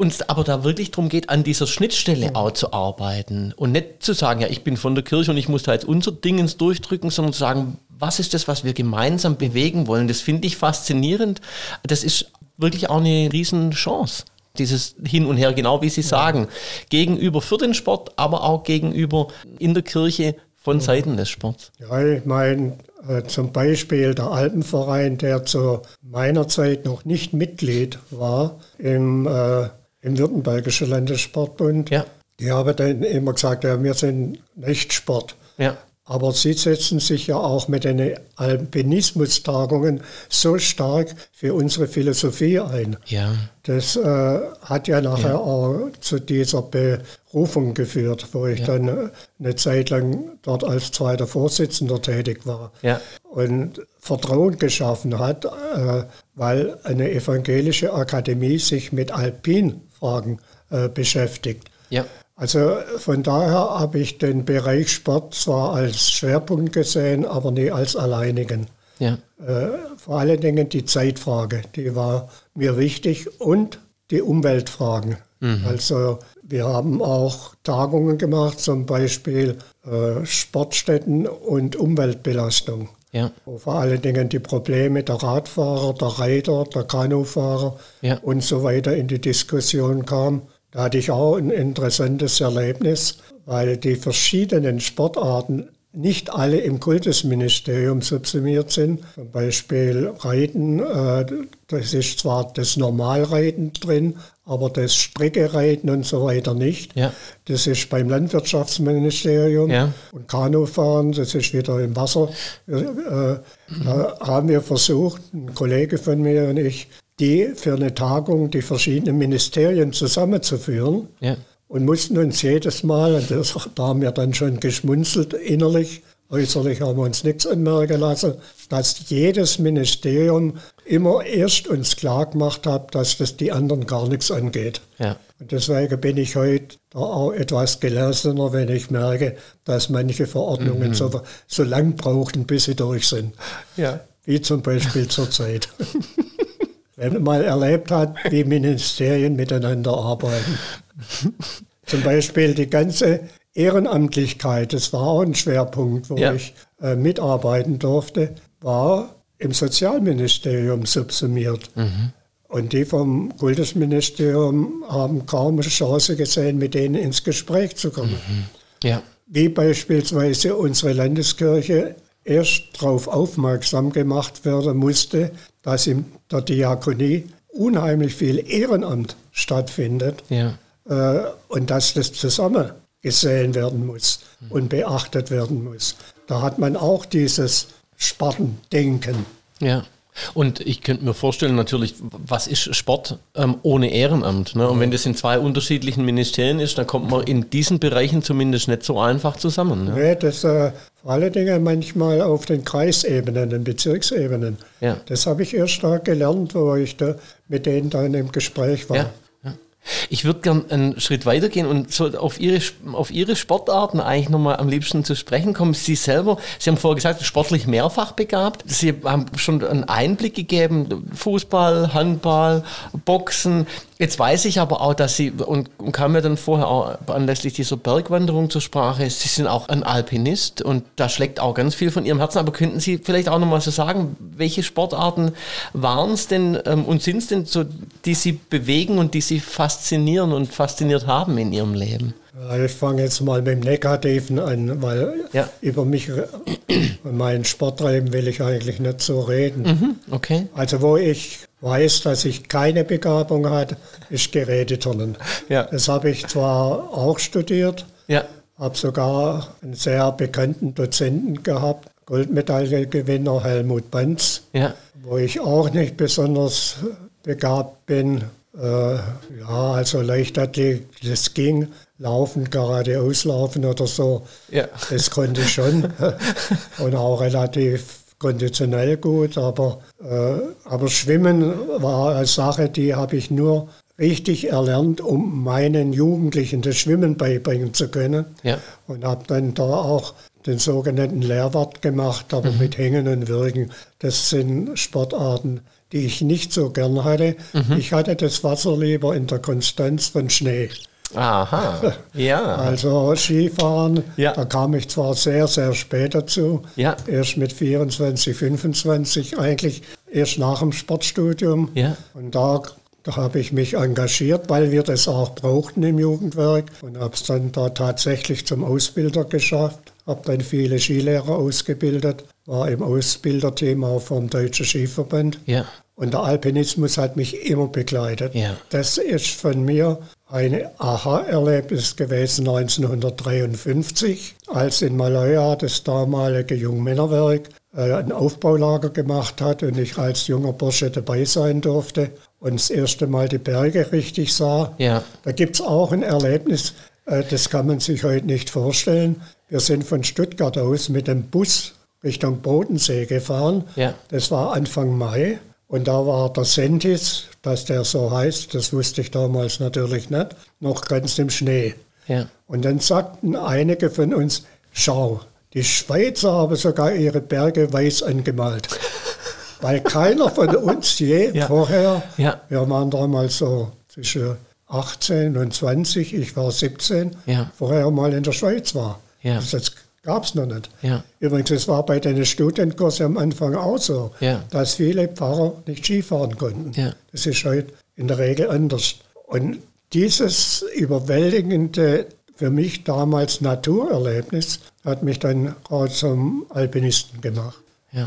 uns 0.03 0.21
aber 0.29 0.43
da 0.43 0.65
wirklich 0.65 0.91
darum 0.91 1.09
geht, 1.09 1.31
an 1.31 1.45
dieser 1.45 1.69
Schnittstelle 1.69 2.31
mhm. 2.31 2.37
auch 2.37 2.51
zu 2.51 2.73
arbeiten 2.73 3.55
und 3.57 3.71
nicht 3.71 4.03
zu 4.03 4.13
sagen, 4.13 4.41
ja, 4.41 4.49
ich 4.49 4.65
bin 4.65 4.77
von 4.77 4.97
der 4.97 5.05
Kirche 5.05 5.31
und 5.31 5.37
ich 5.37 5.49
muss 5.49 5.63
da 5.63 5.73
jetzt 5.73 5.85
unser 5.85 6.11
Dingens 6.11 6.57
durchdrücken, 6.57 7.11
sondern 7.11 7.33
zu 7.33 7.39
sagen, 7.39 7.79
was 7.89 8.19
ist 8.19 8.35
das, 8.35 8.49
was 8.49 8.65
wir 8.65 8.73
gemeinsam 8.73 9.37
bewegen 9.37 9.87
wollen? 9.87 10.09
Das 10.09 10.21
finde 10.21 10.49
ich 10.49 10.57
faszinierend. 10.57 11.41
Das 11.85 12.03
ist 12.03 12.33
wirklich 12.57 12.91
auch 12.91 12.99
eine 12.99 13.33
Riesenchance. 13.33 14.25
Dieses 14.59 14.97
Hin 15.07 15.25
und 15.25 15.37
Her, 15.37 15.53
genau 15.53 15.81
wie 15.83 15.89
Sie 15.89 16.03
sagen, 16.03 16.49
gegenüber 16.91 17.41
für 17.41 17.57
den 17.57 17.73
Sport, 17.73 18.11
aber 18.17 18.43
auch 18.43 18.65
gegenüber 18.65 19.29
in 19.61 19.73
der 19.73 19.85
Kirche 19.85 20.35
von 20.57 20.81
Seiten 20.81 21.17
des 21.17 21.29
Sports. 21.29 21.71
Ja, 21.79 22.05
ich 22.05 22.25
meine, 22.25 22.77
äh, 23.09 23.23
zum 23.23 23.53
Beispiel 23.53 24.15
der 24.15 24.27
Alpenverein, 24.27 25.17
der 25.17 25.45
zu 25.45 25.83
meiner 26.03 26.49
Zeit 26.49 26.85
noch 26.85 27.05
nicht 27.05 27.33
Mitglied 27.33 27.99
war 28.11 28.59
im 28.79 29.27
äh, 29.27 29.69
im 30.03 30.19
Württembergischen 30.19 30.91
Landessportbund. 30.91 31.91
Ja. 31.91 32.05
Die 32.41 32.51
haben 32.51 32.75
dann 32.77 33.03
immer 33.03 33.33
gesagt, 33.33 33.65
ja, 33.65 33.83
wir 33.83 33.95
sind 33.95 34.39
nicht 34.57 34.93
Sport. 34.93 35.37
Ja. 35.59 35.79
Aber 36.05 36.33
Sie 36.33 36.53
setzen 36.55 36.99
sich 36.99 37.29
ja 37.29 37.37
auch 37.37 37.69
mit 37.69 37.85
den 37.85 38.19
Alpinismus-Tagungen 38.35 40.03
so 40.29 40.59
stark 40.59 41.15
für 41.33 41.55
unsere 41.55 41.87
Philosophie 41.87 42.59
ein. 42.59 42.97
Ja. 43.07 43.33
Das 43.63 43.95
äh, 43.95 44.41
hat 44.63 44.89
ja 44.89 45.01
nachher 45.01 45.31
ja. 45.31 45.37
auch 45.39 45.91
zu 46.01 46.19
dieser 46.19 46.63
Berufung 46.63 47.75
geführt, 47.75 48.27
wo 48.33 48.47
ich 48.47 48.61
ja. 48.61 48.67
dann 48.67 48.89
äh, 48.89 49.09
eine 49.39 49.55
Zeit 49.55 49.91
lang 49.91 50.39
dort 50.43 50.65
als 50.65 50.91
zweiter 50.91 51.29
Vorsitzender 51.29 52.03
tätig 52.03 52.47
war. 52.47 52.73
Ja. 52.83 53.01
Und 53.31 53.81
Vertrauen 54.01 54.59
geschaffen 54.59 55.21
hat, 55.21 55.45
äh, 55.45 56.03
weil 56.35 56.79
eine 56.85 57.11
evangelische 57.11 57.93
Akademie 57.93 58.59
sich 58.59 58.93
mit 58.93 59.13
Alpinfragen 59.13 60.41
äh, 60.71 60.89
beschäftigt. 60.89 61.71
Ja. 61.91 62.07
Also 62.35 62.77
von 62.99 63.23
daher 63.23 63.79
habe 63.79 63.99
ich 63.99 64.19
den 64.19 64.45
Bereich 64.45 64.91
Sport 64.91 65.35
zwar 65.35 65.75
als 65.75 66.11
Schwerpunkt 66.11 66.73
gesehen, 66.73 67.27
aber 67.27 67.51
nie 67.51 67.71
als 67.71 67.95
alleinigen. 67.95 68.67
Ja. 68.99 69.19
Äh, 69.47 69.69
vor 69.97 70.21
allen 70.21 70.41
Dingen 70.41 70.69
die 70.69 70.85
Zeitfrage, 70.85 71.63
die 71.77 71.95
war 71.95 72.31
mir 72.55 72.77
wichtig 72.77 73.41
und 73.41 73.79
die 74.11 74.23
Umweltfragen. 74.23 75.19
Mhm. 75.41 75.65
Also 75.67 76.21
wir 76.43 76.67
haben 76.67 77.03
auch 77.03 77.55
Tagungen 77.65 78.17
gemacht, 78.19 78.61
zum 78.61 78.87
Beispiel 78.87 79.59
äh, 79.85 80.25
Sportstätten 80.25 81.27
und 81.27 81.77
Umweltbelastung. 81.77 82.89
Ja. 83.13 83.31
Wo 83.45 83.59
vor 83.59 83.75
allen 83.75 84.01
Dingen 84.01 84.31
die 84.31 84.39
Probleme 84.39 85.03
der 85.03 85.17
Radfahrer, 85.17 85.93
der 85.95 86.09
Reiter, 86.09 86.65
der 86.65 86.85
Kanufahrer 86.85 87.79
ja. 88.01 88.19
und 88.23 88.43
so 88.43 88.63
weiter 88.63 88.97
in 88.97 89.07
die 89.07 89.21
Diskussion 89.21 90.07
kamen. 90.07 90.43
Da 90.71 90.85
hatte 90.85 90.97
ich 90.97 91.11
auch 91.11 91.37
ein 91.37 91.51
interessantes 91.51 92.41
Erlebnis, 92.41 93.19
weil 93.45 93.77
die 93.77 93.97
verschiedenen 93.97 94.81
Sportarten 94.81 95.69
nicht 95.93 96.33
alle 96.33 96.59
im 96.61 96.81
Kultusministerium 96.81 98.01
subsumiert 98.01 98.71
sind. 98.71 99.01
Zum 99.15 99.31
Beispiel 99.31 100.11
Reiten, 100.21 100.81
äh, 100.81 101.27
das 101.69 101.93
ist 101.93 102.21
zwar 102.21 102.51
das 102.55 102.79
Normalreiten 102.79 103.75
drin, 103.75 104.17
aber 104.45 104.71
das 104.71 104.95
Streckereiten 104.95 105.89
und 105.89 106.05
so 106.05 106.25
weiter 106.25 106.55
nicht. 106.55 106.97
Ja. 106.97 107.13
Das 107.45 107.67
ist 107.67 107.89
beim 107.91 108.09
Landwirtschaftsministerium. 108.09 109.71
Ja. 109.71 109.93
Und 110.11 110.27
Kanufahren, 110.29 111.13
das 111.13 111.35
ist 111.35 111.53
wieder 111.55 111.79
im 111.81 111.95
Wasser. 111.95 112.29
Äh, 112.67 113.37
da 113.85 114.19
haben 114.21 114.49
wir 114.49 114.61
versucht, 114.61 115.23
ein 115.33 115.55
Kollege 115.55 115.97
von 115.99 116.21
mir 116.21 116.49
und 116.49 116.57
ich, 116.57 116.89
die 117.21 117.53
für 117.55 117.75
eine 117.75 117.95
Tagung 117.95 118.51
die 118.51 118.63
verschiedenen 118.63 119.17
Ministerien 119.19 119.93
zusammenzuführen 119.93 121.09
ja. 121.21 121.37
und 121.69 121.85
mussten 121.85 122.19
uns 122.19 122.43
jedes 122.43 122.83
Mal, 122.83 123.15
und 123.15 123.31
das, 123.31 123.57
da 123.75 123.89
haben 123.89 124.01
wir 124.01 124.11
dann 124.11 124.35
schon 124.35 124.59
geschmunzelt 124.59 125.35
innerlich, 125.35 126.03
äußerlich 126.31 126.81
haben 126.81 126.99
wir 126.99 127.05
uns 127.05 127.23
nichts 127.25 127.47
anmerken 127.47 128.01
lassen, 128.01 128.35
dass 128.71 129.09
jedes 129.09 129.59
Ministerium 129.59 130.55
immer 130.85 131.25
erst 131.25 131.69
uns 131.69 131.97
klar 131.97 132.27
gemacht 132.27 132.67
hat, 132.67 132.95
dass 132.95 133.19
das 133.19 133.37
die 133.37 133.53
anderen 133.53 133.87
gar 133.87 134.09
nichts 134.09 134.31
angeht. 134.31 134.81
Ja. 134.99 135.17
Und 135.39 135.53
deswegen 135.53 136.01
bin 136.01 136.17
ich 136.17 136.37
heute 136.37 136.77
da 136.91 136.99
auch 137.01 137.33
etwas 137.33 137.81
gelassener, 137.81 138.53
wenn 138.53 138.69
ich 138.69 138.91
merke, 138.91 139.37
dass 139.65 139.89
manche 139.89 140.27
Verordnungen 140.27 140.89
mhm. 140.89 140.95
so, 140.95 141.23
so 141.47 141.63
lang 141.65 141.97
brauchen, 141.97 142.47
bis 142.47 142.65
sie 142.65 142.75
durch 142.75 143.09
sind. 143.09 143.35
Ja. 143.77 144.01
Wie 144.25 144.41
zum 144.41 144.63
Beispiel 144.63 145.09
zurzeit. 145.09 145.69
wenn 146.97 147.15
man 147.15 147.23
mal 147.23 147.45
erlebt 147.45 147.91
hat, 147.91 148.15
wie 148.31 148.45
Ministerien 148.45 149.35
miteinander 149.35 149.97
arbeiten. 149.97 150.59
Zum 151.87 152.03
Beispiel 152.03 152.55
die 152.55 152.71
ganze 152.71 153.21
Ehrenamtlichkeit, 153.55 154.73
das 154.73 154.93
war 154.93 155.03
auch 155.03 155.23
ein 155.23 155.35
Schwerpunkt, 155.35 156.11
wo 156.11 156.17
Ja. 156.17 156.33
ich 156.33 156.55
äh, 156.81 156.95
mitarbeiten 156.95 157.79
durfte, 157.79 158.35
war 158.61 159.22
im 159.43 159.53
Sozialministerium 159.53 160.87
subsumiert. 160.87 161.71
Und 162.49 162.73
die 162.73 162.85
vom 162.85 163.35
Kultusministerium 163.39 164.85
haben 164.89 165.27
kaum 165.27 165.55
eine 165.55 165.63
Chance 165.69 166.17
gesehen, 166.17 166.59
mit 166.59 166.75
denen 166.75 166.95
ins 166.95 167.25
Gespräch 167.25 167.77
zu 167.77 167.91
kommen. 167.91 168.17
Ja. 168.83 169.03
Wie 169.27 169.49
beispielsweise 169.49 170.55
unsere 170.57 170.93
Landeskirche 170.93 171.95
erst 172.25 172.63
darauf 172.79 173.09
aufmerksam 173.09 173.91
gemacht 173.91 174.45
werden 174.45 174.77
musste, 174.77 175.31
dass 175.63 175.87
in 175.87 176.05
der 176.31 176.43
Diakonie 176.43 177.25
unheimlich 177.49 178.15
viel 178.15 178.39
Ehrenamt 178.49 179.17
stattfindet 179.33 180.23
Ja. 180.29 180.59
äh, 180.89 181.25
und 181.49 181.71
dass 181.71 181.95
das 181.95 182.13
zusammen 182.13 182.71
gesehen 183.01 183.55
werden 183.55 183.87
muss 183.87 184.21
und 184.51 184.69
beachtet 184.69 185.31
werden 185.31 185.65
muss. 185.65 185.97
Da 186.27 186.43
hat 186.43 186.59
man 186.59 186.77
auch 186.77 187.05
dieses 187.05 187.69
Spartendenken. 188.03 189.27
Ja. 189.61 189.85
Und 190.35 190.61
ich 190.61 190.83
könnte 190.83 191.05
mir 191.07 191.15
vorstellen, 191.15 191.55
natürlich, 191.55 191.95
was 192.01 192.47
ist 192.47 192.77
Sport 192.77 193.19
ähm, 193.35 193.57
ohne 193.63 193.91
Ehrenamt? 193.91 194.55
Ne? 194.55 194.69
Und 194.69 194.79
wenn 194.79 194.91
das 194.91 195.07
in 195.07 195.15
zwei 195.15 195.39
unterschiedlichen 195.39 196.05
Ministerien 196.05 196.61
ist, 196.61 196.77
dann 196.77 196.87
kommt 196.87 197.11
man 197.11 197.23
in 197.23 197.49
diesen 197.49 197.79
Bereichen 197.79 198.23
zumindest 198.23 198.69
nicht 198.69 198.83
so 198.83 199.01
einfach 199.01 199.39
zusammen. 199.39 199.87
Ne? 199.87 199.95
Nee, 199.95 200.17
das 200.17 200.45
äh, 200.45 200.73
vor 201.03 201.13
allen 201.13 201.33
Dingen 201.33 201.63
manchmal 201.63 202.21
auf 202.21 202.45
den 202.45 202.63
Kreisebenen, 202.63 203.49
den 203.49 203.65
Bezirksebenen. 203.65 204.59
Ja. 204.81 204.99
Das 205.07 205.25
habe 205.27 205.45
ich 205.45 205.55
erst 205.55 205.83
da 205.83 205.97
gelernt, 205.97 206.55
wo 206.55 206.75
ich 206.75 206.97
da 206.97 207.15
mit 207.49 207.65
denen 207.65 207.89
dann 207.89 208.13
im 208.13 208.31
Gespräch 208.31 208.91
war. 208.91 208.97
Ja. 208.99 209.11
Ich 210.11 210.25
würde 210.25 210.41
gern 210.41 210.71
einen 210.71 211.01
Schritt 211.01 211.27
weitergehen 211.27 211.67
und 211.67 211.93
so 211.93 212.07
auf 212.19 212.39
Ihre, 212.39 212.61
auf 212.93 213.11
Ihre 213.11 213.35
Sportarten 213.35 214.01
eigentlich 214.01 214.29
nochmal 214.29 214.57
am 214.57 214.69
liebsten 214.69 215.05
zu 215.05 215.17
sprechen 215.17 215.55
kommen. 215.55 215.75
Sie 215.75 215.97
selber, 215.97 216.39
Sie 216.59 216.71
haben 216.71 216.77
vorher 216.77 216.97
gesagt, 216.97 217.23
sportlich 217.23 217.67
mehrfach 217.67 218.13
begabt. 218.13 218.63
Sie 218.67 218.95
haben 219.05 219.27
schon 219.37 219.65
einen 219.65 219.85
Einblick 219.85 220.35
gegeben, 220.35 221.11
Fußball, 221.15 221.95
Handball, 221.95 222.65
Boxen. 223.05 223.67
Jetzt 224.03 224.19
weiß 224.19 224.47
ich 224.47 224.59
aber 224.59 224.81
auch, 224.81 224.95
dass 224.95 225.15
Sie, 225.17 225.31
und, 225.31 225.71
und 225.79 225.93
kam 225.93 226.11
mir 226.11 226.23
dann 226.23 226.37
vorher 226.37 226.67
auch 226.67 226.99
anlässlich 227.07 227.53
dieser 227.53 227.77
Bergwanderung 227.77 228.51
zur 228.51 228.61
Sprache, 228.61 229.09
Sie 229.09 229.29
sind 229.29 229.47
auch 229.47 229.69
ein 229.69 229.85
Alpinist 229.85 230.61
und 230.61 230.83
da 230.97 231.09
schlägt 231.09 231.39
auch 231.39 231.55
ganz 231.55 231.77
viel 231.77 231.93
von 231.93 232.05
Ihrem 232.05 232.19
Herzen. 232.19 232.39
Aber 232.39 232.51
könnten 232.51 232.81
Sie 232.81 232.99
vielleicht 232.99 233.29
auch 233.29 233.39
nochmal 233.39 233.61
so 233.61 233.71
sagen, 233.71 234.17
welche 234.19 234.65
Sportarten 234.65 235.31
waren 235.73 236.11
es 236.11 236.27
denn 236.27 236.59
ähm, 236.67 236.85
und 236.85 237.01
sind 237.01 237.19
es 237.19 237.29
denn 237.29 237.45
so, 237.45 237.63
die 238.05 238.15
Sie 238.15 238.33
bewegen 238.51 238.99
und 238.99 239.15
die 239.15 239.21
Sie 239.21 239.39
faszinieren 239.39 240.33
und 240.33 240.53
fasziniert 240.53 241.07
haben 241.07 241.39
in 241.39 241.53
Ihrem 241.53 241.75
Leben? 241.75 242.13
Ich 242.67 242.73
fange 242.73 243.03
jetzt 243.03 243.21
mal 243.21 243.41
mit 243.41 243.53
dem 243.53 243.61
Negativen 243.61 244.41
an, 244.41 244.83
weil 244.83 245.15
Ja. 245.33 245.49
über 245.61 245.85
mich 245.85 246.11
und 246.11 247.17
meinen 247.17 247.45
Sporttreiben 247.45 248.13
will 248.13 248.27
ich 248.27 248.43
eigentlich 248.43 248.81
nicht 248.81 249.01
so 249.01 249.21
reden. 249.21 249.63
Mhm, 249.63 249.97
okay. 250.11 250.49
Also 250.55 250.83
wo 250.83 250.97
ich 250.97 251.39
weiß, 251.63 252.03
dass 252.03 252.25
ich 252.27 252.49
keine 252.49 252.85
Begabung 252.85 253.49
hatte, 253.49 253.77
ist 254.11 254.31
Geräteturnen. 254.33 255.17
Ja. 255.49 255.63
Das 255.65 255.89
habe 255.89 256.11
ich 256.11 256.27
zwar 256.27 256.91
auch 256.93 257.19
studiert, 257.19 257.87
Ja. 258.09 258.25
habe 258.59 258.77
sogar 258.77 259.49
einen 259.63 259.75
sehr 259.75 260.13
bekannten 260.13 260.75
Dozenten 260.75 261.43
gehabt, 261.43 261.89
Goldmedaillengewinner 262.07 263.43
Helmut 263.45 263.91
Banz, 263.91 264.43
Ja. 264.53 264.75
wo 265.03 265.17
ich 265.19 265.41
auch 265.41 265.71
nicht 265.71 265.97
besonders 265.97 266.77
begabt 267.23 267.87
bin. 267.87 268.25
Äh, 268.61 268.95
ja, 268.97 269.73
also 269.73 270.03
Leichtathletik, 270.03 270.87
das 271.09 271.33
ging, 271.33 271.69
laufen, 271.99 272.51
geradeaus 272.51 273.25
laufen 273.25 273.65
oder 273.65 273.87
so, 273.87 274.27
Ja. 274.51 274.67
das 274.91 275.11
konnte 275.11 275.41
ich 275.41 275.53
schon 275.53 275.91
und 276.79 276.95
auch 276.95 277.21
relativ 277.23 278.02
konditionell 278.23 278.97
gut, 278.97 279.37
aber, 279.37 279.81
äh, 280.01 280.39
aber 280.65 280.89
Schwimmen 280.89 281.53
war 281.79 282.15
eine 282.15 282.27
Sache, 282.27 282.69
die 282.69 282.95
habe 282.95 283.17
ich 283.17 283.33
nur 283.33 283.69
richtig 283.99 284.51
erlernt, 284.51 285.01
um 285.01 285.43
meinen 285.43 285.93
Jugendlichen 285.93 286.63
das 286.63 286.77
Schwimmen 286.77 287.17
beibringen 287.17 287.75
zu 287.75 287.89
können. 287.89 288.27
Ja. 288.45 288.59
Und 288.87 289.05
habe 289.05 289.25
dann 289.27 289.55
da 289.55 289.65
auch 289.65 290.15
den 290.47 290.59
sogenannten 290.59 291.21
Lehrwart 291.21 291.83
gemacht, 291.83 292.33
aber 292.33 292.53
mit 292.53 292.79
Hängen 292.79 293.09
und 293.09 293.29
Wirken. 293.29 293.71
Das 293.99 294.31
sind 294.31 294.79
Sportarten, 294.79 295.61
die 295.93 296.07
ich 296.07 296.21
nicht 296.23 296.53
so 296.53 296.71
gern 296.71 297.05
hatte. 297.05 297.37
Ich 297.77 297.93
hatte 297.93 298.17
das 298.17 298.43
Wasser 298.43 298.77
lieber 298.77 299.15
in 299.15 299.27
der 299.27 299.41
Konstanz 299.41 300.09
von 300.09 300.31
Schnee. 300.31 300.71
Aha. 301.15 301.93
Ja. 302.15 302.43
Also 302.57 303.15
Skifahren, 303.17 304.03
Ja. 304.17 304.33
da 304.33 304.45
kam 304.45 304.75
ich 304.75 304.89
zwar 304.89 305.15
sehr, 305.15 305.47
sehr 305.47 305.73
spät 305.75 306.15
dazu. 306.15 306.63
Ja. 306.77 306.97
Erst 307.07 307.37
mit 307.37 307.53
24, 307.53 308.37
25, 308.37 309.39
eigentlich 309.39 309.83
erst 310.11 310.39
nach 310.39 310.61
dem 310.61 310.73
Sportstudium. 310.73 311.71
Ja. 311.75 311.97
Und 312.15 312.35
da, 312.35 312.61
da 313.03 313.17
habe 313.17 313.41
ich 313.41 313.53
mich 313.53 313.75
engagiert, 313.75 314.49
weil 314.51 314.71
wir 314.71 314.83
das 314.83 315.09
auch 315.09 315.35
brauchten 315.35 315.83
im 315.83 315.99
Jugendwerk. 315.99 316.67
Und 316.83 316.99
habe 316.99 317.15
es 317.15 317.23
dann 317.25 317.51
da 317.53 317.71
tatsächlich 317.71 318.47
zum 318.47 318.63
Ausbilder 318.65 319.25
geschafft. 319.25 319.79
Habe 320.07 320.21
dann 320.25 320.41
viele 320.41 320.79
Skilehrer 320.81 321.31
ausgebildet, 321.37 322.25
war 322.47 322.69
im 322.69 322.83
Ausbilderteam 322.83 323.85
auch 323.85 324.01
vom 324.03 324.29
Deutschen 324.29 324.67
Skiverband. 324.67 325.39
Ja. 325.47 325.65
Und 325.95 326.13
der 326.15 326.21
Alpinismus 326.21 326.99
hat 326.99 327.17
mich 327.17 327.47
immer 327.49 327.69
begleitet. 327.69 328.35
Ja. 328.35 328.57
Das 328.71 328.99
ist 328.99 329.29
von 329.29 329.65
mir 329.65 329.99
ein 330.33 330.65
Aha-Erlebnis 330.79 331.95
gewesen 331.95 332.49
1953, 332.49 334.35
als 334.47 334.81
in 334.81 334.97
Malaya 334.97 335.57
das 335.57 335.85
damalige 335.85 336.55
Jungmännerwerk 336.55 337.51
äh, 337.77 337.93
ein 337.93 338.13
Aufbaulager 338.13 338.89
gemacht 338.89 339.43
hat 339.43 339.63
und 339.63 339.77
ich 339.77 339.99
als 339.99 340.29
junger 340.29 340.55
Bursche 340.55 340.91
dabei 340.91 341.27
sein 341.27 341.61
durfte 341.61 342.13
und 342.41 342.55
das 342.55 342.71
erste 342.71 343.07
Mal 343.07 343.29
die 343.29 343.37
Berge 343.37 343.93
richtig 343.93 344.33
sah. 344.33 344.75
Ja. 344.79 345.05
Da 345.23 345.33
gibt 345.33 345.57
es 345.57 345.61
auch 345.61 345.93
ein 345.93 346.03
Erlebnis, 346.03 346.73
äh, 347.05 347.23
das 347.29 347.51
kann 347.51 347.67
man 347.67 347.81
sich 347.81 348.03
heute 348.03 348.27
nicht 348.27 348.49
vorstellen. 348.49 349.21
Wir 349.51 349.61
sind 349.61 349.85
von 349.85 350.03
Stuttgart 350.03 350.57
aus 350.57 350.89
mit 350.89 351.09
dem 351.09 351.25
Bus 351.25 351.75
Richtung 352.03 352.41
Bodensee 352.41 353.05
gefahren. 353.05 353.65
Ja. 353.77 353.93
Das 354.09 354.31
war 354.31 354.55
Anfang 354.55 354.97
Mai. 354.97 355.39
Und 355.73 355.89
da 355.89 356.07
war 356.07 356.31
der 356.31 356.45
Sentis, 356.45 357.25
dass 357.41 357.65
der 357.65 357.83
so 357.85 358.11
heißt, 358.11 358.55
das 358.55 358.75
wusste 358.75 359.01
ich 359.01 359.11
damals 359.11 359.59
natürlich 359.59 360.11
nicht, 360.11 360.37
noch 360.61 360.83
ganz 360.83 361.19
im 361.19 361.31
Schnee. 361.31 361.75
Ja. 362.07 362.27
Und 362.47 362.67
dann 362.67 362.79
sagten 362.79 363.35
einige 363.37 363.89
von 363.89 364.13
uns, 364.13 364.43
schau, 364.75 365.23
die 365.55 365.65
Schweizer 365.65 366.31
haben 366.33 366.57
sogar 366.57 366.93
ihre 366.95 367.23
Berge 367.23 367.73
weiß 367.73 368.03
angemalt. 368.03 368.69
Weil 369.63 369.81
keiner 369.81 370.29
von 370.29 370.55
uns 370.57 370.99
je 370.99 371.31
Ja. 371.33 371.47
vorher, 371.47 372.03
Ja. 372.19 372.43
wir 372.51 372.69
waren 372.69 372.91
damals 372.91 373.39
so 373.39 373.73
zwischen 373.89 374.37
18 374.69 375.39
und 375.39 375.55
20, 375.55 376.13
ich 376.13 376.37
war 376.37 376.51
17, 376.51 377.17
Ja. 377.25 377.51
vorher 377.57 377.91
mal 377.91 378.13
in 378.13 378.25
der 378.25 378.33
Schweiz 378.33 378.75
war. 378.75 379.01
Das, 379.23 379.53
das 379.53 379.73
gab 380.03 380.25
es 380.25 380.35
noch 380.35 380.47
nicht. 380.47 380.69
Ja. 380.83 381.05
Übrigens, 381.21 381.51
es 381.51 381.69
war 381.69 381.85
bei 381.87 382.01
den 382.01 382.25
Studienkursen 382.25 383.07
am 383.07 383.17
Anfang 383.19 383.55
auch 383.55 383.79
so, 383.79 384.11
Ja. 384.21 384.43
dass 384.51 384.75
viele 384.75 385.09
Pfarrer 385.09 385.63
nicht 385.67 385.85
Skifahren 385.85 386.37
konnten. 386.37 386.73
Ja. 386.79 386.93
Das 387.13 387.27
ist 387.27 387.45
heute 387.45 387.73
in 387.97 388.09
der 388.09 388.19
Regel 388.19 388.51
anders. 388.51 388.97
Und 389.27 389.59
dieses 389.93 390.65
überwältigende, 390.75 392.07
für 392.35 392.51
mich 392.51 392.83
damals 392.85 393.41
Naturerlebnis, 393.41 394.61
hat 394.85 395.03
mich 395.03 395.19
dann 395.19 395.55
auch 395.69 395.87
zum 395.89 396.47
Alpinisten 396.49 397.21
gemacht. 397.21 397.59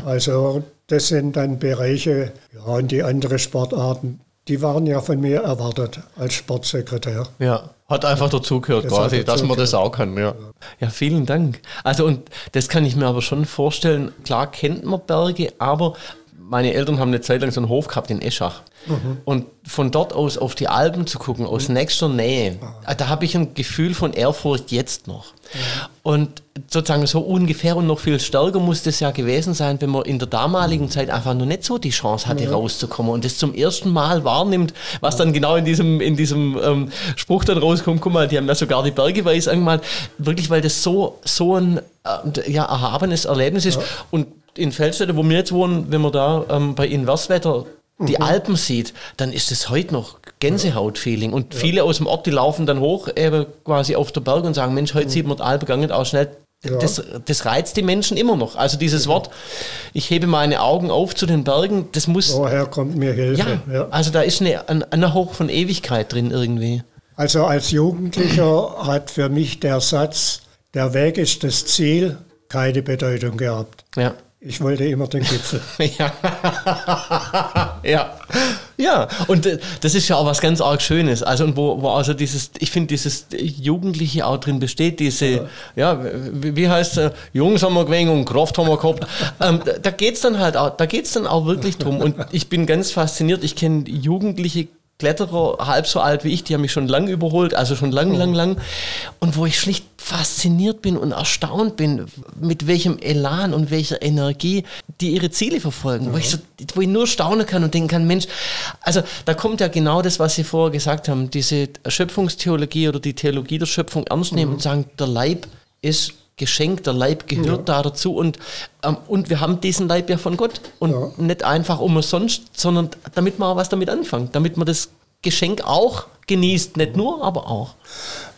Also 0.04 0.64
das 0.88 1.08
sind 1.08 1.36
dann 1.36 1.58
Bereiche, 1.60 2.32
ja, 2.52 2.60
und 2.64 2.90
die 2.90 3.02
anderen 3.04 3.38
Sportarten, 3.38 4.20
die 4.48 4.62
waren 4.62 4.86
ja 4.86 5.00
von 5.00 5.20
mir 5.20 5.40
erwartet 5.40 6.00
als 6.16 6.34
Sportsekretär. 6.34 7.26
Ja, 7.38 7.70
hat 7.88 8.04
einfach 8.04 8.30
dazugehört 8.30 8.84
Das 8.84 8.92
quasi, 8.92 9.18
hat 9.18 9.28
dass 9.28 9.42
man 9.42 9.56
das 9.56 9.70
dazugehört. 9.72 9.94
auch 9.94 9.96
kann. 9.96 10.16
Ja. 10.16 10.34
ja, 10.80 10.88
vielen 10.90 11.26
Dank. 11.26 11.60
Also 11.84 12.04
und 12.06 12.28
das 12.52 12.68
kann 12.68 12.84
ich 12.84 12.96
mir 12.96 13.06
aber 13.06 13.22
schon 13.22 13.44
vorstellen. 13.44 14.12
Klar 14.24 14.50
kennt 14.50 14.84
man 14.84 15.00
Berge, 15.06 15.52
aber 15.58 15.94
meine 16.48 16.72
Eltern 16.74 16.98
haben 16.98 17.08
eine 17.08 17.20
Zeit 17.20 17.40
lang 17.40 17.50
so 17.50 17.60
einen 17.60 17.68
Hof 17.68 17.88
gehabt 17.88 18.10
in 18.10 18.22
Eschach. 18.22 18.62
Und 19.24 19.46
von 19.64 19.90
dort 19.90 20.12
aus 20.12 20.38
auf 20.38 20.54
die 20.54 20.68
Alpen 20.68 21.08
zu 21.08 21.18
gucken, 21.18 21.44
aus 21.44 21.68
nächster 21.68 22.08
Nähe, 22.08 22.58
da 22.96 23.08
habe 23.08 23.24
ich 23.24 23.36
ein 23.36 23.54
Gefühl 23.54 23.94
von 23.94 24.12
Ehrfurcht 24.12 24.70
jetzt 24.70 25.08
noch. 25.08 25.32
Und 26.04 26.42
sozusagen 26.70 27.04
so 27.06 27.20
ungefähr 27.20 27.76
und 27.76 27.88
noch 27.88 27.98
viel 27.98 28.20
stärker 28.20 28.60
muss 28.60 28.84
das 28.84 29.00
ja 29.00 29.10
gewesen 29.10 29.54
sein, 29.54 29.80
wenn 29.80 29.90
man 29.90 30.04
in 30.04 30.20
der 30.20 30.28
damaligen 30.28 30.88
Zeit 30.88 31.10
einfach 31.10 31.34
noch 31.34 31.46
nicht 31.46 31.64
so 31.64 31.78
die 31.78 31.90
Chance 31.90 32.28
hatte, 32.28 32.48
rauszukommen 32.48 33.12
und 33.12 33.24
das 33.24 33.38
zum 33.38 33.54
ersten 33.54 33.92
Mal 33.92 34.22
wahrnimmt, 34.22 34.72
was 35.00 35.16
dann 35.16 35.32
genau 35.32 35.56
in 35.56 35.64
diesem, 35.64 36.00
in 36.00 36.16
diesem 36.16 36.56
ähm, 36.62 36.92
Spruch 37.16 37.44
dann 37.44 37.58
rauskommt. 37.58 38.00
Guck 38.00 38.12
mal, 38.12 38.28
die 38.28 38.36
haben 38.36 38.46
ja 38.46 38.54
sogar 38.54 38.84
die 38.84 38.92
Berge 38.92 39.24
weiß 39.24 39.48
angemalt. 39.48 39.82
Wirklich, 40.18 40.48
weil 40.48 40.60
das 40.60 40.82
so, 40.82 41.18
so 41.24 41.56
ein 41.56 41.78
äh, 42.04 42.50
ja, 42.50 42.64
erhabenes 42.64 43.24
Erlebnis 43.24 43.66
ist. 43.66 43.80
Und 44.12 44.28
in 44.58 44.72
Feldstätte, 44.72 45.16
wo 45.16 45.22
wir 45.22 45.36
jetzt 45.36 45.52
wohnen, 45.52 45.86
wenn 45.90 46.00
man 46.00 46.12
da 46.12 46.44
ähm, 46.50 46.74
bei 46.74 46.86
Inverswetter 46.86 47.66
die 47.98 48.20
Alpen 48.20 48.56
sieht, 48.56 48.92
dann 49.16 49.32
ist 49.32 49.50
es 49.50 49.70
heute 49.70 49.94
noch 49.94 50.18
Gänsehaut-Feeling. 50.40 51.32
Und 51.32 51.54
viele 51.54 51.82
aus 51.82 51.96
dem 51.96 52.06
Ort, 52.06 52.26
die 52.26 52.30
laufen 52.30 52.66
dann 52.66 52.80
hoch, 52.80 53.08
eben 53.16 53.46
quasi 53.64 53.96
auf 53.96 54.12
der 54.12 54.20
Berg 54.20 54.44
und 54.44 54.54
sagen, 54.54 54.74
Mensch, 54.74 54.92
heute 54.94 55.08
sieht 55.08 55.26
man 55.26 55.38
die 55.38 55.42
Alpen 55.42 55.66
gegangen, 55.66 55.90
auch 55.90 56.04
schnell. 56.04 56.28
Ja. 56.64 56.78
Das, 56.78 57.02
das 57.24 57.44
reizt 57.44 57.76
die 57.76 57.82
Menschen 57.82 58.16
immer 58.16 58.36
noch. 58.36 58.56
Also 58.56 58.78
dieses 58.78 59.06
Wort, 59.06 59.30
ich 59.92 60.10
hebe 60.10 60.26
meine 60.26 60.62
Augen 60.62 60.90
auf 60.90 61.14
zu 61.14 61.26
den 61.26 61.44
Bergen, 61.44 61.88
das 61.92 62.06
muss, 62.06 62.34
Woher 62.34 62.66
kommt 62.66 62.96
mir 62.96 63.12
Hilfe? 63.12 63.60
ja, 63.72 63.88
also 63.90 64.10
da 64.10 64.22
ist 64.22 64.40
eine, 64.40 64.68
ein, 64.68 64.82
ein 64.82 65.14
Hauch 65.14 65.34
von 65.34 65.48
Ewigkeit 65.48 66.12
drin 66.12 66.30
irgendwie. 66.30 66.82
Also 67.14 67.44
als 67.44 67.70
Jugendlicher 67.70 68.76
hat 68.86 69.10
für 69.10 69.28
mich 69.28 69.60
der 69.60 69.80
Satz, 69.80 70.42
der 70.74 70.92
Weg 70.92 71.18
ist 71.18 71.44
das 71.44 71.66
Ziel, 71.66 72.18
keine 72.48 72.82
Bedeutung 72.82 73.36
gehabt. 73.36 73.84
Ja. 73.96 74.14
Ich 74.40 74.60
wollte 74.60 74.84
immer 74.84 75.06
den 75.08 75.22
Gipfel. 75.22 75.60
Ja. 75.98 76.12
ja. 77.82 78.16
Ja, 78.78 79.08
und 79.28 79.46
äh, 79.46 79.58
das 79.80 79.94
ist 79.94 80.08
ja 80.08 80.16
auch 80.16 80.26
was 80.26 80.40
ganz 80.42 80.60
arg 80.60 80.82
Schönes. 80.82 81.22
Also, 81.22 81.44
und 81.44 81.56
wo, 81.56 81.80
wo 81.80 81.88
also 81.90 82.12
dieses, 82.12 82.50
ich 82.58 82.70
finde, 82.70 82.88
dieses 82.88 83.26
Jugendliche 83.38 84.26
auch 84.26 84.36
drin 84.36 84.58
besteht, 84.58 85.00
diese, 85.00 85.48
ja, 85.76 85.98
wie, 86.32 86.54
wie 86.54 86.68
heißt 86.68 86.98
es, 86.98 87.12
Jungs 87.32 87.62
haben 87.62 87.72
wir 87.74 87.86
gewesen 87.86 88.10
und 88.10 88.26
Kraft 88.26 88.58
haben 88.58 88.68
wir 88.68 88.76
gehabt. 88.76 89.06
Ähm, 89.40 89.62
da- 89.64 89.78
da 89.78 89.90
geht's 89.90 90.20
dann 90.20 90.38
halt 90.38 90.58
auch, 90.58 90.76
da 90.76 90.84
geht's 90.84 91.12
dann 91.12 91.26
auch 91.26 91.46
wirklich 91.46 91.78
drum. 91.78 92.00
Und 92.00 92.16
ich 92.32 92.48
bin 92.50 92.66
ganz 92.66 92.90
fasziniert, 92.90 93.42
ich 93.44 93.56
kenne 93.56 93.84
Jugendliche 93.88 94.68
Kletterer, 94.98 95.58
halb 95.66 95.86
so 95.86 96.00
alt 96.00 96.24
wie 96.24 96.32
ich, 96.32 96.42
die 96.42 96.54
haben 96.54 96.62
mich 96.62 96.72
schon 96.72 96.88
lang 96.88 97.06
überholt, 97.06 97.54
also 97.54 97.76
schon 97.76 97.92
lang, 97.92 98.14
lang, 98.14 98.32
lang. 98.32 98.60
Und 99.20 99.36
wo 99.36 99.44
ich 99.44 99.60
schlicht 99.60 99.84
fasziniert 99.98 100.80
bin 100.80 100.96
und 100.96 101.12
erstaunt 101.12 101.76
bin, 101.76 102.06
mit 102.40 102.66
welchem 102.66 102.98
Elan 102.98 103.52
und 103.52 103.70
welcher 103.70 104.00
Energie 104.00 104.64
die 105.00 105.10
ihre 105.10 105.30
Ziele 105.30 105.60
verfolgen. 105.60 106.12
Wo, 106.12 106.16
ich 106.16 106.30
so, 106.30 106.38
wo 106.74 106.80
ich 106.80 106.88
nur 106.88 107.06
staunen 107.06 107.44
kann 107.44 107.62
und 107.62 107.74
denken 107.74 107.88
kann, 107.88 108.06
Mensch, 108.06 108.26
also 108.80 109.02
da 109.26 109.34
kommt 109.34 109.60
ja 109.60 109.68
genau 109.68 110.00
das, 110.00 110.18
was 110.18 110.36
Sie 110.36 110.44
vorher 110.44 110.70
gesagt 110.70 111.08
haben, 111.08 111.30
diese 111.30 111.68
Schöpfungstheologie 111.86 112.88
oder 112.88 113.00
die 113.00 113.14
Theologie 113.14 113.58
der 113.58 113.66
Schöpfung 113.66 114.06
ernst 114.06 114.32
nehmen 114.32 114.54
und 114.54 114.62
sagen, 114.62 114.86
der 114.98 115.08
Leib 115.08 115.46
ist 115.82 116.14
Geschenk, 116.38 116.84
der 116.84 116.92
Leib 116.92 117.26
gehört 117.28 117.66
da 117.68 117.82
dazu 117.82 118.14
und, 118.14 118.38
ähm, 118.82 118.98
und 119.08 119.30
wir 119.30 119.40
haben 119.40 119.60
diesen 119.60 119.88
Leib 119.88 120.10
ja 120.10 120.18
von 120.18 120.36
Gott 120.36 120.60
und 120.78 120.90
Ja. 120.90 121.10
nicht 121.16 121.42
einfach 121.42 121.80
umsonst, 121.80 122.42
sondern 122.52 122.90
damit 123.14 123.38
man 123.38 123.48
auch 123.52 123.56
was 123.56 123.70
damit 123.70 123.88
anfangen, 123.88 124.28
damit 124.32 124.58
man 124.58 124.66
das 124.66 124.90
Geschenk 125.22 125.62
auch 125.64 126.04
genießt, 126.26 126.76
nicht 126.76 126.94
nur, 126.94 127.22
aber 127.24 127.48
auch. 127.50 127.74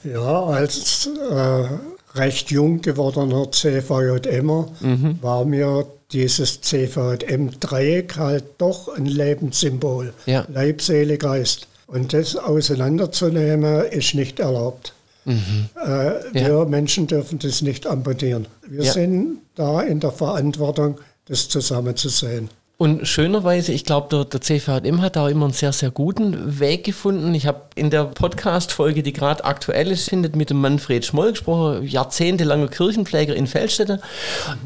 Ja, 0.04 0.44
als 0.44 1.08
äh, 1.30 1.66
recht 2.14 2.52
jung 2.52 2.80
gewordener 2.82 3.50
CVJMer 3.50 4.68
Mhm. 4.80 5.18
war 5.20 5.44
mir 5.44 5.84
dieses 6.12 6.60
CVJM-Dreieck 6.60 8.16
halt 8.16 8.44
doch 8.58 8.88
ein 8.96 9.06
Lebenssymbol. 9.06 10.14
Ja. 10.26 10.46
Leib, 10.48 10.80
Seele, 10.82 11.18
Geist. 11.18 11.66
Und 11.88 12.12
das 12.12 12.36
auseinanderzunehmen 12.36 13.86
ist 13.86 14.14
nicht 14.14 14.38
erlaubt. 14.40 14.92
Äh, 15.28 16.10
wir 16.32 16.64
Menschen 16.66 17.06
dürfen 17.06 17.38
das 17.38 17.62
nicht 17.62 17.86
amputieren. 17.86 18.46
Wir 18.66 18.80
Mhm. 18.80 18.84
Ja. 18.86 18.92
sind 18.92 19.38
da 19.54 19.80
in 19.82 20.00
der 20.00 20.12
Verantwortung, 20.12 20.98
das 21.26 21.48
zusammenzusehen. 21.48 22.48
Und 22.80 23.08
schönerweise, 23.08 23.72
ich 23.72 23.84
glaube, 23.84 24.06
der, 24.08 24.24
der 24.24 24.40
CVM 24.40 25.02
hat 25.02 25.16
da 25.16 25.24
auch 25.24 25.28
immer 25.28 25.46
einen 25.46 25.52
sehr, 25.52 25.72
sehr 25.72 25.90
guten 25.90 26.60
Weg 26.60 26.84
gefunden. 26.84 27.34
Ich 27.34 27.44
habe 27.48 27.62
in 27.74 27.90
der 27.90 28.04
Podcast-Folge, 28.04 29.02
die 29.02 29.12
gerade 29.12 29.44
aktuell 29.44 29.90
ist, 29.90 30.08
findet 30.08 30.36
mit 30.36 30.50
dem 30.50 30.60
Manfred 30.60 31.04
Schmoll 31.04 31.32
gesprochen, 31.32 31.84
jahrzehntelanger 31.84 32.68
Kirchenpfleger 32.68 33.34
in 33.34 33.48
Feldstätte, 33.48 34.00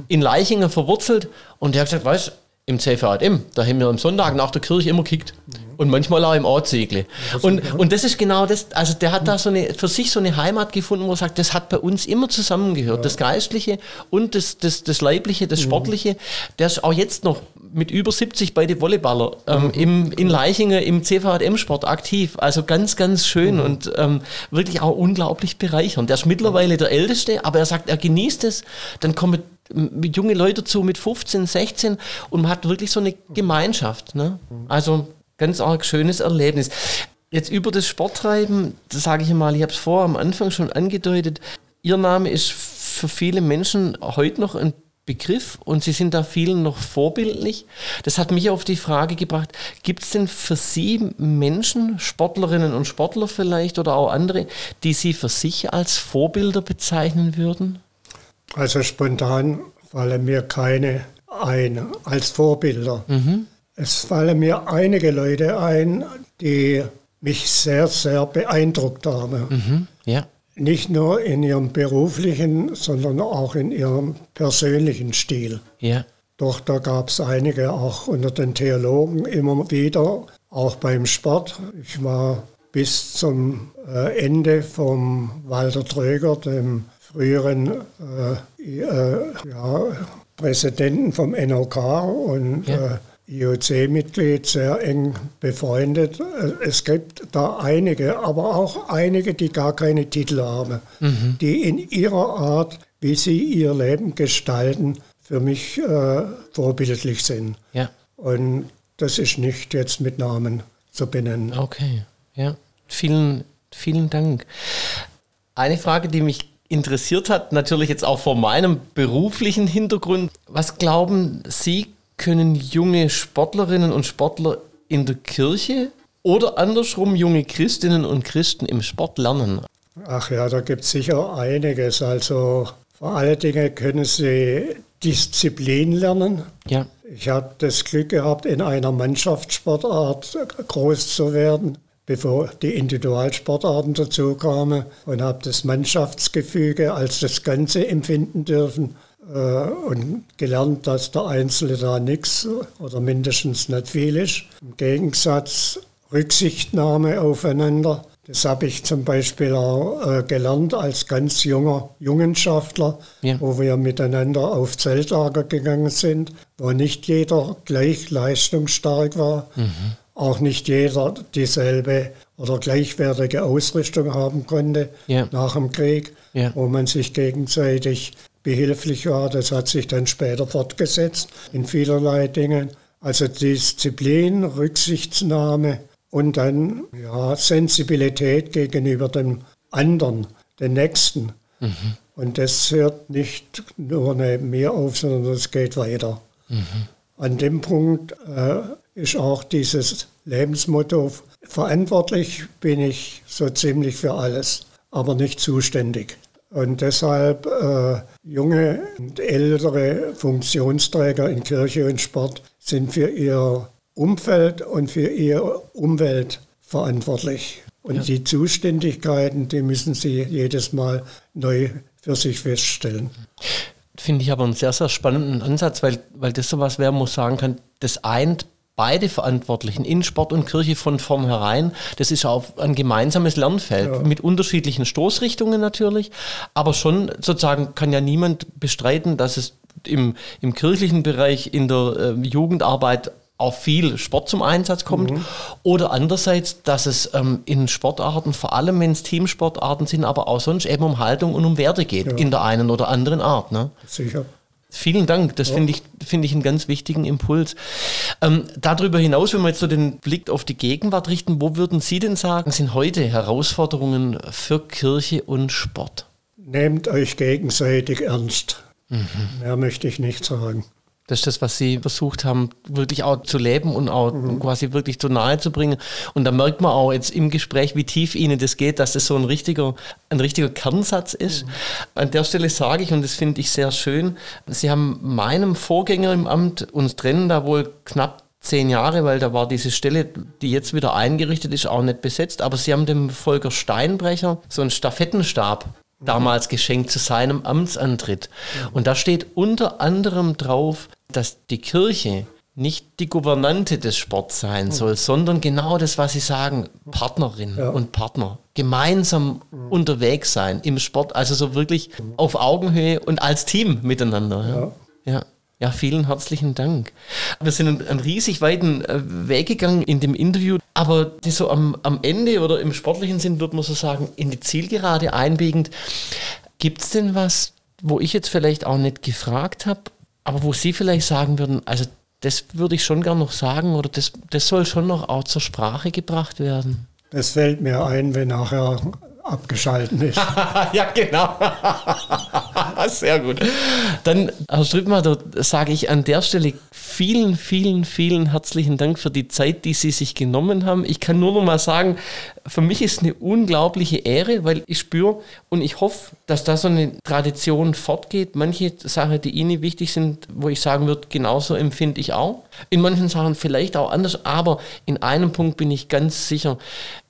in 0.08 0.20
Leichingen 0.20 0.68
verwurzelt. 0.68 1.28
Und 1.58 1.74
der 1.74 1.80
hat 1.82 1.88
gesagt, 1.88 2.04
weißt 2.04 2.32
im 2.66 2.78
CVM, 2.78 3.44
da 3.54 3.66
haben 3.66 3.80
wir 3.80 3.88
am 3.88 3.98
Sonntag 3.98 4.36
nach 4.36 4.52
der 4.52 4.62
Kirche 4.62 4.90
immer 4.90 5.02
gekickt. 5.02 5.34
Und 5.78 5.88
manchmal 5.88 6.24
auch 6.24 6.34
im 6.34 6.44
Ortsegle. 6.44 7.06
Und, 7.40 7.74
und 7.74 7.90
das 7.90 8.04
ist 8.04 8.18
genau 8.18 8.46
das, 8.46 8.70
also 8.72 8.94
der 8.94 9.10
hat 9.10 9.26
da 9.26 9.36
so 9.36 9.48
eine, 9.48 9.74
für 9.74 9.88
sich 9.88 10.12
so 10.12 10.20
eine 10.20 10.36
Heimat 10.36 10.72
gefunden, 10.72 11.06
wo 11.06 11.10
er 11.10 11.16
sagt, 11.16 11.40
das 11.40 11.54
hat 11.54 11.70
bei 11.70 11.78
uns 11.78 12.06
immer 12.06 12.28
zusammengehört. 12.28 13.04
Das 13.04 13.16
Geistliche 13.16 13.78
und 14.08 14.36
das, 14.36 14.58
das, 14.58 14.84
das 14.84 15.00
Leibliche, 15.00 15.48
das 15.48 15.60
Sportliche. 15.60 16.16
Der 16.60 16.68
ist 16.68 16.84
auch 16.84 16.92
jetzt 16.92 17.24
noch 17.24 17.40
mit 17.72 17.90
über 17.90 18.12
70 18.12 18.54
bei 18.54 18.66
den 18.66 18.80
Volleyballer 18.80 19.38
ähm, 19.48 19.72
im, 19.72 20.12
in 20.12 20.28
Leichingen 20.28 20.82
im 20.82 21.02
CVM-Sport 21.02 21.84
aktiv. 21.84 22.34
Also 22.36 22.62
ganz, 22.62 22.94
ganz 22.94 23.26
schön 23.26 23.58
und 23.58 23.90
ähm, 23.96 24.20
wirklich 24.52 24.82
auch 24.82 24.96
unglaublich 24.96 25.56
bereichernd. 25.56 26.10
Der 26.10 26.14
ist 26.14 26.26
mittlerweile 26.26 26.76
der 26.76 26.92
Älteste, 26.92 27.44
aber 27.44 27.58
er 27.58 27.66
sagt, 27.66 27.88
er 27.88 27.96
genießt 27.96 28.44
es. 28.44 28.62
Dann 29.00 29.16
kommen 29.16 29.42
junge 29.70 30.34
Leute 30.34 30.64
zu 30.64 30.82
mit 30.82 30.98
15, 30.98 31.46
16 31.46 31.98
und 32.30 32.42
man 32.42 32.50
hat 32.50 32.68
wirklich 32.68 32.90
so 32.90 33.00
eine 33.00 33.14
Gemeinschaft. 33.32 34.14
Ne? 34.14 34.38
Also 34.68 35.08
ganz 35.38 35.60
arg 35.60 35.84
schönes 35.84 36.20
Erlebnis. 36.20 36.70
Jetzt 37.30 37.50
über 37.50 37.70
das 37.70 37.86
Sporttreiben, 37.86 38.74
das 38.90 39.04
sage 39.04 39.24
ich 39.24 39.30
mal, 39.32 39.56
ich 39.56 39.62
habe 39.62 39.72
es 39.72 39.78
vorher 39.78 40.04
am 40.04 40.16
Anfang 40.16 40.50
schon 40.50 40.70
angedeutet, 40.72 41.40
Ihr 41.84 41.96
Name 41.96 42.30
ist 42.30 42.52
für 42.52 43.08
viele 43.08 43.40
Menschen 43.40 43.98
heute 44.00 44.40
noch 44.40 44.54
ein 44.54 44.72
Begriff 45.04 45.58
und 45.64 45.82
Sie 45.82 45.90
sind 45.90 46.14
da 46.14 46.22
vielen 46.22 46.62
noch 46.62 46.76
vorbildlich. 46.76 47.66
Das 48.04 48.18
hat 48.18 48.30
mich 48.30 48.50
auf 48.50 48.64
die 48.64 48.76
Frage 48.76 49.16
gebracht, 49.16 49.52
gibt 49.82 50.04
es 50.04 50.10
denn 50.10 50.28
für 50.28 50.54
Sie 50.54 51.10
Menschen, 51.18 51.98
Sportlerinnen 51.98 52.72
und 52.72 52.86
Sportler 52.86 53.26
vielleicht 53.26 53.80
oder 53.80 53.96
auch 53.96 54.12
andere, 54.12 54.46
die 54.84 54.92
Sie 54.92 55.12
für 55.12 55.28
sich 55.28 55.72
als 55.72 55.98
Vorbilder 55.98 56.62
bezeichnen 56.62 57.36
würden? 57.36 57.80
Also 58.54 58.82
spontan 58.82 59.60
fallen 59.90 60.24
mir 60.24 60.42
keine 60.42 61.04
ein 61.28 61.86
als 62.04 62.30
Vorbilder. 62.30 63.04
Es 63.74 64.00
fallen 64.00 64.38
mir 64.38 64.68
einige 64.68 65.10
Leute 65.10 65.58
ein, 65.58 66.04
die 66.40 66.82
mich 67.20 67.48
sehr, 67.48 67.86
sehr 67.86 68.26
beeindruckt 68.26 69.06
haben. 69.06 69.46
Mhm. 69.48 69.86
Ja. 70.04 70.26
Nicht 70.54 70.90
nur 70.90 71.22
in 71.22 71.42
ihrem 71.42 71.72
beruflichen, 71.72 72.74
sondern 72.74 73.20
auch 73.20 73.54
in 73.54 73.72
ihrem 73.72 74.16
persönlichen 74.34 75.14
Stil. 75.14 75.60
Ja. 75.78 76.04
Doch 76.36 76.60
da 76.60 76.78
gab 76.78 77.08
es 77.08 77.20
einige 77.20 77.72
auch 77.72 78.08
unter 78.08 78.30
den 78.30 78.52
Theologen 78.52 79.24
immer 79.24 79.70
wieder, 79.70 80.26
auch 80.50 80.76
beim 80.76 81.06
Sport. 81.06 81.58
Ich 81.82 82.02
war 82.02 82.42
bis 82.72 83.12
zum 83.12 83.70
äh, 83.86 84.18
Ende 84.18 84.62
vom 84.62 85.42
Walter 85.46 85.84
Tröger, 85.84 86.36
dem 86.36 86.86
früheren 87.12 87.82
äh, 88.58 88.62
äh, 88.62 89.32
ja, 89.48 89.82
Präsidenten 90.36 91.12
vom 91.12 91.32
NOK 91.32 91.76
und 91.76 92.66
ja. 92.66 92.94
Äh, 92.94 92.98
IOC-Mitglied, 93.28 94.46
sehr 94.46 94.80
eng 94.82 95.14
befreundet. 95.40 96.20
Äh, 96.20 96.64
es 96.64 96.84
gibt 96.84 97.22
da 97.32 97.58
einige, 97.58 98.18
aber 98.18 98.56
auch 98.56 98.88
einige, 98.88 99.34
die 99.34 99.48
gar 99.48 99.74
keine 99.74 100.08
Titel 100.10 100.40
haben, 100.40 100.80
mhm. 101.00 101.36
die 101.40 101.62
in 101.62 101.78
ihrer 101.78 102.38
Art, 102.38 102.78
wie 103.00 103.14
sie 103.14 103.38
ihr 103.38 103.74
Leben 103.74 104.14
gestalten, 104.14 104.98
für 105.20 105.40
mich 105.40 105.78
äh, 105.78 106.22
vorbildlich 106.52 107.22
sind. 107.22 107.56
Ja. 107.72 107.90
Und 108.16 108.70
das 108.96 109.18
ist 109.18 109.38
nicht 109.38 109.72
jetzt 109.74 110.00
mit 110.00 110.18
Namen 110.18 110.62
zu 110.90 111.06
benennen. 111.06 111.56
Okay, 111.56 112.02
ja. 112.34 112.56
Vielen, 112.86 113.44
vielen 113.70 114.10
Dank. 114.10 114.46
Eine 115.54 115.78
Frage, 115.78 116.08
die 116.08 116.20
mich 116.20 116.51
interessiert 116.72 117.30
hat, 117.30 117.52
natürlich 117.52 117.88
jetzt 117.88 118.04
auch 118.04 118.18
vor 118.18 118.34
meinem 118.34 118.80
beruflichen 118.94 119.66
Hintergrund. 119.66 120.30
Was 120.48 120.78
glauben 120.78 121.42
Sie, 121.46 121.88
können 122.16 122.54
junge 122.54 123.10
Sportlerinnen 123.10 123.92
und 123.92 124.06
Sportler 124.06 124.58
in 124.88 125.06
der 125.06 125.16
Kirche 125.16 125.88
oder 126.22 126.58
andersrum 126.58 127.14
junge 127.14 127.44
Christinnen 127.44 128.04
und 128.04 128.24
Christen 128.24 128.66
im 128.66 128.82
Sport 128.82 129.18
lernen? 129.18 129.60
Ach 130.06 130.30
ja, 130.30 130.48
da 130.48 130.60
gibt 130.60 130.82
es 130.82 130.90
sicher 130.90 131.34
einiges. 131.34 132.00
Also 132.00 132.68
vor 132.98 133.16
allen 133.16 133.38
Dingen 133.38 133.74
können 133.74 134.04
sie 134.04 134.76
Disziplin 135.02 135.92
lernen. 135.92 136.42
Ja. 136.68 136.86
Ich 137.14 137.28
habe 137.28 137.54
das 137.58 137.84
Glück 137.84 138.08
gehabt, 138.08 138.46
in 138.46 138.62
einer 138.62 138.92
Mannschaftssportart 138.92 140.38
groß 140.68 141.14
zu 141.14 141.34
werden 141.34 141.76
bevor 142.06 142.50
die 142.62 142.74
Individualsportarten 142.74 143.94
dazu 143.94 144.34
kamen 144.34 144.84
und 145.06 145.22
habe 145.22 145.40
das 145.42 145.64
Mannschaftsgefüge 145.64 146.94
als 146.94 147.20
das 147.20 147.42
Ganze 147.42 147.86
empfinden 147.86 148.44
dürfen 148.44 148.96
äh, 149.32 149.38
und 149.38 150.24
gelernt, 150.36 150.86
dass 150.86 151.12
der 151.12 151.26
Einzelne 151.26 151.76
da 151.76 152.00
nichts 152.00 152.48
oder 152.78 153.00
mindestens 153.00 153.68
nicht 153.68 153.88
viel 153.88 154.16
ist. 154.16 154.44
Im 154.60 154.76
Gegensatz 154.76 155.78
Rücksichtnahme 156.12 157.20
aufeinander. 157.20 158.04
Das 158.26 158.44
habe 158.44 158.66
ich 158.66 158.84
zum 158.84 159.04
Beispiel 159.04 159.54
auch 159.54 160.00
äh, 160.06 160.22
gelernt 160.22 160.74
als 160.74 161.06
ganz 161.06 161.42
junger 161.42 161.90
Jungenschaftler, 161.98 162.98
ja. 163.22 163.40
wo 163.40 163.58
wir 163.58 163.76
miteinander 163.76 164.52
auf 164.52 164.76
Zeltlager 164.76 165.42
gegangen 165.42 165.90
sind, 165.90 166.32
wo 166.58 166.70
nicht 166.70 167.06
jeder 167.06 167.56
gleich 167.64 168.10
leistungsstark 168.10 169.18
war. 169.18 169.48
Mhm 169.56 169.96
auch 170.14 170.40
nicht 170.40 170.68
jeder 170.68 171.14
dieselbe 171.34 172.12
oder 172.36 172.58
gleichwertige 172.58 173.44
Ausrüstung 173.44 174.12
haben 174.14 174.46
konnte 174.46 174.90
ja. 175.06 175.28
nach 175.32 175.54
dem 175.54 175.70
Krieg, 175.70 176.12
ja. 176.32 176.52
wo 176.54 176.66
man 176.68 176.86
sich 176.86 177.14
gegenseitig 177.14 178.12
behilflich 178.42 179.06
war. 179.06 179.30
Das 179.30 179.52
hat 179.52 179.68
sich 179.68 179.86
dann 179.86 180.06
später 180.06 180.46
fortgesetzt 180.46 181.28
in 181.52 181.64
vielerlei 181.64 182.28
Dingen. 182.28 182.70
Also 183.00 183.26
Disziplin, 183.26 184.44
Rücksichtsnahme 184.44 185.80
und 186.10 186.36
dann 186.36 186.84
ja, 187.00 187.34
Sensibilität 187.36 188.52
gegenüber 188.52 189.08
dem 189.08 189.40
anderen, 189.70 190.26
den 190.60 190.74
Nächsten. 190.74 191.32
Mhm. 191.60 191.96
Und 192.14 192.38
das 192.38 192.70
hört 192.70 193.08
nicht 193.08 193.64
nur 193.76 194.14
neben 194.14 194.50
mir 194.50 194.72
auf, 194.72 194.98
sondern 194.98 195.32
es 195.32 195.50
geht 195.50 195.76
weiter. 195.76 196.20
Mhm. 196.48 196.86
An 197.16 197.38
dem 197.38 197.60
Punkt 197.60 198.12
äh, 198.28 198.60
ist 198.94 199.16
auch 199.16 199.44
dieses 199.44 200.08
Lebensmotto, 200.24 201.12
verantwortlich 201.42 202.44
bin 202.60 202.80
ich 202.80 203.22
so 203.26 203.48
ziemlich 203.50 203.96
für 203.96 204.14
alles, 204.14 204.66
aber 204.90 205.14
nicht 205.14 205.40
zuständig. 205.40 206.18
Und 206.50 206.82
deshalb 206.82 207.46
äh, 207.46 208.02
junge 208.22 208.82
und 208.98 209.18
ältere 209.18 210.14
Funktionsträger 210.14 211.30
in 211.30 211.42
Kirche 211.42 211.86
und 211.86 212.00
Sport 212.00 212.42
sind 212.58 212.92
für 212.92 213.08
ihr 213.08 213.68
Umfeld 213.94 214.60
und 214.60 214.90
für 214.90 215.08
ihre 215.08 215.60
Umwelt 215.72 216.40
verantwortlich. 216.60 217.62
Und 217.82 217.96
ja. 217.96 218.02
die 218.02 218.24
Zuständigkeiten, 218.24 219.48
die 219.48 219.62
müssen 219.62 219.94
sie 219.94 220.22
jedes 220.22 220.72
Mal 220.72 221.04
neu 221.34 221.70
für 222.00 222.14
sich 222.14 222.40
feststellen. 222.40 223.10
Finde 223.96 224.22
ich 224.22 224.30
aber 224.30 224.44
einen 224.44 224.52
sehr, 224.52 224.72
sehr 224.72 224.88
spannenden 224.88 225.42
Ansatz, 225.42 225.82
weil, 225.82 226.00
weil 226.14 226.32
das 226.32 226.48
so 226.48 226.58
was 226.58 226.78
wäre, 226.78 226.92
muss 226.92 227.14
sagen 227.14 227.38
kann, 227.38 227.60
das 227.80 228.04
eint 228.04 228.46
beide 228.76 229.08
Verantwortlichen 229.08 229.84
in 229.84 230.02
Sport 230.02 230.32
und 230.32 230.46
Kirche 230.46 230.76
von 230.76 230.98
vornherein. 230.98 231.72
Das 231.96 232.10
ist 232.10 232.24
auch 232.24 232.56
ein 232.56 232.74
gemeinsames 232.74 233.36
Lernfeld 233.36 233.92
ja. 233.92 233.98
mit 234.00 234.20
unterschiedlichen 234.20 234.86
Stoßrichtungen 234.86 235.60
natürlich, 235.60 236.10
aber 236.54 236.72
schon 236.72 237.10
sozusagen 237.20 237.74
kann 237.74 237.92
ja 237.92 238.00
niemand 238.00 238.46
bestreiten, 238.58 239.16
dass 239.16 239.36
es 239.36 239.54
im, 239.86 240.14
im 240.40 240.54
kirchlichen 240.54 241.02
Bereich 241.02 241.52
in 241.52 241.68
der 241.68 242.16
äh, 242.18 242.26
Jugendarbeit 242.26 243.10
auch 243.38 243.54
viel 243.54 243.98
Sport 243.98 244.28
zum 244.28 244.40
Einsatz 244.40 244.84
kommt. 244.84 245.10
Mhm. 245.10 245.24
Oder 245.64 245.90
andererseits, 245.90 246.62
dass 246.62 246.86
es 246.86 247.12
ähm, 247.12 247.40
in 247.44 247.66
Sportarten, 247.66 248.32
vor 248.32 248.52
allem 248.52 248.78
wenn 248.80 248.92
es 248.92 249.02
Teamsportarten 249.02 249.86
sind, 249.86 250.04
aber 250.04 250.28
auch 250.28 250.40
sonst 250.40 250.64
eben 250.64 250.84
um 250.84 250.98
Haltung 250.98 251.34
und 251.34 251.44
um 251.44 251.58
Werte 251.58 251.84
geht, 251.84 252.06
ja. 252.06 252.16
in 252.16 252.30
der 252.30 252.42
einen 252.42 252.70
oder 252.70 252.88
anderen 252.88 253.20
Art. 253.20 253.50
Ne? 253.50 253.70
Sicher. 253.86 254.24
Vielen 254.74 255.04
Dank, 255.04 255.36
das 255.36 255.50
ja. 255.50 255.56
finde 255.56 255.70
ich, 255.70 255.82
find 256.02 256.24
ich 256.24 256.32
einen 256.32 256.42
ganz 256.42 256.66
wichtigen 256.66 257.04
Impuls. 257.04 257.56
Ähm, 258.22 258.44
darüber 258.58 258.98
hinaus, 258.98 259.34
wenn 259.34 259.42
wir 259.42 259.48
jetzt 259.48 259.60
so 259.60 259.66
den 259.66 259.98
Blick 259.98 260.30
auf 260.30 260.46
die 260.46 260.56
Gegenwart 260.56 261.08
richten, 261.08 261.42
wo 261.42 261.56
würden 261.56 261.80
Sie 261.80 261.98
denn 261.98 262.16
sagen, 262.16 262.50
sind 262.50 262.72
heute 262.72 263.04
Herausforderungen 263.04 264.18
für 264.30 264.66
Kirche 264.66 265.24
und 265.24 265.52
Sport? 265.52 266.06
Nehmt 266.38 266.88
euch 266.88 267.18
gegenseitig 267.18 268.00
ernst. 268.00 268.64
Mhm. 268.88 269.06
Mehr 269.40 269.58
möchte 269.58 269.88
ich 269.88 269.98
nicht 269.98 270.24
sagen. 270.24 270.64
Das 271.12 271.18
ist 271.18 271.26
das, 271.26 271.42
was 271.42 271.58
sie 271.58 271.78
versucht 271.78 272.24
haben, 272.24 272.48
wirklich 272.66 273.02
auch 273.02 273.22
zu 273.22 273.36
leben 273.36 273.76
und 273.76 273.90
auch 273.90 274.14
mhm. 274.14 274.40
quasi 274.40 274.72
wirklich 274.72 274.98
zu 274.98 275.10
nahe 275.10 275.36
zu 275.36 275.52
bringen. 275.52 275.76
Und 276.14 276.24
da 276.24 276.30
merkt 276.30 276.62
man 276.62 276.72
auch 276.72 276.90
jetzt 276.90 277.10
im 277.10 277.28
Gespräch, 277.28 277.76
wie 277.76 277.84
tief 277.84 278.14
ihnen 278.14 278.38
das 278.38 278.56
geht, 278.56 278.78
dass 278.78 278.94
das 278.94 279.04
so 279.04 279.14
ein 279.14 279.24
richtiger, 279.24 279.74
ein 280.08 280.20
richtiger 280.20 280.48
Kernsatz 280.48 281.12
ist. 281.12 281.44
Mhm. 281.44 281.50
An 281.96 282.10
der 282.12 282.24
Stelle 282.24 282.48
sage 282.48 282.82
ich, 282.82 282.94
und 282.94 283.02
das 283.02 283.12
finde 283.12 283.42
ich 283.42 283.50
sehr 283.50 283.72
schön, 283.72 284.16
sie 284.46 284.70
haben 284.70 285.00
meinem 285.02 285.54
Vorgänger 285.54 286.14
im 286.14 286.26
Amt, 286.26 286.72
uns 286.72 286.96
trennen 286.96 287.28
da 287.28 287.44
wohl 287.44 287.70
knapp 287.84 288.22
zehn 288.40 288.70
Jahre, 288.70 289.04
weil 289.04 289.18
da 289.18 289.34
war 289.34 289.46
diese 289.46 289.70
Stelle, 289.70 290.08
die 290.40 290.50
jetzt 290.50 290.72
wieder 290.72 290.94
eingerichtet 290.94 291.52
ist, 291.52 291.66
auch 291.66 291.82
nicht 291.82 292.00
besetzt. 292.00 292.40
Aber 292.40 292.56
sie 292.56 292.72
haben 292.72 292.86
dem 292.86 293.10
Volker 293.10 293.50
Steinbrecher 293.50 294.38
so 294.48 294.62
einen 294.62 294.70
Stafettenstab 294.70 295.68
damals 296.04 296.48
geschenkt 296.48 296.90
zu 296.90 296.98
seinem 296.98 297.44
Amtsantritt. 297.44 298.28
Und 298.72 298.86
da 298.86 298.94
steht 298.94 299.26
unter 299.34 299.80
anderem 299.80 300.36
drauf, 300.36 300.88
dass 301.12 301.46
die 301.46 301.58
Kirche 301.58 302.26
nicht 302.54 303.00
die 303.00 303.08
Gouvernante 303.08 303.78
des 303.78 303.96
Sports 303.96 304.40
sein 304.40 304.72
soll, 304.72 304.96
sondern 304.96 305.40
genau 305.40 305.78
das, 305.78 305.96
was 305.96 306.12
Sie 306.12 306.20
sagen, 306.20 306.68
Partnerin 306.90 307.56
ja. 307.56 307.70
und 307.70 307.92
Partner. 307.92 308.38
Gemeinsam 308.54 309.40
unterwegs 309.70 310.34
sein 310.34 310.60
im 310.62 310.78
Sport, 310.78 311.16
also 311.16 311.34
so 311.34 311.54
wirklich 311.54 311.90
auf 312.18 312.34
Augenhöhe 312.34 313.00
und 313.00 313.22
als 313.22 313.46
Team 313.46 313.78
miteinander. 313.82 314.72
Ja. 315.06 315.12
ja. 315.12 315.24
Ja, 315.62 315.70
vielen 315.70 316.08
herzlichen 316.08 316.56
Dank. 316.56 316.92
Wir 317.40 317.52
sind 317.52 317.88
einen 317.88 318.00
riesig 318.00 318.40
weiten 318.40 318.84
äh, 318.84 319.00
Weg 319.28 319.46
gegangen 319.46 319.82
in 319.82 320.00
dem 320.00 320.12
Interview, 320.12 320.58
aber 320.74 321.04
die 321.04 321.30
so 321.30 321.52
am, 321.52 321.76
am 321.84 322.00
Ende 322.02 322.40
oder 322.40 322.58
im 322.60 322.72
sportlichen 322.72 323.20
Sinn, 323.20 323.38
würde 323.38 323.54
man 323.54 323.62
so 323.62 323.72
sagen, 323.74 324.08
in 324.16 324.32
die 324.32 324.40
Zielgerade 324.40 325.14
einbiegend. 325.14 325.70
Gibt 326.58 326.82
es 326.82 326.90
denn 326.90 327.14
was, 327.14 327.52
wo 327.80 328.00
ich 328.00 328.12
jetzt 328.12 328.28
vielleicht 328.28 328.66
auch 328.66 328.76
nicht 328.76 329.02
gefragt 329.02 329.66
habe, 329.66 329.82
aber 330.24 330.42
wo 330.42 330.52
Sie 330.52 330.72
vielleicht 330.72 331.06
sagen 331.06 331.38
würden, 331.38 331.62
also 331.66 331.84
das 332.20 332.44
würde 332.52 332.76
ich 332.76 332.84
schon 332.84 333.02
gern 333.02 333.18
noch 333.18 333.32
sagen 333.32 333.74
oder 333.74 333.88
das, 333.88 334.12
das 334.30 334.46
soll 334.46 334.64
schon 334.64 334.86
noch 334.86 335.08
auch 335.08 335.24
zur 335.24 335.42
Sprache 335.42 335.90
gebracht 335.90 336.40
werden? 336.40 336.86
Das 337.10 337.30
fällt 337.30 337.60
mir 337.60 337.84
ein, 337.84 338.14
wenn 338.14 338.28
nachher 338.28 338.80
abgeschalten 339.22 340.00
ist. 340.00 340.16
ja, 340.72 340.90
genau. 340.94 341.36
Sehr 342.88 343.20
gut. 343.20 343.40
Dann, 344.04 344.32
Herr 344.48 344.64
Strittmatter, 344.64 345.18
sage 345.36 345.72
ich 345.72 345.90
an 345.90 346.04
der 346.04 346.22
Stelle 346.22 346.54
vielen, 346.70 347.36
vielen, 347.36 347.84
vielen 347.84 348.30
herzlichen 348.30 348.76
Dank 348.76 348.98
für 348.98 349.10
die 349.10 349.28
Zeit, 349.28 349.64
die 349.64 349.74
Sie 349.74 349.90
sich 349.90 350.14
genommen 350.14 350.66
haben. 350.66 350.84
Ich 350.84 351.00
kann 351.00 351.20
nur 351.20 351.32
noch 351.32 351.42
mal 351.42 351.58
sagen, 351.58 351.96
für 352.46 352.60
mich 352.60 352.82
ist 352.82 353.00
eine 353.00 353.14
unglaubliche 353.14 353.98
Ehre, 353.98 354.44
weil 354.44 354.62
ich 354.66 354.78
spüre 354.78 355.20
und 355.48 355.62
ich 355.62 355.80
hoffe, 355.80 356.16
dass 356.26 356.44
da 356.44 356.56
so 356.56 356.68
eine 356.68 356.92
Tradition 357.04 357.74
fortgeht. 357.74 358.34
Manche 358.36 358.72
Sachen, 358.78 359.20
die 359.20 359.30
Ihnen 359.30 359.62
wichtig 359.62 359.92
sind, 359.92 360.26
wo 360.32 360.48
ich 360.48 360.60
sagen 360.60 360.86
würde, 360.86 361.08
genauso 361.08 361.54
empfinde 361.54 362.00
ich 362.00 362.12
auch. 362.12 362.42
In 362.70 362.80
manchen 362.80 363.08
Sachen 363.08 363.34
vielleicht 363.34 363.76
auch 363.76 363.90
anders, 363.90 364.24
aber 364.24 364.58
in 364.86 365.02
einem 365.02 365.32
Punkt 365.32 365.56
bin 365.56 365.70
ich 365.70 365.88
ganz 365.88 366.28
sicher 366.28 366.58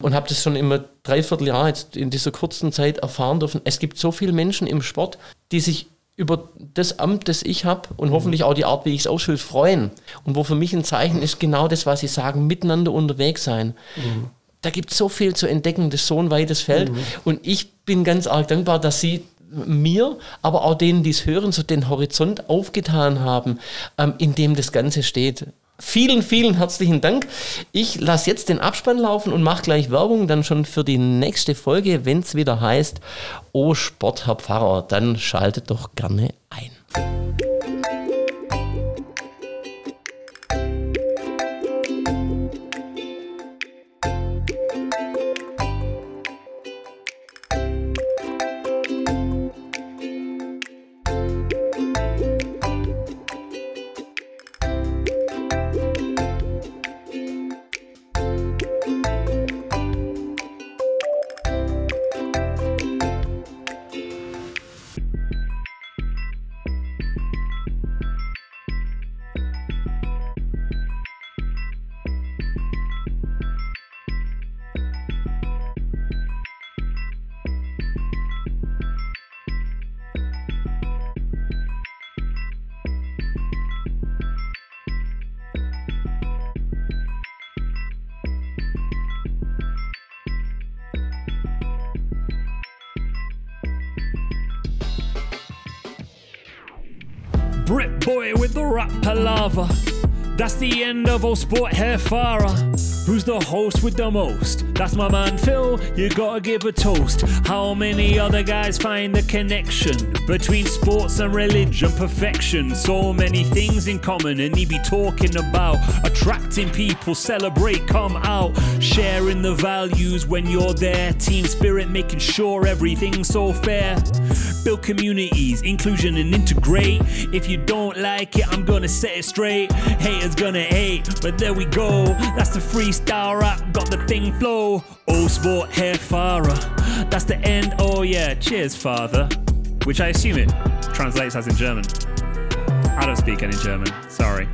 und 0.01 0.15
habe 0.15 0.29
das 0.29 0.43
schon 0.43 0.57
immer 0.57 0.85
dreiviertel 1.03 1.49
Jahr 1.49 1.69
jetzt 1.69 1.97
in 1.97 2.11
dieser 2.11 2.31
kurzen 2.31 2.73
Zeit 2.73 2.99
erfahren 2.99 3.41
dürfen. 3.41 3.63
Es 3.65 3.79
gibt 3.79 3.99
so 3.99 4.13
viele 4.13 4.33
Menschen 4.33 4.67
im 4.67 4.83
Sport, 4.83 5.19
die 5.51 5.61
sich 5.61 5.87
über 6.17 6.51
das 6.75 6.99
Amt, 6.99 7.29
das 7.29 7.43
ich 7.43 7.65
habe 7.65 7.89
und 7.97 8.11
mhm. 8.11 8.13
hoffentlich 8.13 8.45
auch 8.45 8.55
die 8.55 8.67
Art, 8.67 8.85
wie 8.85 8.95
ich 8.95 9.01
es 9.01 9.07
ausfülle, 9.07 9.39
freuen. 9.39 9.91
Und 10.25 10.37
wo 10.37 10.45
für 10.45 10.55
mich 10.55 10.75
ein 10.75 10.85
Zeichen 10.85 11.23
ist, 11.23 11.41
genau 11.41 11.69
das, 11.69 11.87
was 11.87 12.01
Sie 12.01 12.07
sagen, 12.07 12.47
miteinander 12.47 12.93
unterwegs 12.93 13.45
sein. 13.45 13.75
Mhm. 13.97 14.31
Da 14.63 14.71
gibt 14.71 14.93
es 14.93 14.99
so 14.99 15.09
viel 15.09 15.35
zu 15.35 15.47
entdecken, 15.47 15.91
das 15.91 16.03
ist 16.03 16.07
so 16.07 16.19
ein 16.19 16.31
weites 16.31 16.61
Feld. 16.61 16.91
Mhm. 16.93 16.99
Und 17.25 17.41
ich 17.47 17.73
bin 17.85 18.05
ganz 18.05 18.27
arg 18.27 18.49
dankbar, 18.49 18.79
dass 18.79 19.01
Sie 19.01 19.25
mir, 19.53 20.17
aber 20.41 20.65
auch 20.65 20.75
denen, 20.75 21.03
die 21.03 21.11
es 21.11 21.27
hören, 21.27 21.53
so 21.53 21.63
den 21.63 21.89
Horizont 21.89 22.49
aufgetan 22.49 23.21
haben, 23.21 23.59
ähm, 23.99 24.15
in 24.19 24.35
dem 24.35 24.57
das 24.57 24.73
Ganze 24.73 25.03
steht. 25.03 25.47
Vielen, 25.79 26.23
vielen 26.23 26.55
herzlichen 26.55 27.01
Dank. 27.01 27.27
Ich 27.73 28.01
lasse 28.01 28.31
jetzt 28.31 28.49
den 28.49 28.61
Abspann 28.61 28.99
laufen 28.99 29.33
und 29.33 29.43
mache 29.43 29.63
gleich 29.63 29.91
Werbung 29.91 30.29
dann 30.29 30.45
schon 30.45 30.65
für 30.65 30.85
die 30.85 30.99
nächste 30.99 31.55
Folge, 31.55 32.05
wenn 32.05 32.21
es 32.21 32.35
wieder 32.35 32.61
heißt, 32.61 33.01
Oh 33.51 33.75
Sport, 33.75 34.27
Herr 34.27 34.37
Pfarrer, 34.37 34.83
dann 34.87 35.19
schaltet 35.19 35.71
doch 35.71 35.91
gerne 35.97 36.35
ein. 36.51 37.42
All 101.21 101.37
sport 101.37 101.75
hair 101.75 101.99
Farah. 101.99 102.57
Who's 103.07 103.25
the 103.25 103.39
host 103.41 103.83
with 103.83 103.97
the 103.97 104.11
most? 104.11 104.65
That's 104.75 104.95
my 104.97 105.11
man 105.11 105.37
Phil, 105.37 105.79
you 105.95 106.09
gotta 106.09 106.41
give 106.41 106.65
a 106.65 106.73
toast. 106.73 107.23
How 107.47 107.75
many 107.75 108.19
other 108.19 108.43
guys 108.43 108.79
find 108.79 109.15
the 109.15 109.23
connection 109.23 109.97
between 110.27 110.65
sports 110.65 111.19
and 111.19 111.35
religion? 111.35 111.93
Perfection. 111.93 112.75
So 112.75 113.13
many 113.13 113.45
things 113.45 113.89
in 113.89 113.99
common, 113.99 114.41
and 114.41 114.57
he 114.57 114.65
be 114.65 114.79
talking 114.85 115.37
about 115.37 115.77
attracting 116.05 116.71
people, 116.71 117.15
celebrate, 117.15 117.87
come 117.87 118.17
out, 118.17 118.59
sharing 118.81 119.43
the 119.43 119.55
values 119.55 120.27
when 120.27 120.47
you're 120.47 120.75
there. 120.75 121.13
Team 121.13 121.45
spirit, 121.45 121.91
making 121.91 122.21
sure 122.21 122.67
everything's 122.67 123.29
so 123.29 123.53
fair. 123.53 123.97
Build 124.65 124.83
communities, 124.83 125.63
inclusion, 125.63 126.17
and 126.17 126.35
integrate. 126.35 127.03
If 127.33 127.49
you 127.49 127.57
don't 127.57 127.97
like 127.99 128.37
it, 128.37 128.47
I'm 128.53 128.65
gonna 128.65 128.89
set 128.89 129.17
it 129.17 129.25
straight. 129.25 129.73
Haters 129.73 130.35
gonna 130.35 130.63
hate, 130.63 131.09
but 131.21 131.39
there 131.39 131.53
we 131.53 131.65
go. 131.65 132.05
That's 132.37 132.51
the 132.51 132.61
freestyle 132.61 133.41
rap, 133.41 133.73
got 133.73 133.91
the 133.91 133.99
thing 134.07 134.33
flow. 134.39 134.85
Oh, 135.09 135.29
sport 135.29 135.71
hair 135.71 135.95
Farah. 135.95 137.11
That's 137.11 137.25
the 137.25 137.37
end. 137.39 137.75
Oh, 137.79 138.03
yeah. 138.03 138.35
Cheers, 138.35 138.77
father. 138.77 139.29
Which 139.85 140.01
I 140.01 140.09
assume 140.09 140.39
it 140.39 140.49
translates 140.95 141.35
as 141.35 141.49
in 141.49 141.57
German. 141.57 141.85
I 142.97 143.05
don't 143.05 143.17
speak 143.17 143.43
any 143.43 143.57
German. 143.57 143.89
Sorry. 144.09 144.49